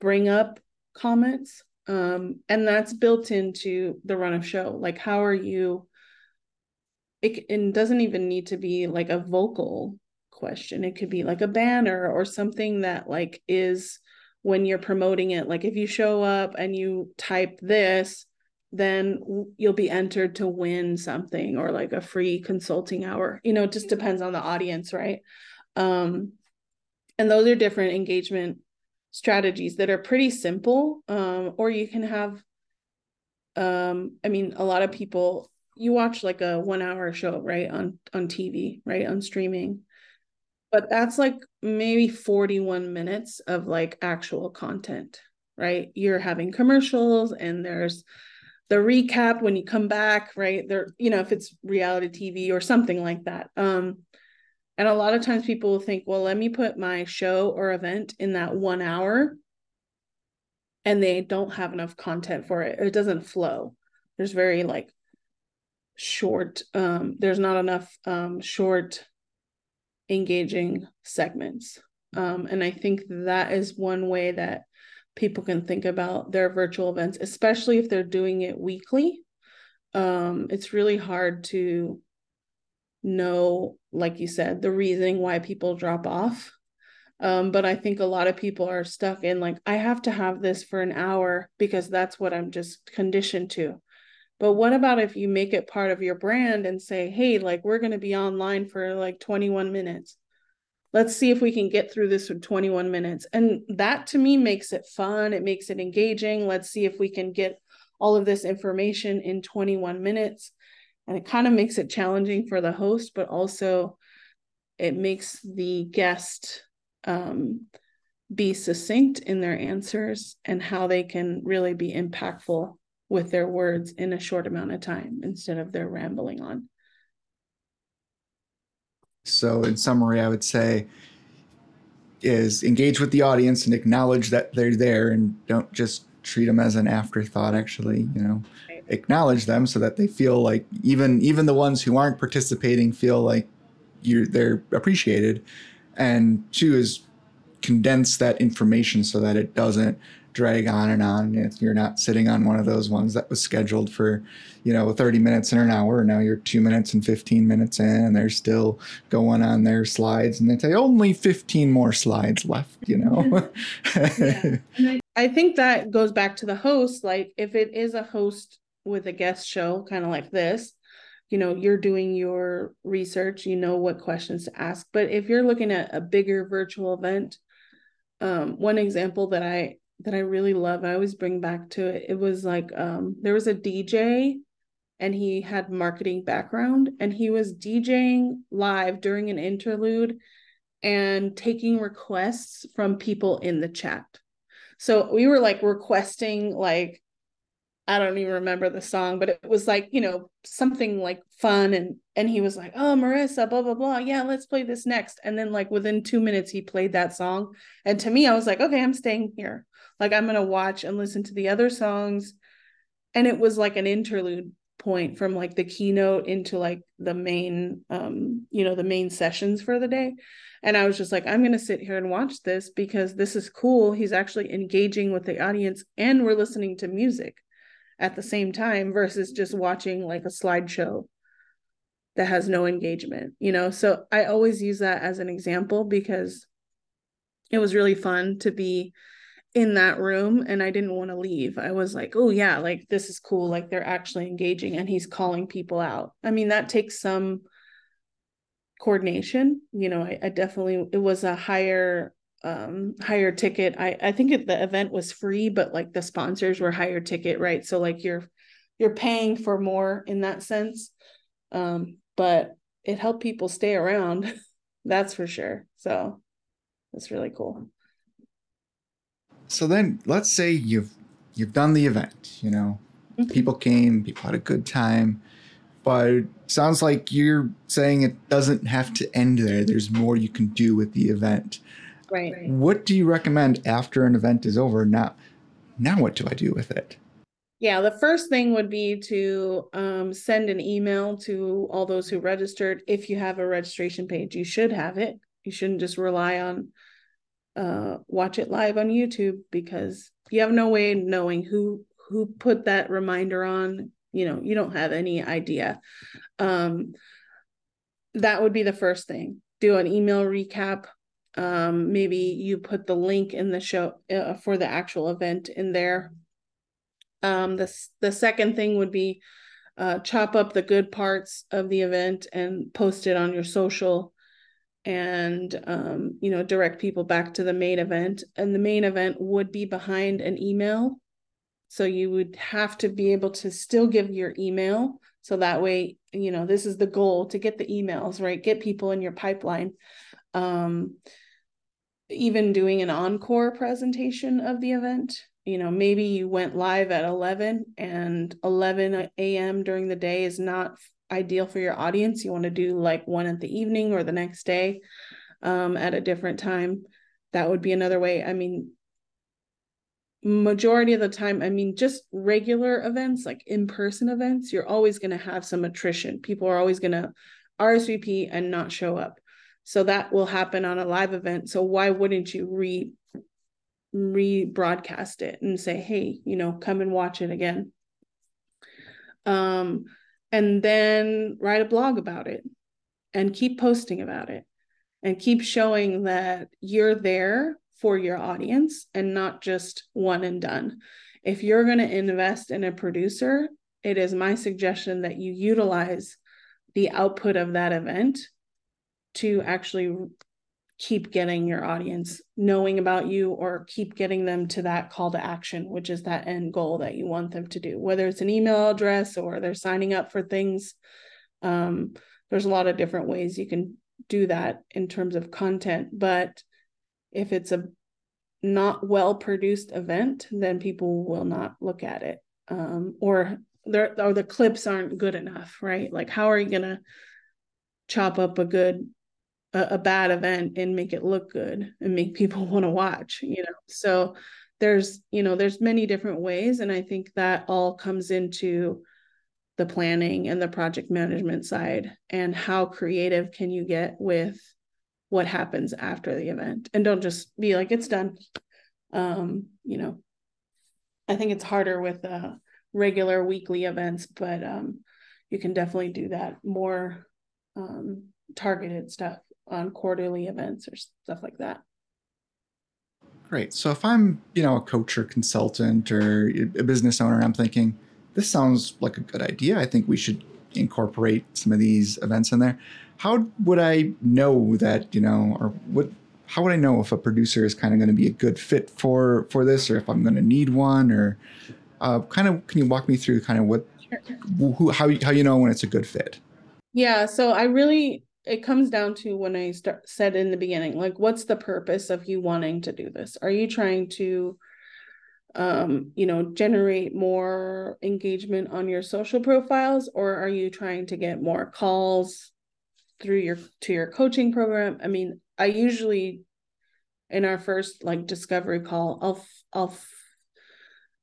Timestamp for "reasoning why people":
84.70-85.76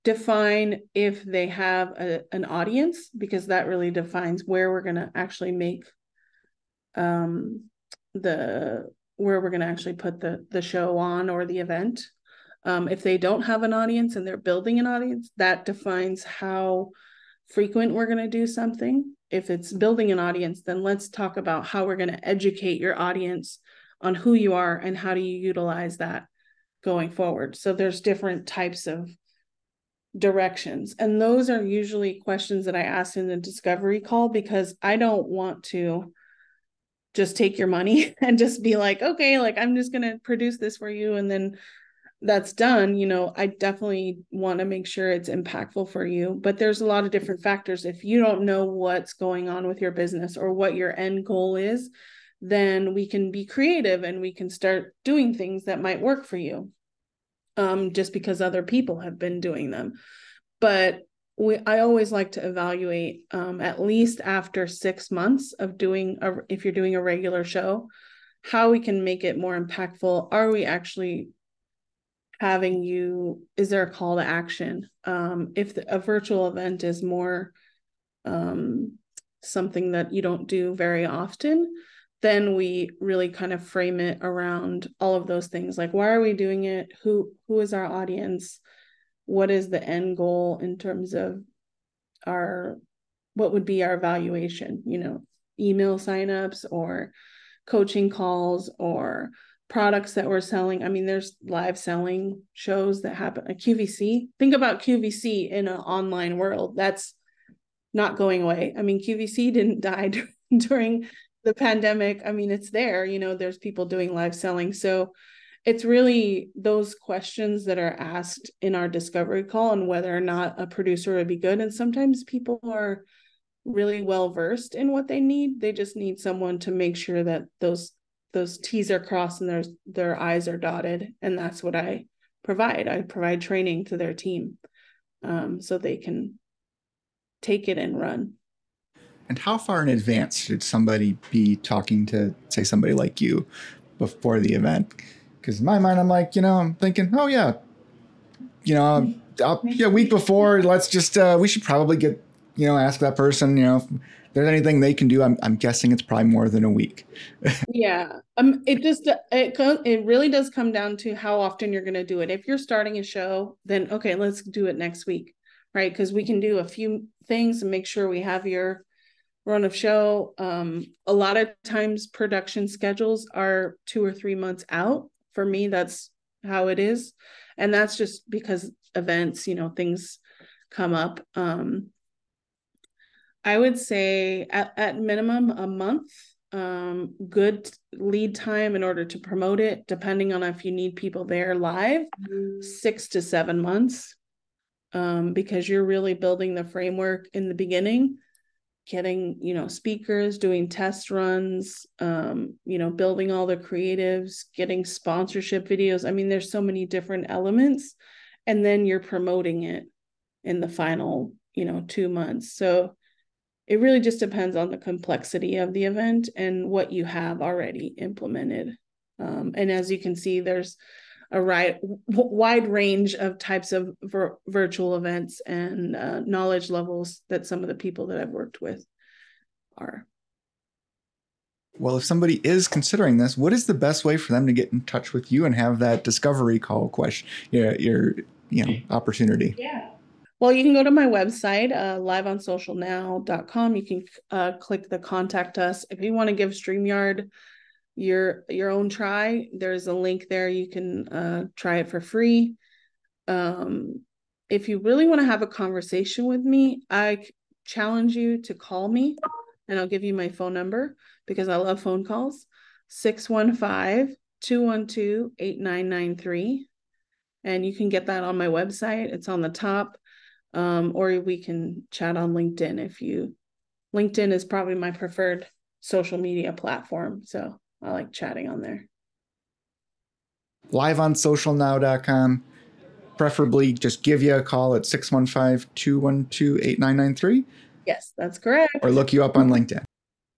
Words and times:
define 0.04 0.82
if 0.94 1.24
they 1.24 1.48
have 1.48 1.90
a, 2.00 2.22
an 2.32 2.46
audience 2.46 3.10
because 3.18 3.48
that 3.48 3.68
really 3.68 3.92
defines 3.92 4.44
where 4.46 4.72
we're 4.72 4.82
going 4.82 4.96
to 4.96 5.12
actually 5.16 5.52
make 5.52 5.84
um, 6.98 7.70
the 8.14 8.90
where 9.16 9.42
we're 9.42 9.50
going 9.50 9.62
to 9.62 9.68
actually 9.68 9.94
put 9.94 10.20
the 10.20 10.46
the 10.52 10.62
show 10.62 10.98
on 10.98 11.30
or 11.30 11.46
the 11.46 11.60
event. 11.60 12.02
Um, 12.66 12.90
if 12.90 13.02
they 13.02 13.18
don't 13.18 13.44
have 13.44 13.64
an 13.64 13.74
audience 13.74 14.16
and 14.16 14.28
they're 14.28 14.36
building 14.36 14.80
an 14.80 14.88
audience, 14.88 15.30
that 15.38 15.64
defines 15.64 16.24
how 16.24 16.90
frequent 17.48 17.94
we're 17.94 18.08
going 18.08 18.18
to 18.18 18.28
do 18.28 18.46
something. 18.46 19.16
If 19.30 19.50
it's 19.50 19.72
building 19.72 20.12
an 20.12 20.20
audience, 20.20 20.64
then 20.64 20.84
let's 20.84 21.08
talk 21.08 21.38
about 21.38 21.66
how 21.66 21.86
we're 21.86 21.96
going 21.96 22.12
to 22.12 22.28
educate 22.28 22.82
your 22.82 23.00
audience 23.00 23.60
on 24.02 24.16
who 24.16 24.34
you 24.34 24.54
are 24.54 24.78
and 24.78 24.98
how 24.98 25.14
do 25.14 25.22
you 25.22 25.40
utilize 25.40 25.98
that 25.98 26.26
going 26.84 27.12
forward. 27.12 27.56
So 27.56 27.74
there's 27.74 28.02
different 28.02 28.48
types 28.48 28.86
of 28.86 29.10
directions. 30.18 30.96
And 31.00 31.22
those 31.22 31.50
are 31.50 31.64
usually 31.64 32.20
questions 32.20 32.66
that 32.66 32.76
I 32.76 32.82
ask 32.82 33.18
in 33.18 33.28
the 33.28 33.38
discovery 33.38 34.02
call 34.02 34.30
because 34.30 34.76
I 34.82 34.98
don't 34.98 35.28
want 35.28 35.64
to 35.66 36.14
just 37.18 37.36
take 37.36 37.58
your 37.58 37.68
money 37.68 38.16
and 38.22 38.38
just 38.38 38.64
be 38.64 38.78
like, 38.78 39.02
okay, 39.02 39.40
like 39.40 39.58
I'm 39.58 39.76
just 39.76 39.92
going 39.92 40.04
to 40.04 40.20
produce 40.24 40.58
this 40.58 40.78
for 40.78 40.90
you. 40.90 41.16
And 41.16 41.30
then 41.30 41.58
that's 42.22 42.54
done. 42.54 42.96
You 42.96 43.08
know, 43.08 43.34
I 43.36 43.48
definitely 43.48 44.20
want 44.32 44.60
to 44.60 44.66
make 44.66 44.88
sure 44.88 45.12
it's 45.12 45.30
impactful 45.30 45.90
for 45.90 46.06
you. 46.06 46.40
But 46.42 46.58
there's 46.58 46.82
a 46.82 46.86
lot 46.86 47.04
of 47.04 47.12
different 47.12 47.42
factors. 47.42 47.84
If 47.86 48.04
you 48.04 48.22
don't 48.22 48.46
know 48.46 48.66
what's 48.66 49.14
going 49.14 49.50
on 49.50 49.68
with 49.68 49.82
your 49.82 49.92
business 49.92 50.38
or 50.38 50.54
what 50.54 50.76
your 50.76 50.98
end 50.98 51.26
goal 51.26 51.58
is, 51.58 51.90
then 52.40 52.94
we 52.94 53.08
can 53.08 53.32
be 53.32 53.46
creative 53.46 54.04
and 54.04 54.22
we 54.22 54.34
can 54.34 54.50
start 54.50 54.96
doing 55.04 55.34
things 55.34 55.66
that 55.66 55.82
might 55.82 56.02
work 56.02 56.26
for 56.26 56.38
you 56.38 56.72
um, 57.58 57.94
just 57.94 58.14
because 58.14 58.42
other 58.42 58.64
people 58.64 59.00
have 59.00 59.18
been 59.20 59.42
doing 59.42 59.72
them. 59.72 59.94
But 60.60 61.02
we 61.38 61.58
I 61.66 61.80
always 61.80 62.12
like 62.12 62.34
to 62.34 62.48
evaluate 62.48 63.22
um, 63.32 63.62
at 63.62 63.80
least 63.80 64.20
after 64.22 64.68
six 64.68 65.12
months 65.12 65.54
of 65.54 65.78
doing 65.78 66.18
a, 66.22 66.34
if 66.50 66.66
you're 66.66 66.74
doing 66.74 66.96
a 66.96 67.02
regular 67.02 67.44
show, 67.44 67.88
how 68.44 68.72
we 68.72 68.80
can 68.80 69.04
make 69.04 69.24
it 69.24 69.38
more 69.38 69.60
impactful. 69.60 70.30
Are 70.32 70.52
we 70.52 70.66
actually 70.66 71.30
having 72.40 72.84
you? 72.84 73.44
Is 73.56 73.70
there 73.70 73.84
a 73.84 73.92
call 73.92 74.18
to 74.18 74.26
action? 74.26 74.90
Um, 75.04 75.54
if 75.56 75.76
the, 75.76 75.86
a 75.94 76.00
virtual 76.00 76.48
event 76.48 76.84
is 76.84 77.04
more 77.04 77.54
um, 78.26 78.98
something 79.44 79.92
that 79.92 80.12
you 80.12 80.24
don't 80.24 80.48
do 80.48 80.76
very 80.76 81.06
often, 81.06 81.72
then 82.22 82.56
we 82.56 82.90
really 83.00 83.30
kind 83.30 83.54
of 83.54 83.64
frame 83.64 84.00
it 84.00 84.18
around 84.22 84.88
all 85.00 85.16
of 85.16 85.28
those 85.28 85.48
things 85.48 85.78
like 85.78 85.94
why 85.94 86.08
are 86.08 86.20
we 86.20 86.34
doing 86.34 86.64
it 86.64 86.92
who 87.04 87.32
who 87.48 87.60
is 87.60 87.74
our 87.74 87.86
audience 87.86 88.60
what 89.28 89.52
is 89.52 89.70
the 89.70 89.84
end 89.84 90.18
goal 90.18 90.58
in 90.62 90.78
terms 90.78 91.14
of 91.14 91.44
our 92.26 92.80
what 93.36 93.54
would 93.54 93.66
be 93.66 93.84
our 93.84 94.00
valuation? 94.00 94.82
You 94.88 94.98
know 94.98 95.24
email 95.60 96.00
signups 96.00 96.66
or 96.72 97.12
coaching 97.68 98.10
calls 98.10 98.72
or 98.80 99.30
products 99.70 100.14
that 100.14 100.28
we're 100.28 100.42
selling. 100.42 100.84
I 100.84 100.90
mean 100.90 101.06
there's 101.06 101.36
live 101.44 101.78
selling 101.78 102.42
shows 102.54 103.02
that 103.02 103.16
happen 103.16 103.46
a 103.50 103.54
qvc 103.54 104.30
think 104.40 104.56
about 104.56 104.82
qvc 104.82 105.52
in 105.52 105.68
an 105.68 105.78
online 105.78 106.38
world. 106.38 106.76
That's 106.76 107.14
not 107.94 108.18
going 108.18 108.42
away. 108.42 108.74
I 108.78 108.82
mean 108.82 109.04
qvc 109.06 109.54
didn't 109.54 109.82
die 109.92 110.12
during 110.56 111.08
the 111.44 111.54
pandemic. 111.54 112.22
I 112.26 112.32
mean 112.32 112.50
it's 112.50 112.72
there 112.72 113.06
you 113.06 113.20
know 113.20 113.36
there's 113.36 113.58
people 113.58 113.86
doing 113.86 114.14
live 114.14 114.36
selling. 114.36 114.72
So 114.74 115.14
it's 115.68 115.84
really 115.84 116.50
those 116.56 116.96
questions 116.96 117.66
that 117.66 117.78
are 117.78 117.94
asked 118.00 118.50
in 118.62 118.74
our 118.74 118.88
discovery 118.88 119.44
call 119.44 119.74
and 119.74 119.86
whether 119.86 120.16
or 120.16 120.22
not 120.22 120.56
a 120.58 120.66
producer 120.66 121.16
would 121.16 121.28
be 121.28 121.36
good. 121.36 121.60
And 121.60 121.74
sometimes 121.74 122.24
people 122.24 122.62
are 122.64 123.04
really 123.66 124.02
well 124.02 124.30
versed 124.30 124.76
in 124.76 124.94
what 124.94 125.10
they 125.10 125.20
need. 125.20 125.60
They 125.60 125.74
just 125.74 125.98
need 125.98 126.22
someone 126.22 126.58
to 126.60 126.72
make 126.72 126.96
sure 126.96 127.22
that 127.22 127.44
those 127.60 127.92
those 128.32 128.58
T's 128.60 128.90
are 128.92 129.02
crossed 129.02 129.42
and 129.42 129.50
their 129.50 129.64
their 129.86 130.18
I's 130.18 130.48
are 130.48 130.58
dotted. 130.58 131.14
And 131.22 131.38
that's 131.38 131.62
what 131.62 131.76
I 131.76 132.06
provide. 132.46 132.88
I 132.88 133.02
provide 133.02 133.42
training 133.42 133.86
to 133.86 133.98
their 133.98 134.14
team 134.14 134.58
um, 135.22 135.60
so 135.60 135.78
they 135.78 135.98
can 135.98 136.40
take 137.42 137.68
it 137.68 137.78
and 137.78 138.00
run. 138.00 138.36
And 139.28 139.38
how 139.38 139.58
far 139.58 139.84
in 139.84 139.90
advance 139.90 140.38
should 140.38 140.64
somebody 140.64 141.18
be 141.30 141.58
talking 141.58 142.06
to, 142.06 142.34
say, 142.48 142.64
somebody 142.64 142.94
like 142.94 143.20
you 143.20 143.46
before 143.98 144.40
the 144.40 144.54
event? 144.54 144.94
Because 145.48 145.62
in 145.62 145.66
my 145.66 145.80
mind, 145.80 145.98
I'm 145.98 146.10
like, 146.10 146.36
you 146.36 146.42
know, 146.42 146.58
I'm 146.58 146.74
thinking, 146.74 147.10
oh 147.18 147.28
yeah, 147.28 147.54
you 148.66 148.76
know, 148.76 149.14
I'll, 149.42 149.62
yeah, 149.64 149.88
week 149.88 150.10
before, 150.10 150.62
let's 150.62 150.90
just, 150.90 151.18
uh, 151.18 151.38
we 151.40 151.48
should 151.48 151.64
probably 151.64 151.96
get, 151.96 152.22
you 152.58 152.68
know, 152.68 152.78
ask 152.78 153.00
that 153.00 153.16
person, 153.16 153.56
you 153.56 153.64
know, 153.64 153.78
if 153.78 153.86
there's 154.34 154.50
anything 154.50 154.82
they 154.82 154.94
can 154.94 155.08
do. 155.08 155.24
I'm, 155.24 155.38
I'm 155.42 155.56
guessing 155.56 155.94
it's 155.94 156.02
probably 156.02 156.26
more 156.26 156.50
than 156.50 156.66
a 156.66 156.70
week. 156.70 157.08
yeah, 157.70 158.20
um, 158.36 158.62
it 158.68 158.84
just 158.84 159.08
it 159.32 159.56
it 159.86 160.06
really 160.06 160.28
does 160.28 160.50
come 160.50 160.74
down 160.74 160.98
to 160.98 161.16
how 161.16 161.40
often 161.40 161.72
you're 161.72 161.82
going 161.82 161.94
to 161.94 162.04
do 162.04 162.20
it. 162.20 162.30
If 162.30 162.46
you're 162.46 162.58
starting 162.58 162.98
a 162.98 163.04
show, 163.04 163.58
then 163.64 163.88
okay, 163.90 164.16
let's 164.16 164.42
do 164.42 164.66
it 164.66 164.78
next 164.78 165.08
week, 165.08 165.34
right? 165.74 165.90
Because 165.90 166.12
we 166.12 166.26
can 166.26 166.42
do 166.42 166.58
a 166.58 166.68
few 166.68 167.08
things 167.26 167.62
and 167.62 167.72
make 167.72 167.88
sure 167.88 168.10
we 168.10 168.22
have 168.24 168.46
your 168.46 168.84
run 169.46 169.64
of 169.64 169.74
show. 169.74 170.34
Um, 170.38 170.88
a 171.06 171.14
lot 171.14 171.38
of 171.38 171.52
times 171.64 172.08
production 172.08 172.68
schedules 172.68 173.30
are 173.34 173.78
two 173.86 174.04
or 174.04 174.12
three 174.12 174.36
months 174.36 174.66
out 174.70 175.10
for 175.38 175.46
me 175.46 175.68
that's 175.68 176.10
how 176.44 176.70
it 176.70 176.80
is. 176.80 177.14
And 177.60 177.72
that's 177.72 177.96
just 177.96 178.28
because 178.28 178.72
events 178.96 179.48
you 179.48 179.54
know 179.54 179.70
things 179.70 180.18
come 180.72 180.96
up. 180.96 181.20
Um 181.36 181.92
i 183.46 183.56
would 183.56 183.78
say 183.78 184.48
at, 184.50 184.74
at 184.78 185.00
minimum 185.00 185.52
a 185.52 185.68
month 185.68 186.12
um 186.52 187.14
good 187.30 187.70
lead 187.94 188.34
time 188.34 188.76
in 188.76 188.84
order 188.84 189.06
to 189.06 189.20
promote 189.20 189.60
it 189.60 189.86
depending 189.86 190.34
on 190.34 190.42
if 190.42 190.66
you 190.66 190.72
need 190.72 190.96
people 190.96 191.24
there 191.24 191.54
live 191.54 192.02
mm. 192.20 192.64
six 192.64 193.10
to 193.10 193.22
seven 193.22 193.62
months. 193.62 194.16
Um 194.92 195.34
because 195.34 195.70
you're 195.70 195.86
really 195.86 196.16
building 196.16 196.56
the 196.56 196.66
framework 196.66 197.30
in 197.32 197.48
the 197.48 197.60
beginning 197.64 198.18
getting 198.88 199.38
you 199.42 199.54
know 199.54 199.68
speakers 199.68 200.38
doing 200.38 200.70
test 200.70 201.12
runs 201.12 201.86
um 202.00 202.56
you 202.64 202.80
know 202.80 202.90
building 202.90 203.32
all 203.32 203.46
the 203.46 203.58
creatives 203.58 204.46
getting 204.56 204.86
sponsorship 204.86 205.68
videos. 205.68 206.08
I 206.08 206.12
mean 206.12 206.30
there's 206.30 206.52
so 206.52 206.62
many 206.62 206.86
different 206.86 207.26
elements 207.30 207.96
and 208.46 208.64
then 208.64 208.86
you're 208.86 209.02
promoting 209.02 209.64
it 209.64 209.86
in 210.44 210.62
the 210.62 210.70
final 210.70 211.34
you 211.54 211.66
know 211.66 211.84
2 211.88 212.08
months. 212.10 212.56
So 212.56 212.96
it 213.68 213.82
really 213.82 214.00
just 214.00 214.22
depends 214.22 214.56
on 214.56 214.72
the 214.72 214.78
complexity 214.78 215.58
of 215.58 215.74
the 215.74 215.84
event 215.84 216.30
and 216.36 216.70
what 216.70 216.94
you 216.94 217.04
have 217.04 217.42
already 217.42 217.94
implemented. 217.98 218.78
Um, 219.20 219.52
and 219.56 219.70
as 219.70 219.92
you 219.92 220.00
can 220.00 220.16
see 220.16 220.40
there's 220.40 220.78
a 221.32 221.42
right, 221.42 221.78
wide 222.08 222.68
range 222.68 223.16
of 223.16 223.38
types 223.38 223.72
of 223.72 223.96
vir- 224.02 224.38
virtual 224.48 224.96
events 224.96 225.42
and 225.46 225.96
uh, 225.96 226.20
knowledge 226.22 226.70
levels 226.70 227.22
that 227.30 227.46
some 227.46 227.62
of 227.62 227.68
the 227.68 227.76
people 227.76 228.08
that 228.08 228.20
I've 228.20 228.30
worked 228.30 228.62
with 228.62 228.86
are. 229.78 230.06
Well, 231.80 231.98
if 231.98 232.06
somebody 232.06 232.42
is 232.44 232.68
considering 232.68 233.18
this, 233.18 233.38
what 233.38 233.54
is 233.54 233.68
the 233.68 233.74
best 233.74 234.04
way 234.04 234.18
for 234.18 234.34
them 234.34 234.48
to 234.48 234.54
get 234.54 234.74
in 234.74 234.82
touch 234.82 235.14
with 235.14 235.32
you 235.32 235.46
and 235.46 235.54
have 235.54 235.80
that 235.80 236.04
discovery 236.04 236.60
call 236.60 236.90
question, 236.90 237.28
your, 237.52 237.76
your 237.76 238.16
you 238.50 238.66
know, 238.66 238.78
opportunity? 238.90 239.54
Yeah. 239.58 239.92
Well, 240.40 240.52
you 240.52 240.64
can 240.64 240.74
go 240.74 240.84
to 240.84 240.92
my 240.92 241.06
website, 241.06 241.76
uh, 241.76 241.98
liveonsocialnow.com. 242.00 243.76
You 243.76 243.86
can 243.86 244.06
uh, 244.32 244.52
click 244.54 244.90
the 244.90 245.00
contact 245.00 245.58
us. 245.58 245.86
If 245.90 246.02
you 246.02 246.14
want 246.14 246.30
to 246.30 246.36
give 246.36 246.52
StreamYard 246.52 247.30
your 247.98 248.44
your 248.48 248.70
own 248.70 248.90
try, 248.90 249.48
there's 249.54 249.88
a 249.88 249.94
link 249.94 250.28
there. 250.30 250.48
You 250.48 250.70
can 250.70 251.08
uh, 251.10 251.46
try 251.56 251.78
it 251.78 251.90
for 251.90 252.00
free. 252.00 252.56
Um, 253.28 254.02
if 254.50 254.70
you 254.70 254.80
really 254.80 255.08
want 255.08 255.20
to 255.20 255.26
have 255.26 255.42
a 255.42 255.48
conversation 255.48 256.26
with 256.26 256.42
me, 256.42 256.84
I 256.90 257.26
challenge 257.66 258.16
you 258.16 258.42
to 258.44 258.54
call 258.54 258.88
me 258.88 259.18
and 259.68 259.78
I'll 259.78 259.88
give 259.88 260.04
you 260.04 260.14
my 260.14 260.30
phone 260.30 260.54
number 260.54 260.96
because 261.26 261.50
I 261.50 261.58
love 261.58 261.82
phone 261.82 262.06
calls 262.06 262.46
615 262.88 264.16
212 264.42 265.32
8993. 265.38 266.70
And 267.44 267.66
you 267.66 267.76
can 267.76 267.90
get 267.90 268.06
that 268.06 268.24
on 268.24 268.38
my 268.38 268.48
website, 268.48 269.12
it's 269.12 269.28
on 269.28 269.42
the 269.42 269.50
top. 269.50 269.98
Um, 270.54 270.94
or 270.96 271.20
we 271.20 271.44
can 271.44 271.84
chat 271.92 272.16
on 272.16 272.34
LinkedIn 272.34 272.80
if 272.80 273.02
you. 273.02 273.36
LinkedIn 273.94 274.32
is 274.32 274.46
probably 274.46 274.76
my 274.76 274.92
preferred 274.92 275.46
social 275.82 276.18
media 276.18 276.54
platform. 276.54 277.22
So 277.26 277.60
I 277.82 277.92
like 277.92 278.12
chatting 278.12 278.50
on 278.50 278.62
there. 278.62 278.86
Live 280.72 281.00
on 281.00 281.14
socialnow.com. 281.14 282.44
Preferably 283.18 283.74
just 283.74 284.04
give 284.04 284.22
you 284.22 284.36
a 284.36 284.44
call 284.44 284.76
at 284.76 284.86
615 284.86 285.70
212 285.76 286.58
8993. 286.58 287.46
Yes, 287.86 288.14
that's 288.18 288.38
correct. 288.38 288.74
Or 288.82 288.92
look 288.92 289.14
you 289.14 289.24
up 289.24 289.38
on 289.38 289.50
LinkedIn. 289.50 289.84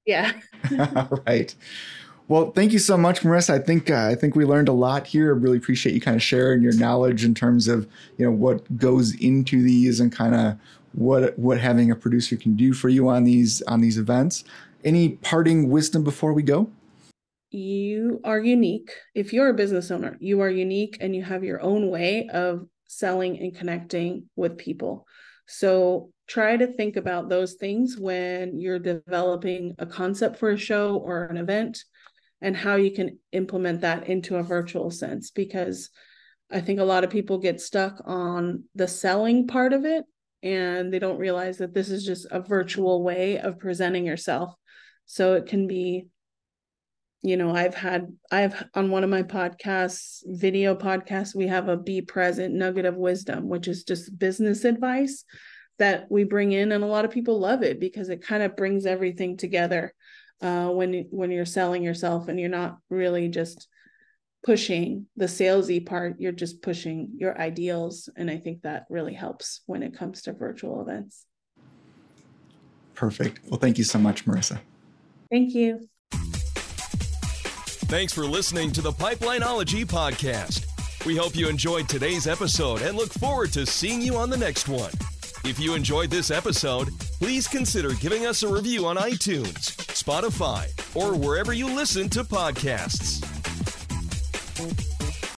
Yeah. 0.05 0.33
All 0.95 1.21
right. 1.27 1.53
Well, 2.29 2.51
thank 2.51 2.73
you 2.73 2.79
so 2.79 2.95
much, 2.95 3.21
Marisa. 3.21 3.55
I 3.55 3.59
think 3.59 3.89
uh, 3.89 4.07
I 4.07 4.13
think 4.13 4.35
we 4.35 4.45
learned 4.45 4.69
a 4.69 4.73
lot 4.73 5.07
here. 5.07 5.33
I 5.33 5.37
really 5.37 5.57
appreciate 5.57 5.95
you 5.95 5.99
kind 5.99 6.15
of 6.15 6.21
sharing 6.21 6.61
your 6.61 6.75
knowledge 6.75 7.25
in 7.25 7.33
terms 7.33 7.67
of 7.67 7.87
you 8.17 8.25
know 8.25 8.31
what 8.31 8.77
goes 8.77 9.15
into 9.15 9.63
these 9.63 9.99
and 9.99 10.11
kind 10.11 10.35
of 10.35 10.57
what 10.93 11.37
what 11.39 11.59
having 11.59 11.89
a 11.89 11.95
producer 11.95 12.37
can 12.37 12.55
do 12.55 12.73
for 12.73 12.87
you 12.87 13.09
on 13.09 13.23
these 13.23 13.63
on 13.63 13.81
these 13.81 13.97
events. 13.97 14.43
Any 14.83 15.09
parting 15.09 15.69
wisdom 15.69 16.03
before 16.03 16.31
we 16.33 16.43
go? 16.43 16.69
You 17.52 18.22
are 18.24 18.39
unique. 18.39 18.91
If 19.16 19.34
you're 19.34 19.50
a 19.50 19.56
business 19.56 19.89
owner, 19.89 20.18
you 20.20 20.41
are 20.41 20.50
unique 20.50 20.97
and 21.02 21.16
you 21.16 21.24
have 21.24 21.43
your 21.43 21.62
own 21.62 21.89
way 21.89 22.30
of 22.32 22.68
selling 22.88 23.39
and 23.39 23.56
connecting 23.56 24.30
with 24.36 24.58
people. 24.58 25.06
So 25.47 26.12
try 26.28 26.58
to 26.58 26.68
think 26.68 26.95
about 26.95 27.28
those 27.28 27.54
things 27.54 27.97
when 27.97 28.60
you're 28.60 28.80
developing 28.80 29.74
a 29.80 29.86
concept 29.86 30.38
for 30.38 30.52
a 30.52 30.58
show 30.58 30.97
or 30.97 31.26
an 31.26 31.38
event 31.38 31.84
and 32.41 32.56
how 32.56 32.76
you 32.76 32.91
can 32.91 33.18
implement 33.32 33.82
that 33.82 34.08
into 34.08 34.36
a 34.36 34.43
virtual 34.43 34.91
sense 34.91 35.32
because 35.32 35.89
I 36.52 36.62
think 36.62 36.80
a 36.80 36.86
lot 36.86 37.04
of 37.04 37.10
people 37.10 37.39
get 37.39 37.62
stuck 37.62 38.02
on 38.06 38.64
the 38.76 38.88
selling 38.88 39.47
part 39.47 39.74
of 39.74 39.86
it 39.86 40.06
and 40.41 40.93
they 40.93 41.00
don't 41.00 41.18
realize 41.18 41.58
that 41.58 41.74
this 41.74 41.89
is 41.89 42.06
just 42.06 42.28
a 42.32 42.39
virtual 42.39 43.04
way 43.04 43.39
of 43.39 43.60
presenting 43.60 44.06
yourself. 44.06 44.54
So 45.06 45.34
it 45.34 45.47
can 45.47 45.68
be 45.68 46.08
you 47.22 47.36
know 47.36 47.53
i've 47.53 47.76
had 47.76 48.07
i've 48.32 48.63
on 48.74 48.89
one 48.89 49.03
of 49.03 49.09
my 49.09 49.24
podcasts 49.24 50.22
video 50.26 50.76
podcasts 50.76 51.36
we 51.36 51.47
have 51.47 51.67
a 51.67 51.76
be 51.76 52.01
present 52.01 52.53
nugget 52.53 52.86
of 52.86 52.95
wisdom 52.95 53.49
which 53.49 53.67
is 53.67 53.84
just 53.84 54.17
business 54.17 54.63
advice 54.63 55.26
that 55.80 56.05
we 56.09 56.24
bring 56.24 56.51
in 56.51 56.72
and 56.72 56.84
a 56.84 56.88
lot 56.88 57.05
of 57.05 57.11
people 57.11 57.39
love 57.39 57.63
it 57.63 57.80
because 57.80 58.09
it 58.09 58.22
kind 58.22 58.43
of 58.43 58.55
brings 58.55 58.86
everything 58.86 59.38
together 59.38 59.93
uh, 60.41 60.70
when 60.70 61.07
when 61.11 61.32
you're 61.32 61.45
selling 61.45 61.84
yourself 61.84 62.28
and 62.28 62.39
you're 62.39 62.49
not 62.49 62.78
really 62.89 63.28
just 63.28 63.67
pushing 64.43 65.05
the 65.17 65.26
salesy 65.26 65.86
part 65.86 66.15
you're 66.20 66.32
just 66.32 66.61
pushing 66.61 67.09
your 67.17 67.38
ideals 67.39 68.07
and 68.15 68.32
i 68.32 68.38
think 68.38 68.61
that 68.61 68.86
really 68.89 69.13
helps 69.13 69.61
when 69.65 69.84
it 69.84 69.97
comes 69.97 70.22
to 70.22 70.32
virtual 70.32 70.82
events. 70.82 71.26
Perfect. 72.95 73.39
Well 73.49 73.59
thank 73.59 73.78
you 73.78 73.84
so 73.84 73.99
much 73.99 74.26
marisa. 74.26 74.59
Thank 75.30 75.53
you 75.53 75.89
thanks 77.89 78.13
for 78.13 78.25
listening 78.25 78.71
to 78.71 78.81
the 78.81 78.91
pipelineology 78.91 79.85
podcast 79.85 80.65
we 81.05 81.15
hope 81.15 81.35
you 81.35 81.49
enjoyed 81.49 81.89
today's 81.89 82.27
episode 82.27 82.81
and 82.81 82.95
look 82.95 83.11
forward 83.13 83.51
to 83.51 83.65
seeing 83.65 84.01
you 84.01 84.15
on 84.15 84.29
the 84.29 84.37
next 84.37 84.67
one 84.69 84.91
if 85.45 85.57
you 85.57 85.73
enjoyed 85.73 86.09
this 86.09 86.31
episode, 86.31 86.89
please 87.19 87.47
consider 87.47 87.93
giving 87.93 88.25
us 88.25 88.43
a 88.43 88.53
review 88.53 88.85
on 88.85 88.97
iTunes, 88.97 89.73
Spotify, 89.87 90.67
or 90.95 91.15
wherever 91.15 91.53
you 91.53 91.73
listen 91.73 92.09
to 92.09 92.23
podcasts. 92.25 93.23